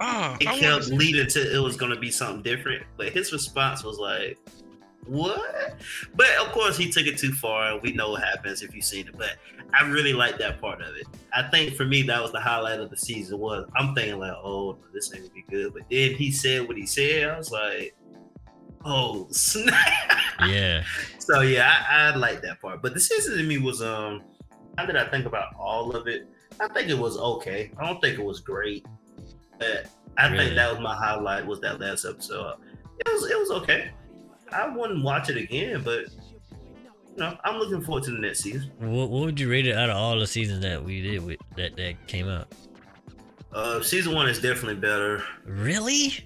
[0.00, 3.10] Ah, It I kept wanna- leading to it was going to be something different, but
[3.10, 4.38] his response was like,
[5.06, 5.74] "What?"
[6.14, 7.78] But of course, he took it too far.
[7.80, 9.16] We know what happens if you've seen it.
[9.18, 9.36] But
[9.74, 11.06] I really like that part of it.
[11.34, 13.38] I think for me, that was the highlight of the season.
[13.38, 16.76] Was I'm thinking like, "Oh, this ain't gonna be good," but then he said what
[16.78, 17.28] he said.
[17.28, 17.94] I was like,
[18.84, 19.76] "Oh snap!"
[20.46, 20.82] Yeah.
[21.18, 22.80] So yeah, I, I like that part.
[22.80, 24.22] But the season to me was um
[24.78, 26.26] how did I think about all of it?
[26.60, 27.70] I think it was okay.
[27.78, 28.86] I don't think it was great.
[29.58, 29.86] But
[30.18, 30.44] I Really?
[30.46, 32.56] think that was my highlight was that last episode.
[32.98, 33.90] It was it was okay.
[34.52, 36.06] I wouldn't watch it again, but
[36.50, 38.70] you know, I'm looking forward to the next season.
[38.78, 41.38] What, what would you rate it out of all the seasons that we did with
[41.56, 42.52] that that came out?
[43.52, 45.22] Uh season one is definitely better.
[45.44, 46.24] Really?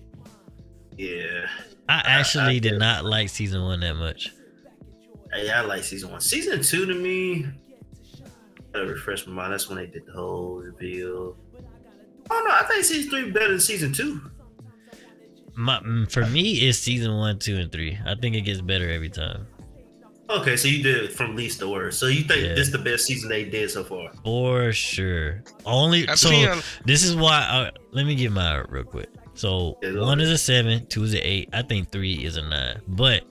[0.96, 1.46] Yeah.
[1.88, 2.78] I actually I did did.
[2.78, 4.32] not like season one that much.
[5.32, 6.20] Hey, I like season one.
[6.20, 7.46] Season two to me,
[8.74, 9.52] gotta refresh my mind.
[9.52, 11.36] That's when they did the whole reveal.
[12.30, 14.20] Oh no, I think season three better than season two.
[15.56, 17.96] My, mm, for me, it's season one, two, and three.
[18.04, 19.46] I think it gets better every time.
[20.28, 22.00] Okay, so you did it from least to worst.
[22.00, 22.54] So you think Yeah.
[22.54, 24.10] this is the best season they did so far?
[24.24, 25.42] For sure.
[25.66, 26.48] Only I've so seen.
[26.84, 27.36] this is why.
[27.38, 29.08] I, let me give my real quick.
[29.34, 31.50] So Yeah, one is a seven, two is a eight.
[31.52, 32.80] I think three is a nine.
[32.88, 33.24] But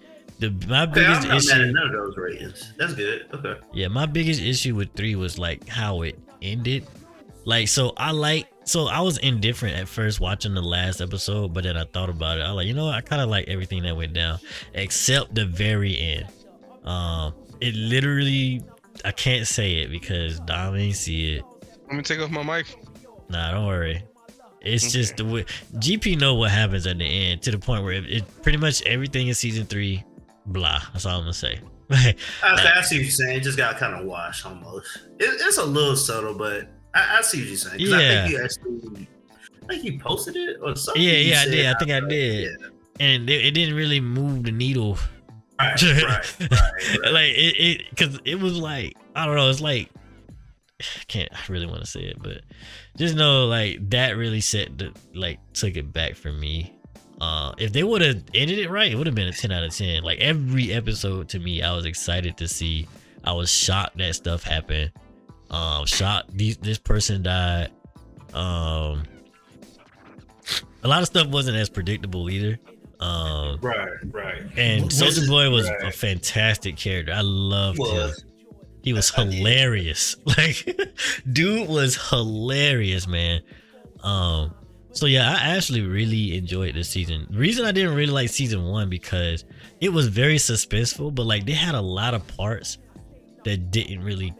[0.51, 1.37] the my Okay, I'm biggest not mad at
[1.67, 2.73] issue, none of those ratings.
[2.77, 3.25] That's good.
[3.33, 3.55] Okay.
[3.73, 6.85] yeah, my biggest issue with three was like how it ended.
[7.45, 11.63] Like, so I like, so I was indifferent at first watching the last episode, but
[11.65, 12.41] then I thought about it.
[12.41, 12.95] I like, you know what?
[12.95, 14.39] I kind of like everything that went down,
[14.73, 16.27] except the very end.
[16.85, 18.61] Um, it literally,
[19.03, 21.45] I can't say it because Dom ain't see it.
[21.87, 22.67] Let me take off my mic.
[23.29, 24.03] Nah, don't worry.
[24.61, 24.91] It's Okay.
[24.93, 25.45] just the way
[25.75, 28.81] GP know what happens at the end to the point where it, it pretty much
[28.83, 30.01] everything in season three,
[30.45, 30.81] blah.
[30.93, 31.59] That's all I'm gonna say.
[31.89, 33.37] I, I see what you're saying.
[33.37, 34.97] It just got kind of washed almost.
[35.19, 37.79] It, it's a little subtle, but I, I see what you're saying.
[37.79, 38.21] 'Cause I Yeah.
[38.27, 39.07] think you actually,
[39.63, 41.01] I think you posted it or something.
[41.01, 41.65] Yeah, yeah, I did.
[41.67, 42.57] I think I did.
[42.61, 42.67] Yeah.
[42.99, 44.97] and it, it didn't really move the needle.
[45.59, 47.13] Right, right, right, right.
[47.13, 49.49] like it, it, because it was like I don't know.
[49.49, 49.89] It's like
[50.81, 51.29] I can't.
[51.31, 52.41] I really want to say it, but
[52.97, 56.72] just know like that really set the like took it back for me.
[57.23, 59.63] Uh, if they would have ended it right, it would have been a 10 out
[59.63, 60.03] of 10.
[60.03, 62.85] Like every episode to me, I was excited to see.
[63.23, 64.91] I was shocked that stuff happened.
[65.49, 67.71] Um, shocked these, this person died.
[68.33, 69.03] Um,
[70.83, 72.59] a lot of stuff wasn't as predictable either.
[72.99, 74.41] Um, Right, right.
[74.57, 77.13] and Was Soldier Boy was a fantastic character.
[77.13, 78.11] I loved him.
[78.83, 80.17] He was I- I hilarious.
[80.25, 80.77] Like,
[81.31, 83.41] dude was hilarious, man.
[84.01, 84.53] Um,
[84.93, 87.27] so yeah, I actually really enjoyed this season.
[87.29, 89.43] The reason I didn't really like season one because
[89.81, 92.77] it was very suspenseful, but like they had a lot of parts
[93.43, 94.33] that didn't really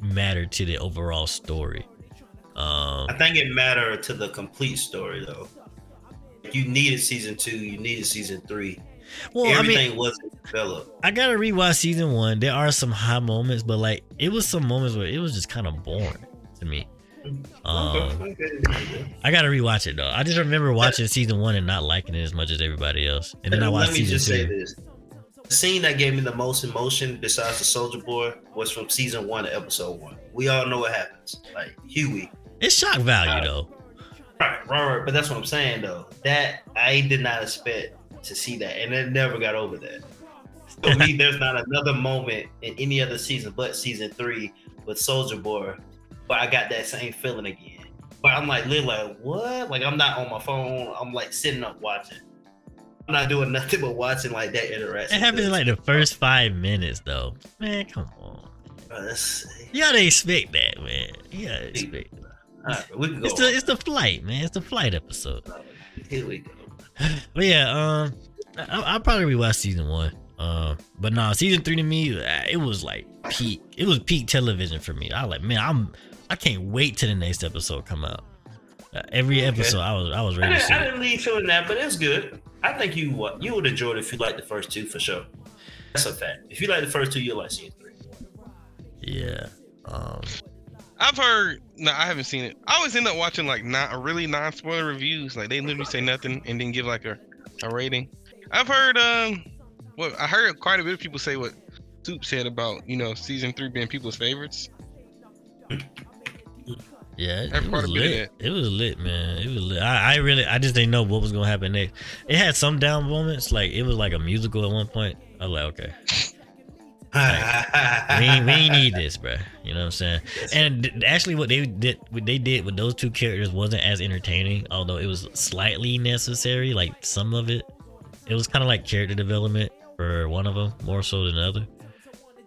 [0.00, 1.86] matter to the overall story.
[2.56, 5.48] Um, I think it mattered to the complete story though.
[6.52, 7.56] You needed season two.
[7.56, 8.80] You needed season three.
[9.34, 10.90] well, I mean, Everything wasn't developed.
[11.04, 12.40] I gotta rewatch season one.
[12.40, 15.48] There are some high moments, but like it was some moments where it was just
[15.48, 16.26] kind of boring
[16.58, 16.88] to me.
[17.64, 18.36] Um.
[19.24, 20.08] I gotta rewatch it though.
[20.08, 23.34] I just remember watching season one and not liking it as much as everybody else,
[23.44, 24.58] and then I Let watched me season just say two.
[24.58, 24.74] this:
[25.44, 29.26] the scene that gave me the most emotion, besides the Soldier Boy, was from season
[29.26, 30.16] one to episode one.
[30.32, 31.40] We all know what happens.
[31.54, 32.30] Like Huey.
[32.60, 33.68] It's shock value though.
[34.40, 35.04] Right, right, right.
[35.04, 36.06] But that's what I'm saying though.
[36.24, 40.02] That I did not expect to see that, and it never got over that.
[40.82, 44.52] For me, there's not another moment in any other season but season three
[44.86, 45.74] with Soldier Boy
[46.28, 47.86] where I got that same feeling again.
[48.22, 49.70] But I'm like, literally, like, what?
[49.70, 50.94] Like, I'm not on my phone.
[51.00, 52.18] I'm like sitting up watching.
[53.08, 55.16] I'm not doing nothing but watching like that interaction.
[55.16, 57.34] It happened in like the first five minutes though.
[57.58, 58.48] Man, come on.
[58.90, 59.14] Uh,
[59.72, 61.10] You gotta expect that, man.
[61.30, 62.14] You gotta expect.
[62.14, 62.22] That.
[62.22, 63.26] all right, we can go.
[63.26, 64.44] It's the it's the flight, man.
[64.44, 65.42] It's the flight episode.
[66.08, 66.50] Here we go.
[67.34, 68.14] But yeah, um,
[68.58, 70.12] I, I'll probably rewatch season one.
[70.38, 73.62] Um, but no, season three to me, it was like peak.
[73.76, 75.10] It was peak television for me.
[75.10, 75.92] I was like, man, I'm
[76.30, 78.24] I can't wait till the next episode come out.
[78.94, 79.46] Uh, every Okay.
[79.46, 80.74] episode, I was I was I ready to didn't, see.
[80.74, 82.40] I didn't leave feeling that, but it's good.
[82.62, 84.98] I think you what you would enjoy it if you liked the first two for
[84.98, 85.24] sure.
[85.92, 86.40] That's a fact.
[86.50, 87.92] If you like the first two, you'll like season three.
[89.02, 89.46] Yeah.
[89.86, 90.20] Um.
[91.00, 91.62] I've heard.
[91.76, 92.56] No, I haven't seen it.
[92.66, 95.36] I always end up watching like not really non-spoiler reviews.
[95.36, 97.16] Like they literally say nothing and then give like a,
[97.62, 98.08] a rating.
[98.50, 98.98] I've heard.
[98.98, 99.44] Um.
[99.96, 101.52] Well, I heard quite a bit of people say what
[102.04, 104.68] Soup said about you know season three being people's favorites.
[107.18, 108.32] Yeah, it, it was a bit of lit.
[108.38, 109.38] It was lit, man.
[109.38, 109.82] It was lit.
[109.82, 111.92] I, I really, I just didn't know what was gonna happen next.
[112.28, 115.18] It had some down moments, like it was like a musical at one point.
[115.40, 115.92] I was like, okay,
[118.18, 119.36] we we need this, bro.
[119.64, 120.20] You know what I'm saying?
[120.54, 124.00] And th- actually, what they did, what they did with those two characters wasn't as
[124.00, 126.72] entertaining, although it was slightly necessary.
[126.74, 127.62] Like some of it,
[128.26, 131.42] it was kind of like character development for one of them more so than the
[131.48, 131.66] other.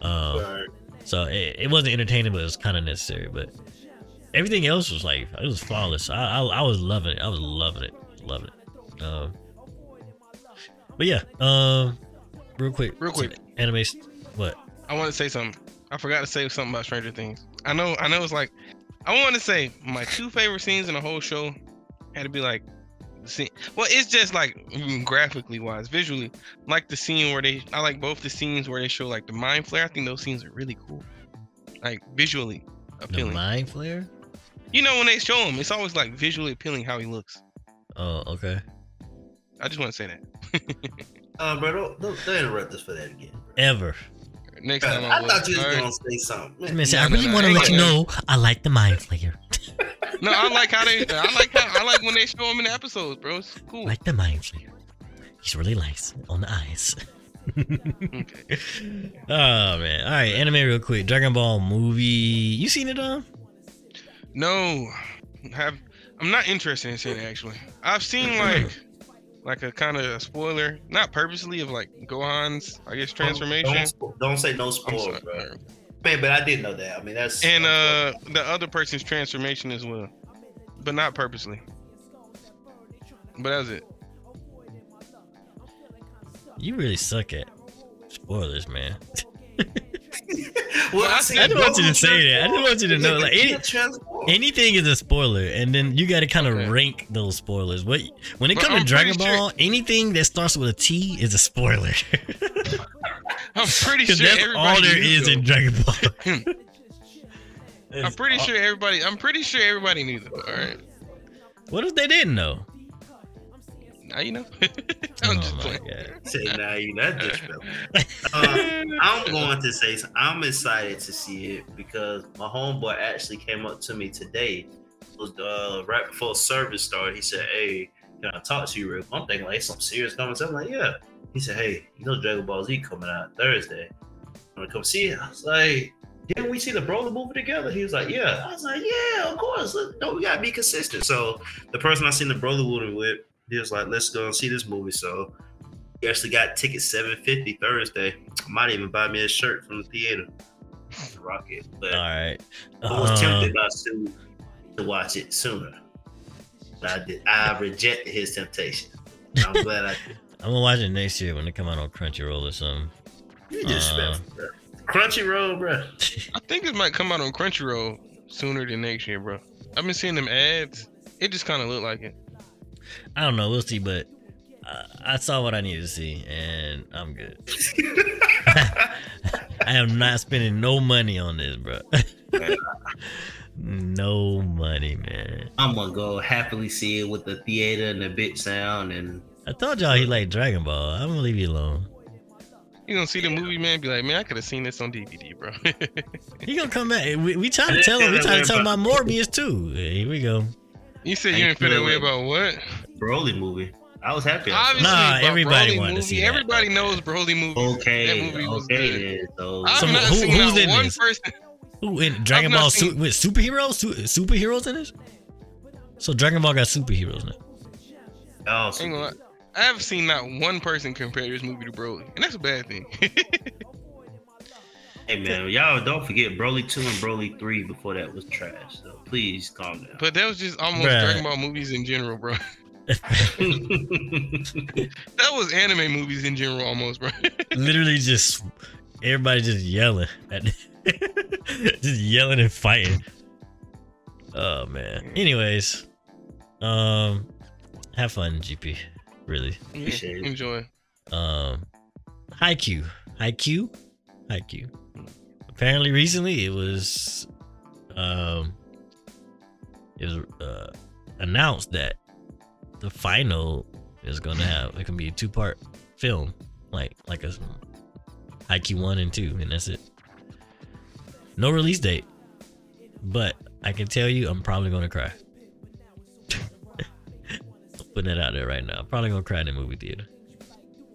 [0.00, 0.66] Um, Right.
[1.04, 3.28] so it, it wasn't entertaining, but it was kind of necessary.
[3.32, 3.50] But
[4.34, 6.10] everything else was like it was flawless.
[6.10, 7.20] I, I I was loving it.
[7.20, 7.94] I was loving it,
[8.24, 9.02] loving it.
[9.02, 9.34] Um,
[10.96, 11.98] but yeah, um,
[12.58, 13.36] real quick, Real quick.
[13.56, 13.82] anime.
[14.36, 14.54] What?
[14.88, 15.60] I want to say something.
[15.90, 17.46] I forgot to say something about Stranger Things.
[17.64, 17.96] I know.
[17.98, 18.22] I know.
[18.22, 18.50] It's like
[19.06, 21.54] I want to say my two favorite scenes in the whole show
[22.14, 22.62] had to be like.
[23.24, 23.50] Scene.
[23.76, 24.56] Well, it's just like
[25.04, 26.32] graphically wise, visually,
[26.66, 27.62] like the scene where they.
[27.72, 29.84] I like both the scenes where they show like the mind flayer.
[29.84, 31.04] I think those scenes are really cool,
[31.84, 32.64] like visually
[33.00, 33.28] appealing.
[33.28, 34.08] The mind flayer?
[34.72, 37.42] You know, when they show him, it's always like visually appealing how he looks.
[37.96, 38.60] Oh, okay.
[39.60, 40.62] I just want to say that.
[41.38, 43.32] Uh, bro, don't, don't, don't interrupt us for that again.
[43.56, 43.96] Ever.
[44.60, 45.28] Next I, time I, will.
[45.28, 45.78] thought you was Alright?
[45.80, 46.68] gonna say something.
[46.68, 48.70] I, mean, No, I really no, want to I let you know I like the
[48.70, 49.34] mind flayer.
[50.20, 51.00] No, I like how they.
[51.08, 53.38] I like how I like when they show him in the episodes, bro.
[53.38, 53.86] It's cool.
[53.86, 54.70] like the mind flayer.
[55.40, 56.94] He's really nice on the eyes.
[57.58, 58.56] Okay.
[59.28, 60.04] oh man!
[60.04, 61.06] All right, anime real quick.
[61.06, 62.04] Dragon Ball movie.
[62.04, 63.26] You seen it, um?
[64.34, 64.88] No,
[65.52, 65.78] have
[66.20, 67.56] I'm not interested in seeing it actually.
[67.82, 68.70] I've seen like
[69.44, 73.72] like a kind of a spoiler, not purposely of like Gohan's I guess transformation.
[73.74, 75.56] Don't, don't, don't say no I'm spoilers, bro.
[76.04, 76.98] Man, but I did know that.
[76.98, 80.08] I mean, that's And uh the other person's transformation as well,
[80.82, 81.60] but not purposely.
[83.38, 83.84] But that's it.
[86.58, 87.48] You really suck at
[88.08, 88.96] spoilers, man.
[90.92, 92.44] well, I see, just want you to say that.
[92.44, 93.56] I just want you to know, like, any-
[94.28, 96.68] Anything is a spoiler, and then you got to kind of Okay.
[96.68, 97.84] rank those spoilers.
[97.84, 98.00] What
[98.38, 101.34] when it comes to Dragon pretty sure- Ball, anything that starts with a T is
[101.34, 101.90] a spoiler.
[103.56, 105.32] I'm pretty sure that's all there is though.
[105.32, 105.94] in Dragon Ball.
[106.22, 106.50] Hmm.
[108.04, 109.02] I'm pretty all- sure everybody.
[109.04, 110.32] I'm pretty sure everybody knew that.
[110.32, 110.78] All right.
[111.70, 112.64] What if they didn't know?
[114.12, 114.44] Now you know.
[115.22, 115.80] I'm oh just my playing.
[116.24, 117.62] Say now you that disrespectful.
[118.34, 123.66] Uh, I'm going to say I'm excited to see it because my homeboy actually came
[123.66, 124.66] up to me today.
[125.18, 127.14] Was uh, right before service started.
[127.14, 127.90] He said, "Hey,
[128.22, 129.20] can I talk to you real quick?
[129.20, 130.54] I'm thinking like some serious conversation.
[130.54, 130.94] I'm like, yeah.
[131.34, 133.88] He said, hey, you know Dragon Ball Z coming out Thursday.
[134.34, 135.18] I'm gonna come see it.
[135.18, 135.92] I was like,
[136.28, 137.70] didn't we see the Broly movie together?
[137.70, 138.44] He was like, yeah.
[138.46, 139.76] I was like, yeah, of course.
[140.00, 141.04] No, we gotta be consistent.
[141.04, 141.40] So
[141.72, 143.18] the person I seen the Broly movie with,
[143.52, 144.90] he was like, let's go and see this movie.
[144.92, 145.34] So
[146.00, 148.14] he actually got tickets 750 Thursday.
[148.48, 150.26] Might even buy me a shirt from the theater.
[151.20, 151.66] Rock it.
[151.80, 152.38] But All right.
[152.82, 154.12] I was Uh, tempted by Sue
[154.78, 155.78] to watch it sooner.
[156.80, 157.22] But I did.
[157.26, 158.90] I rejected his temptation.
[159.46, 160.18] I'm glad I did.
[160.40, 162.90] I'm gonna watch it next year when it come out on Crunchyroll or something.
[163.50, 164.48] You disrespectful, bro.
[164.86, 165.72] Crunchyroll, bro.
[166.34, 169.38] I think it might come out on Crunchyroll sooner than next year, bro.
[169.76, 170.88] I've been seeing them ads.
[171.20, 172.14] It just kind of looked like it.
[173.16, 173.50] I don't know.
[173.50, 174.06] We'll see, but
[174.64, 177.38] I, I saw what I needed to see, and I'm good.
[179.66, 181.80] I am not spending no money on this, bro.
[183.56, 185.50] no money, man.
[185.58, 189.52] I'm gonna go happily see it with the theater and the bit sound and I
[189.52, 190.90] told y'all he like Dragon Ball.
[190.90, 191.86] I'm gonna leave you alone.
[192.86, 193.80] You gonna see the movie, man?
[193.80, 195.52] Be like, man, I could have seen this on DVD, bro.
[196.40, 197.06] He gonna come back.
[197.16, 198.12] We, we trying to tell him.
[198.12, 199.68] We try to tell him about Morbius too.
[199.68, 200.44] Here we go.
[201.04, 202.58] You said you didn't feel that way about what?
[202.98, 203.72] Broly movie.
[204.04, 204.50] I was happy.
[204.50, 206.74] Obviously, Nah, but everybody Broly wanted to see Everybody though.
[206.74, 207.60] knows Broly movie.
[207.78, 209.20] Okay, that Okay, movie was okay good.
[209.20, 209.26] then.
[209.38, 210.98] So So who- who's in this?
[210.98, 211.32] person.
[211.80, 213.74] Who in Dragon not Ball seen- su- with superheroes?
[213.74, 214.92] Su- superheroes in this?
[215.98, 218.70] So Dragon Ball got superheroes now.
[218.72, 219.16] oh, Ain't.
[219.54, 222.66] I have seen not one person compare this movie to Broly, and that's a bad
[222.68, 222.86] thing.
[225.08, 228.78] hey man, y'all don't forget Broly two and Broly three before that was trash.
[228.82, 229.96] So please calm down.
[229.98, 231.00] but that was just almost Bruh.
[231.04, 232.34] Dragon Ball movies in general, bro.
[235.16, 237.10] That was anime movies in general, almost, bro.
[237.56, 238.44] Literally just
[239.02, 240.08] everybody just yelling.
[240.30, 240.44] At,
[241.46, 243.02] just yelling and fighting.
[244.34, 245.12] Oh man.
[245.14, 245.86] Anyways,
[246.60, 247.26] um,
[247.96, 248.76] have fun, GP.
[249.26, 249.56] Really.
[249.72, 250.26] Yeah, Appreciate it.
[250.26, 250.66] enjoy.
[251.12, 251.64] Um,
[252.58, 252.84] Q,
[253.20, 253.72] Haikyuu,
[254.28, 254.68] Haikyuu.
[255.62, 257.28] Apparently, recently it was,
[257.94, 258.52] um,
[259.96, 260.72] it was uh,
[261.20, 261.98] announced that
[262.80, 263.64] the final
[264.02, 265.60] is gonna have it can be a two part
[265.96, 266.34] film,
[266.72, 267.32] like like a
[268.50, 269.78] Haikyuu one and two, and that's it.
[271.36, 272.06] No release date,
[273.04, 275.12] but I can tell you, I'm probably gonna cry.
[277.94, 278.80] Putting that out there right now.
[278.80, 280.08] I'm probably gonna cry in the movie theater.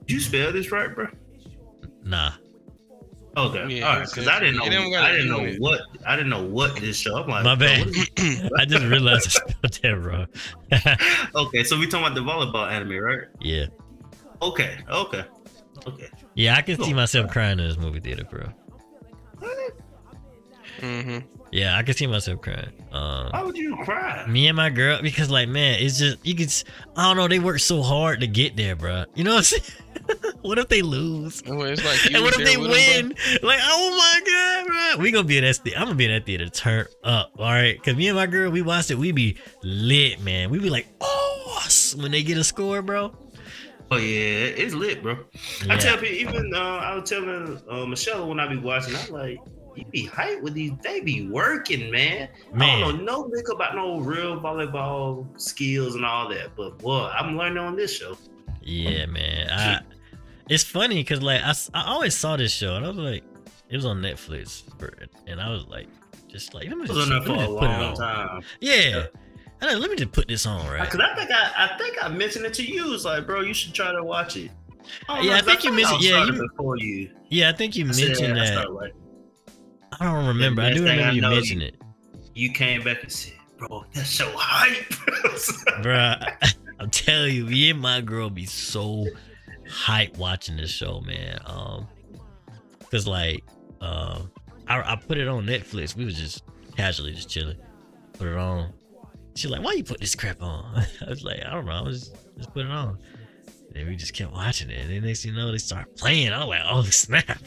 [0.02, 1.08] Did you spell this right, bro?
[2.04, 2.34] Nah.
[3.38, 4.08] Okay, Yeah, all right.
[4.10, 4.90] Because I didn't know.
[4.90, 5.62] got I a didn't know it.
[5.62, 5.80] what.
[6.08, 7.16] I didn't know what this show.
[7.18, 7.86] I'm like, My bro, bad.
[7.86, 10.28] what is- I just realized I spelled that wrong.
[11.48, 13.28] okay, so we talking about the volleyball anime, right?
[13.40, 13.68] yeah.
[14.42, 15.24] Okay, okay,
[15.88, 16.08] okay.
[16.36, 18.50] Yeah, I can see myself crying in this movie theater, bro.
[20.80, 21.18] hmm
[21.52, 22.72] Yeah, I can see myself crying.
[22.92, 24.26] Um, Why would you cry?
[24.28, 26.52] me and my girl, because like, man, it's just you could.
[26.96, 27.28] I don't know.
[27.28, 29.06] They work so hard to get there, bro.
[29.16, 29.64] You know what I'm saying?
[30.42, 31.42] what if they lose?
[31.46, 33.16] Well, it's like and what if they with 'em, win?
[33.44, 35.04] Like, oh my god, bro.
[35.04, 35.60] We gonna be in that.
[35.64, 37.32] Th- I'm gonna be in that theater, turn up.
[37.38, 38.98] All right, cause me and my girl, we watched it.
[38.98, 40.50] We be lit, man.
[40.50, 41.64] We be like, oh,
[41.98, 43.16] when they get a score, bro.
[43.90, 45.18] Oh yeah, it's lit, bro.
[45.70, 49.12] I tell people, even uh, I was telling uh, Michelle when I be watching, I'm
[49.12, 49.40] like,
[49.78, 50.72] you be hype with these.
[50.82, 52.30] They be working, man.
[52.56, 57.10] I don't know no lick about no real volleyball skills and all that, but boy,
[57.14, 58.18] I'm learning on this show.
[58.62, 59.50] Yeah, man.
[59.50, 59.80] I,
[60.50, 63.24] it's funny because like I, I always saw this show and I was like,
[63.70, 64.64] it was on Netflix,
[65.28, 65.88] and I was like,
[66.28, 67.96] just like let me just, was on let me a just put it on.
[67.96, 68.42] time.
[68.60, 69.06] Yeah.
[69.60, 70.88] I know, let me just put this on, right?
[70.88, 72.94] Cause I think I, I think I mentioned it to you.
[72.94, 74.52] It's like, bro, you should try to watch it.
[75.22, 77.10] Yeah, I think you thought mentioned- yeah, you- before you.
[77.30, 78.92] Yeah, I think you I said, mentioned I that.
[80.00, 80.62] I don't remember.
[80.62, 81.76] I do remember I you mentioned it,
[82.34, 84.94] you came back and said, bro, that's so hype.
[85.82, 86.16] bro."
[86.80, 89.08] I'm telling you, me and my girl be so
[89.68, 91.40] hype watching this show, man.
[91.46, 91.88] Um,
[92.92, 93.44] cause like,
[93.82, 94.32] um,
[94.68, 95.96] I, I put it on Netflix.
[95.96, 96.44] We was just
[96.76, 97.58] casually just chilling,
[98.14, 98.74] put it on.
[99.36, 101.72] She's like, "Why you put this crap on?" I was like, "I don't know.
[101.72, 103.00] I was just, just put it on."
[103.76, 104.80] And we just kept watching it.
[104.80, 106.32] And then next thing you know, they start playing.
[106.32, 107.40] I was like, "Oh snap!"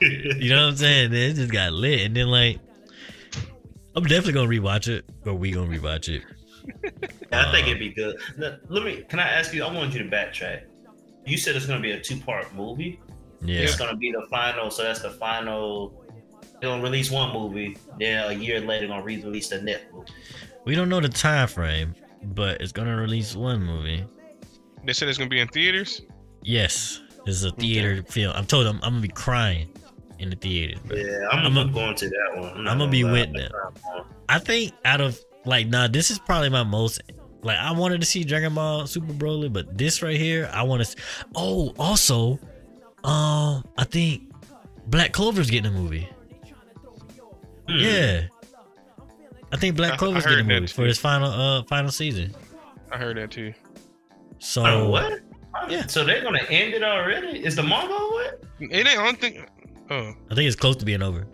[0.38, 1.10] You know what I'm saying?
[1.10, 2.02] Then it just got lit.
[2.02, 2.58] And then like,
[3.96, 6.22] I'm definitely gonna rewatch it, or we gonna rewatch it.
[7.32, 8.16] I think um, it'd be good.
[8.36, 9.04] Now, Let me.
[9.08, 9.64] Can I ask you?
[9.64, 10.62] I want you to backtrack.
[11.24, 13.00] You said it's gonna be a two-part movie.
[13.42, 13.60] Yeah.
[13.60, 14.70] It's gonna be the final.
[14.70, 16.04] So that's the final.
[16.60, 17.76] They're gonna release one movie.
[17.98, 20.12] Then a year later, gonna re-release the next movie.
[20.64, 24.04] We don't know the time frame, but it's gonna release one movie.
[24.84, 26.02] They said it's gonna be in theaters.
[26.42, 28.32] Yes, this is a theater film.
[28.36, 29.68] I'm told I'm, I'm gonna be crying
[30.18, 30.78] in the theater.
[30.84, 30.96] Bro.
[30.96, 32.64] Yeah, I'm, I'm a- I'm going to that one.
[32.64, 33.12] not I'm gonna be lie.
[33.12, 33.50] with them.
[34.28, 37.00] I think out of like nah, this is probably my most
[37.42, 40.84] Like I wanted to see Dragon Ball Super Broly, but this right here, I want
[40.84, 40.96] to.
[41.34, 42.38] Oh, also,
[43.04, 44.22] um, I think
[44.88, 46.08] Black Clover's getting a movie.
[47.68, 47.76] Hmm.
[47.76, 48.22] Yeah,
[49.52, 50.84] I think Black I- I Clover's getting a movie for too.
[50.84, 52.34] his final uh final season.
[52.90, 53.52] I heard that too.
[54.38, 55.20] So Oh, what?
[55.68, 55.86] Yeah.
[55.86, 57.44] So they're gonna end it already?
[57.44, 58.42] Is the manga what?
[58.60, 58.88] It ain't.
[58.88, 59.20] I don't
[59.88, 60.16] think.
[60.18, 61.26] Oh, I think it's close to being over.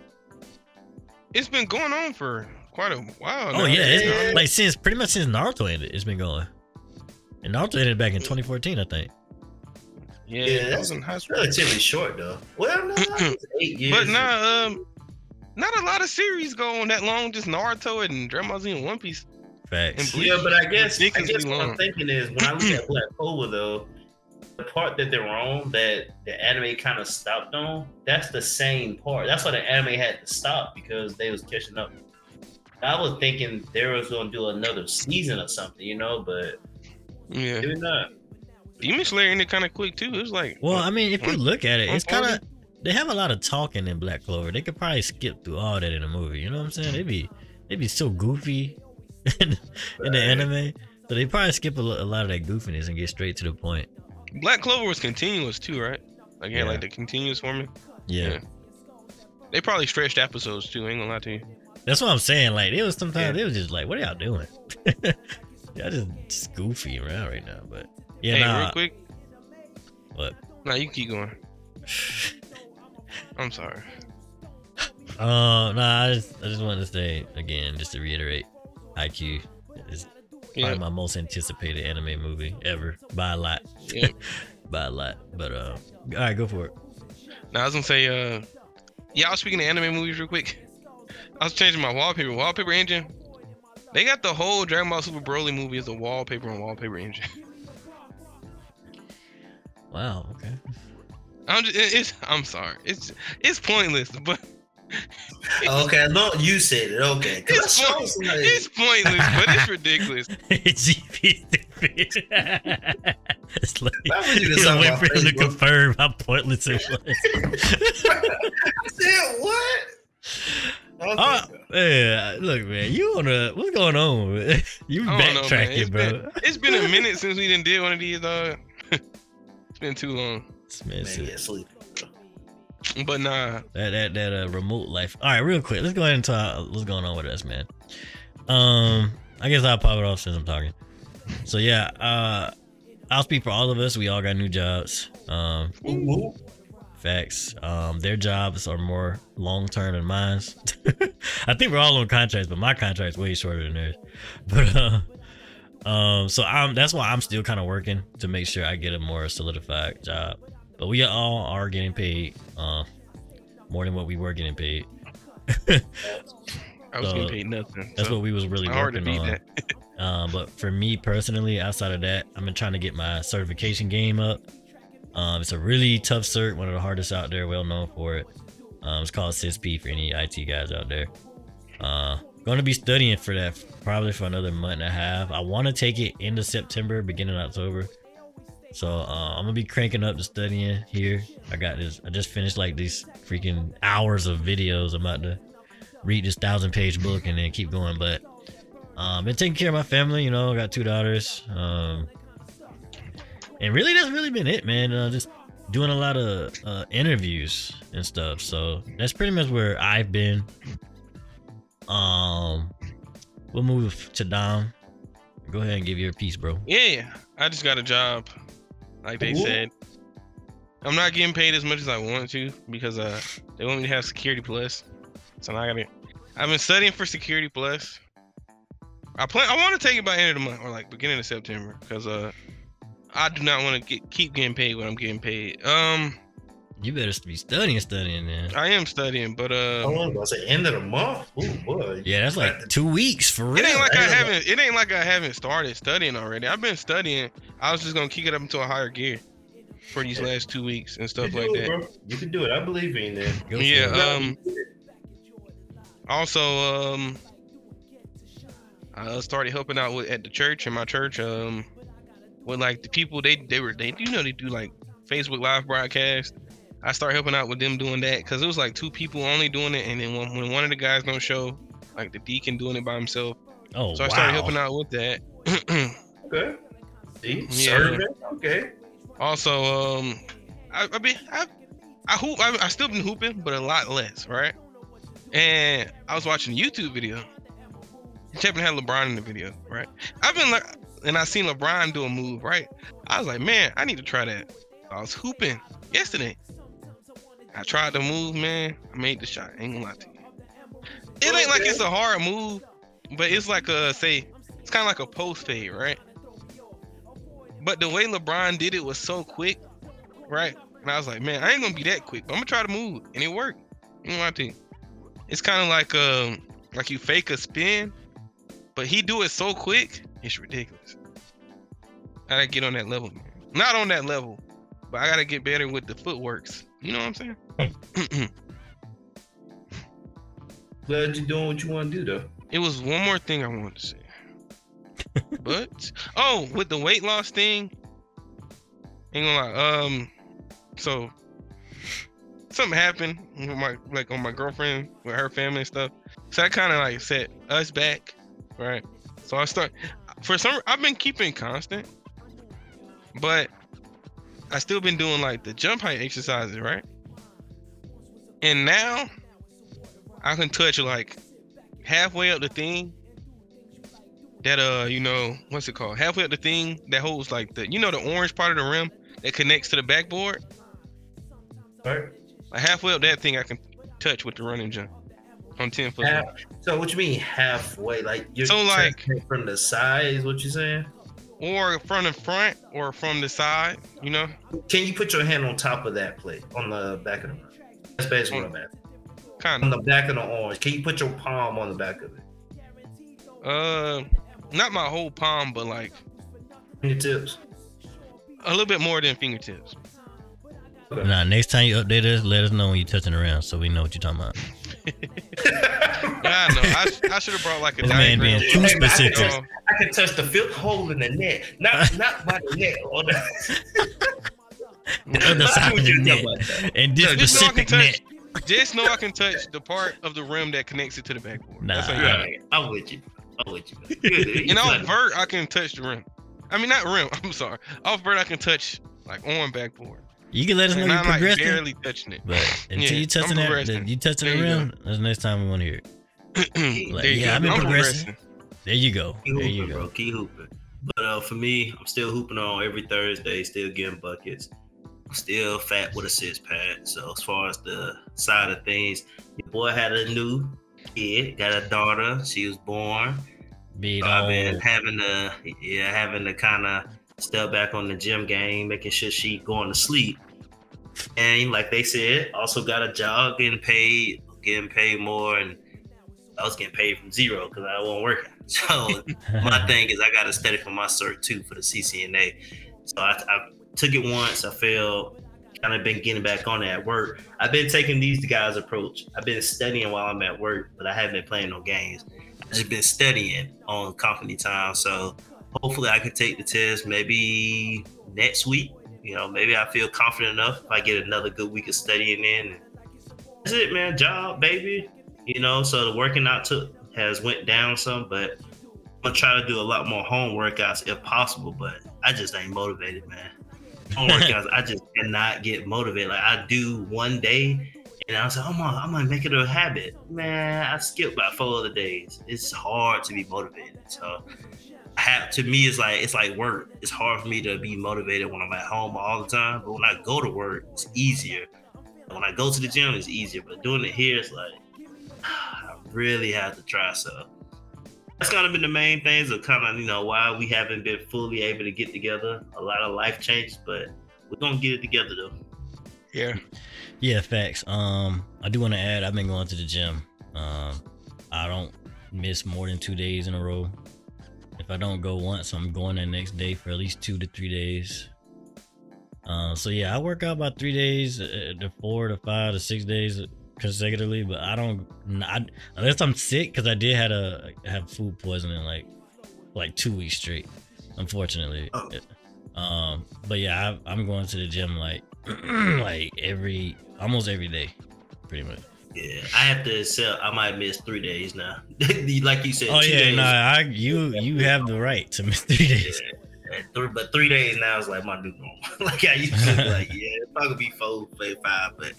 [1.35, 3.49] it's been going on for quite a while.
[3.49, 3.65] Oh now.
[3.67, 4.33] yeah, it's Yeah.
[4.35, 6.47] like since pretty much since Naruto ended, it's been going.
[7.43, 9.11] And Naruto ended back in 2014, I think.
[10.27, 10.45] yeah.
[10.47, 11.37] Yeah, I that's was in high school.
[11.37, 12.39] Relatively short though.
[12.57, 12.95] Well, no,
[13.61, 13.95] eight years.
[13.97, 14.87] But not um,
[15.57, 17.33] not a lot of series go on that long.
[17.33, 19.27] Just Naruto and Dragon Ball Z and One Piece.
[19.71, 20.15] Facts.
[20.15, 22.63] And Yeah, but I guess I Ridiculously guess what I'm thinking is when I look
[22.65, 23.87] at Black Clover though,
[24.57, 28.97] the part that they're on that the anime kind of stopped on, that's the same
[28.97, 29.27] part.
[29.27, 31.93] That's why the anime had to stop because they was catching up.
[32.83, 36.61] I was thinking they was gonna do another season or something, you know, but
[37.29, 38.09] Yeah, maybe not.
[38.81, 40.13] Demon Slayer ended kind of quick too.
[40.13, 42.41] It was like Well, I mean, if you look at it, it's kind of
[42.83, 44.53] they have a lot of talking in Black Clover.
[44.53, 46.41] They could probably skip through all that in a movie.
[46.41, 46.93] You know what I'm saying?
[46.93, 47.31] They'd be
[47.69, 48.79] they'd be so goofy
[49.41, 49.57] in,
[50.05, 50.73] in the anime,
[51.09, 53.55] so they probably skip a, a lot of that goofiness and get straight to the
[53.55, 53.89] point.
[54.35, 56.01] Black Clover was continuous too, right?
[56.41, 56.65] Like yeah, Yeah.
[56.65, 57.69] like the continuous forming.
[58.07, 58.39] Yeah, Yeah.
[59.53, 60.89] They probably stretched episodes too.
[60.89, 61.41] Ain't gonna lie to you.
[61.87, 62.55] that's what I'm saying.
[62.55, 63.33] Like it was sometimes Yeah.
[63.33, 64.47] they was just like, "What are y'all doing?"
[65.77, 67.61] y'all just, just goofy around right now.
[67.71, 67.87] But
[68.23, 68.99] yeah, hey, nah, real quick.
[70.15, 70.35] What?
[70.65, 71.31] Nah, you keep going.
[73.39, 73.83] I'm sorry.
[75.17, 78.47] Uh, nah, I just I just wanted to say again, just to reiterate,
[78.97, 79.43] Haikyuu
[80.55, 83.63] is probably my most anticipated anime movie ever by a lot.
[83.87, 84.09] Yeah.
[84.71, 85.19] by a lot.
[85.37, 85.77] But uh,
[86.13, 86.73] all right, go for it.
[87.53, 88.43] now I was gonna say, uh,
[89.15, 90.59] yeah, I was speaking of anime movies real quick.
[91.41, 92.33] I was changing my wallpaper.
[92.33, 93.07] Wallpaper engine.
[93.93, 97.25] They got the whole Dragon Ball Super Broly movie as a wallpaper and wallpaper engine.
[99.93, 100.27] Wow.
[100.33, 100.53] Okay.
[101.47, 102.77] I'm just, it's, I'm sorry.
[102.85, 104.41] It's, it's pointless, but
[105.69, 107.01] Okay, no, you said it.
[107.01, 110.29] Okay, it's, I saw point- somebody- it's pointless, but it's ridiculous.
[110.51, 113.07] GP stupid.
[113.57, 116.67] it's like Why would you you just talk wait for him to confirm how pointless
[116.67, 117.01] it was.
[118.07, 119.81] I said what?
[121.01, 121.15] Okay.
[121.19, 121.41] oh,
[121.75, 124.37] yeah, look, man, you wanna what's going on?
[124.89, 125.35] you I don't know, man.
[125.43, 126.11] backtracking, It's bro.
[126.11, 128.23] been, it's been a minute since we didn't did one of these.
[128.25, 128.57] Uh,
[128.91, 130.45] it's been too long.
[130.67, 131.69] This man Man, said- yeah, sleep.
[133.07, 135.17] But nah, that that that uh, remote life.
[135.23, 136.71] All right, real quick, let's go ahead and talk.
[136.71, 137.67] What's going on with us, man?
[138.49, 140.73] Um, I guess I'll pop it off since I'm talking.
[141.45, 142.51] So yeah, uh,
[143.11, 143.97] I'll speak for all of us.
[143.97, 145.11] We all got new jobs.
[145.29, 146.35] Um, Ooh, ooh.
[146.97, 147.55] facts.
[147.63, 150.41] Um, their jobs are more long term than mine.
[151.47, 153.97] I think we're all on contracts, but my contract's way shorter than theirs.
[154.47, 155.01] But uh,
[155.89, 158.95] um, so I'm that's why I'm still kind of working to make sure I get
[158.95, 160.39] a more solidified job.
[160.79, 162.85] But we all are getting paid, uh,
[163.69, 164.87] more than what we were getting paid.
[165.69, 167.93] I was So, getting paid nothing.
[167.97, 169.39] That's so what we was really it's hard to working on.
[169.99, 173.89] Um, but for me personally, outside of that, I've been trying to get my certification
[173.89, 174.41] game up.
[175.15, 178.17] Um, it's a really tough cert, one of the hardest out there, well known for
[178.17, 178.27] it.
[178.83, 181.07] Um, it's called CISSP for any IT guys out there.
[181.81, 185.31] Uh, going to be studying for that probably for another month and a half.
[185.31, 187.89] I want to take it into September, beginning of October.
[188.75, 191.23] So uh, I'm gonna be cranking up the studying here.
[191.53, 192.01] I got this.
[192.05, 194.95] I just finished like these freaking hours of videos.
[194.95, 195.39] I'm about to
[196.03, 197.97] read this thousand page book and then keep going.
[197.99, 198.23] But
[198.97, 200.25] um, been taking care of my family.
[200.25, 201.45] You know, I got two daughters.
[201.55, 202.09] Um,
[203.61, 204.93] and really, that's really been it, man.
[204.93, 205.29] Uh, just
[205.71, 208.41] doing a lot of uh, interviews and stuff.
[208.41, 210.43] So that's pretty much where I've been.
[211.87, 212.75] Um,
[213.53, 214.73] we'll move to Dom.
[215.51, 216.59] Go ahead and give your piece, bro.
[216.67, 218.29] Yeah, I just got a job,
[219.05, 219.71] like they said.
[220.83, 223.21] I'm not getting paid as much as I want to because uh
[223.57, 224.85] they want me to have Security Plus.
[225.41, 225.85] So now I gotta.
[226.37, 227.99] I've been studying for Security Plus.
[229.17, 229.49] I plan.
[229.49, 231.77] I want to take it by end of the month or like beginning of September
[231.81, 232.33] because uh
[233.15, 235.65] I do not want to get keep getting paid when I'm getting paid.
[235.65, 236.19] Um,
[236.83, 238.55] You better be studying, studying, man.
[238.55, 240.45] I am studying, but uh, How long was it?
[240.47, 241.31] End of the month?
[241.43, 242.03] Ooh, boy.
[242.05, 243.65] Yeah, that's like two weeks for real.
[243.65, 244.47] It ain't like I I haven't.
[244.47, 246.47] It ain't like I haven't started studying already.
[246.47, 247.31] I've been studying.
[247.61, 249.19] I was just gonna kick it up into a higher gear
[249.93, 251.67] for these last two weeks and stuff like it, that.
[251.69, 251.87] bro.
[252.09, 252.51] You can do it.
[252.51, 253.35] I believe in that.
[253.51, 254.37] Yeah, um,
[256.09, 256.41] Also,
[256.93, 257.17] um,
[258.95, 261.19] I started helping out with at the church in my church.
[261.21, 261.65] Um,
[262.45, 264.71] with like the people they they were they you know they do like
[265.07, 266.35] Facebook live broadcast.
[266.85, 269.49] I started helping out with them doing that because it was like two people only
[269.49, 271.59] doing it, and then when, when one of the guys don't show,
[271.97, 273.37] like the deacon doing it by himself.
[273.75, 274.13] Oh, So I wow.
[274.13, 275.21] started helping out with that.
[276.33, 276.57] Okay.
[277.23, 277.79] See, Yeah.
[277.79, 278.01] serving.
[278.33, 278.73] Okay.
[279.21, 280.19] also, um,
[280.73, 281.47] I, I mean, I,
[282.09, 282.41] I hoop.
[282.41, 284.55] I, I still been hooping, but a lot less, right?
[285.33, 287.23] And I was watching a YouTube video.
[288.41, 289.87] Kevin had LeBron in the video, right?
[290.23, 290.65] I've been like,
[291.05, 292.67] and I seen LeBron do a move, right?
[293.07, 294.53] I was like, man, I need to try that.
[294.91, 295.61] I was hooping
[295.93, 296.37] yesterday.
[297.55, 298.77] I tried to move, man.
[298.93, 299.53] I made the shot.
[299.59, 300.15] Ain't gonna lie to you.
[301.21, 302.63] It ain't like it's a hard move,
[303.17, 304.27] but it's like a say,
[304.59, 305.99] it's kind of like a post fade, right?
[307.63, 309.59] But the way LeBron did it was so quick,
[310.29, 310.57] right?
[310.83, 312.27] And I was like, man, I ain't gonna be that quick.
[312.27, 313.61] But I'm gonna try to move, and it worked.
[314.03, 314.57] You know what I think?
[315.29, 316.43] It's kind of like um,
[316.75, 317.93] like you fake a spin,
[318.75, 320.97] but he do it so quick, it's ridiculous.
[322.29, 323.23] I gotta get on that level, man.
[323.55, 324.41] Not on that level,
[324.91, 326.65] but I gotta get better with the footworks.
[326.85, 327.37] You know what I'm saying?
[330.87, 332.25] Glad you're doing what you want to do though.
[332.51, 333.97] it was one more thing I wanted to say.
[335.41, 337.71] but oh, with the weight loss thing,
[339.15, 339.81] ain't gonna lie.
[339.81, 340.11] Um,
[340.77, 341.11] so
[342.51, 345.91] something happened with my like on my girlfriend with her family and stuff.
[346.29, 348.15] So that kind of like set us back,
[348.59, 348.85] right?
[349.25, 349.73] So I start
[350.21, 350.61] for some.
[350.67, 351.87] I've been keeping constant,
[353.23, 353.49] but
[354.55, 356.85] I still been doing like the jump height exercises, right?
[358.41, 359.07] And now
[360.23, 361.17] I can touch like
[361.83, 362.93] halfway up the thing
[364.45, 367.71] that uh you know what's it called halfway up the thing that holds like the
[367.71, 368.91] you know the orange part of the rim
[369.23, 370.43] that connects to the backboard
[371.85, 372.05] Right.
[372.51, 373.59] like halfway up that thing i can
[374.01, 374.91] touch with the running jump
[375.59, 376.25] on 10 foot Half,
[376.61, 378.03] so what you mean halfway?
[378.03, 380.85] Like you're So, like- from the side is what you're saying?
[381.41, 384.27] Or from the front or from the side you know
[384.69, 387.37] Can you put your hand on top of that plate on the back of the
[387.97, 388.71] That's basically what I'm at.
[389.41, 389.73] kind of.
[389.73, 390.55] On the back of the arm.
[390.57, 392.21] Can you put your palm on the back of it?
[393.47, 394.03] uh
[394.53, 395.93] not my whole palm but like
[396.81, 397.39] Fingertips.
[398.45, 399.75] a little bit more than fingertips
[400.93, 401.03] Okay.
[401.09, 403.69] Nah, next time you update us, let us know when you're touching around so we
[403.69, 404.37] know what you're talking about.
[404.87, 404.93] yeah
[406.25, 408.79] i know i, I should have brought like a This man diagram being too Hey,
[408.79, 409.45] man, I specific.
[409.69, 411.45] I can touch the fifth hole in the net.
[411.59, 412.77] Not not by the net.
[412.91, 413.13] Or the,
[415.07, 416.73] The other side of the net.
[416.75, 418.01] And this Yeah, just know I can net.
[418.35, 418.47] touch.
[418.47, 421.21] Just know I can touch the part of the rim that connects it to the
[421.21, 421.67] backboard.
[421.67, 421.95] That's Nah.
[421.95, 422.41] all you Right.
[422.53, 423.01] I'm with you.
[423.47, 423.97] I'm with you.
[423.97, 426.05] Good, You you know, got vert I can touch the rim.
[426.51, 427.09] I mean, not rim.
[427.25, 427.57] I'm sorry.
[427.87, 430.01] Off vert I can touch like on backboard.
[430.35, 431.45] You can let us know you're I'm like progressing.
[431.45, 432.23] barely touching it.
[432.25, 432.37] But
[432.71, 433.89] until Yeah, you touching I'm that, progressing.
[433.89, 434.59] you touching There the you go.
[434.59, 436.93] rim, that's the next time we want to hear it.
[436.95, 437.35] Like, yeah, go.
[437.37, 438.17] I've been I'm progressing.
[438.65, 439.17] There you go.
[439.25, 439.75] Keep There you go.
[439.75, 439.89] bro.
[439.89, 440.49] Keep hooping.
[440.97, 444.49] But uh, for me, I'm still hooping on every Thursday, still getting buckets.
[445.09, 446.79] I'm still fat with a six pack.
[446.85, 449.05] So as far as the side of things,
[449.37, 450.49] your boy had a new
[450.97, 452.25] kid, got a daughter.
[452.25, 453.15] She was born.
[453.81, 455.33] Be it So I've been having to,
[455.63, 456.85] yeah, having to kind of
[457.19, 460.19] step back on the gym game, making sure she going to sleep.
[461.17, 465.57] And like they said, also got a job, getting paid, getting paid more, and
[466.39, 468.31] I was getting paid from zero because I wasn't working.
[468.47, 468.91] So
[469.33, 472.35] my thing is I got to study for my cert too for the CCNA.
[472.85, 474.45] So I, I took it once.
[474.45, 475.23] I failed.
[475.63, 477.23] Kind of been getting back on it at work.
[477.41, 479.07] I've been taking these guys' approach.
[479.17, 482.05] I've been studying while I'm at work, but I haven't been playing no games.
[482.43, 484.75] I've just been studying on company time.
[484.75, 485.17] So
[485.63, 488.73] hopefully I can take the test maybe next week.
[489.05, 492.25] You know, maybe I feel confident enough if I get another good week of studying
[492.25, 492.57] in.
[493.45, 493.99] That's it, man.
[493.99, 494.89] Job, baby.
[495.27, 499.39] You know, so the working out took has went down some, but I'm gonna try
[499.39, 501.53] to do a lot more home workouts if possible.
[501.53, 503.31] But I just ain't motivated, man.
[503.95, 506.09] Home workouts, I just cannot get motivated.
[506.09, 507.75] Like I do one day,
[508.09, 509.97] and I was like, I'm gonna, I'm gonna make it a habit.
[510.11, 512.23] Man, I skip about four other days.
[512.27, 513.81] It's hard to be motivated.
[513.87, 514.25] So
[514.97, 516.71] have to me, it's like it's like work.
[516.81, 519.63] It's hard for me to be motivated when I'm at home all the time.
[519.65, 521.47] But when I go to work, it's easier.
[522.09, 523.43] When I go to the gym, it's easier.
[523.47, 524.53] But doing it here, it's like
[525.25, 526.93] I really have to try.
[526.93, 527.27] So
[528.19, 530.85] that's kind of been the main things of kind of you know why we haven't
[530.85, 532.45] been fully able to get together.
[532.57, 533.89] A lot of life changes, but
[534.31, 535.33] we're gonna get it together though.
[536.13, 536.37] Yeah.
[537.01, 537.65] Yeah, facts.
[537.67, 540.03] Um, I do want to add, I've been going to the gym.
[540.35, 540.81] Um,
[541.31, 541.73] I don't
[542.13, 543.69] miss more than two days in a row.
[544.65, 547.27] If I don't go once, I'm going the next day for at least two to
[547.27, 548.09] three days.
[549.27, 552.61] Uh, so yeah, I work out about three days, uh, the four to five to
[552.61, 553.21] six days
[553.59, 554.23] consecutively.
[554.23, 554.87] But I don't,
[555.23, 555.45] I,
[555.77, 558.87] unless I'm sick, because I did had a have food poisoning like
[559.53, 560.49] like two weeks straight,
[560.97, 561.69] unfortunately.
[561.75, 561.91] Oh.
[562.59, 565.03] Um, but yeah, I, I'm going to the gym like
[565.45, 567.69] like every almost every day,
[568.29, 568.61] pretty much.
[568.95, 570.23] Yeah, I have to accept.
[570.23, 571.57] I might miss three days now.
[572.23, 572.69] like you said.
[572.71, 576.01] Oh two yeah, days, no, I you you have the right to miss three days.
[576.51, 578.57] yeah, three, but three days now is like my new normal.
[578.81, 581.93] like I used to be like, yeah, it's probably be four, maybe five, but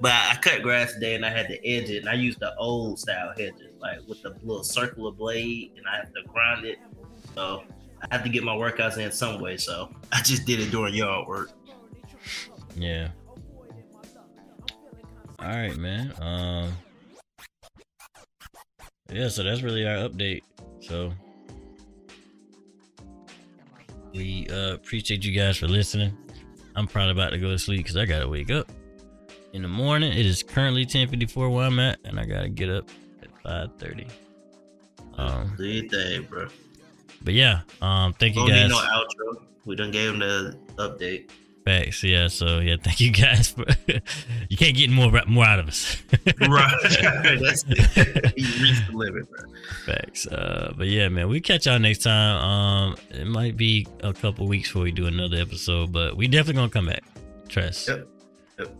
[0.00, 2.56] but I cut grass today and I had to edge it, and I used the
[2.56, 6.78] old style hedges, like with the little circular blade, and I have to grind it.
[7.34, 7.64] So
[8.02, 9.58] I have to get my workouts in some way.
[9.58, 11.50] So I just did it during yard work.
[12.76, 13.08] Yeah.
[15.42, 16.12] All right, man.
[16.20, 16.72] Um.
[19.12, 20.42] Yeah, so that's really our update.
[20.80, 21.12] So
[24.14, 26.16] we uh appreciate you guys for listening.
[26.76, 28.70] I'm probably about to go to sleep because I gotta wake up
[29.52, 30.12] in the morning.
[30.12, 32.88] It is currently 10:54 where I'm at, and I gotta get up
[33.22, 33.30] at
[33.78, 34.06] 5:30.
[35.16, 36.46] Um, your thing, bro.
[37.22, 38.70] but yeah, um, thank you Don't need guys.
[38.70, 39.42] no outro.
[39.64, 41.30] We done gave them the update.
[41.70, 42.26] Facts, yeah.
[42.26, 43.64] So yeah, thank you guys for.
[44.48, 46.02] you can't get more more out of us.
[46.48, 46.76] right.
[46.82, 48.32] That's it.
[48.36, 49.38] You reached the limit, bro.
[49.86, 50.26] Facts.
[50.26, 52.42] Uh, but yeah, man, we catch y'all next time.
[52.42, 56.54] Um, it might be a couple weeks before we do another episode, but we definitely
[56.54, 57.04] gonna come back.
[57.48, 57.86] Trust.
[57.86, 58.08] Yep.
[58.58, 58.76] Yep.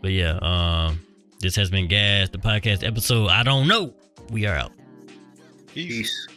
[0.00, 0.98] But yeah, um,
[1.38, 3.28] this has been Gas, the podcast episode.
[3.28, 3.94] I don't know.
[4.30, 4.72] We are out.
[5.68, 5.86] Peace.
[5.86, 6.28] Peace.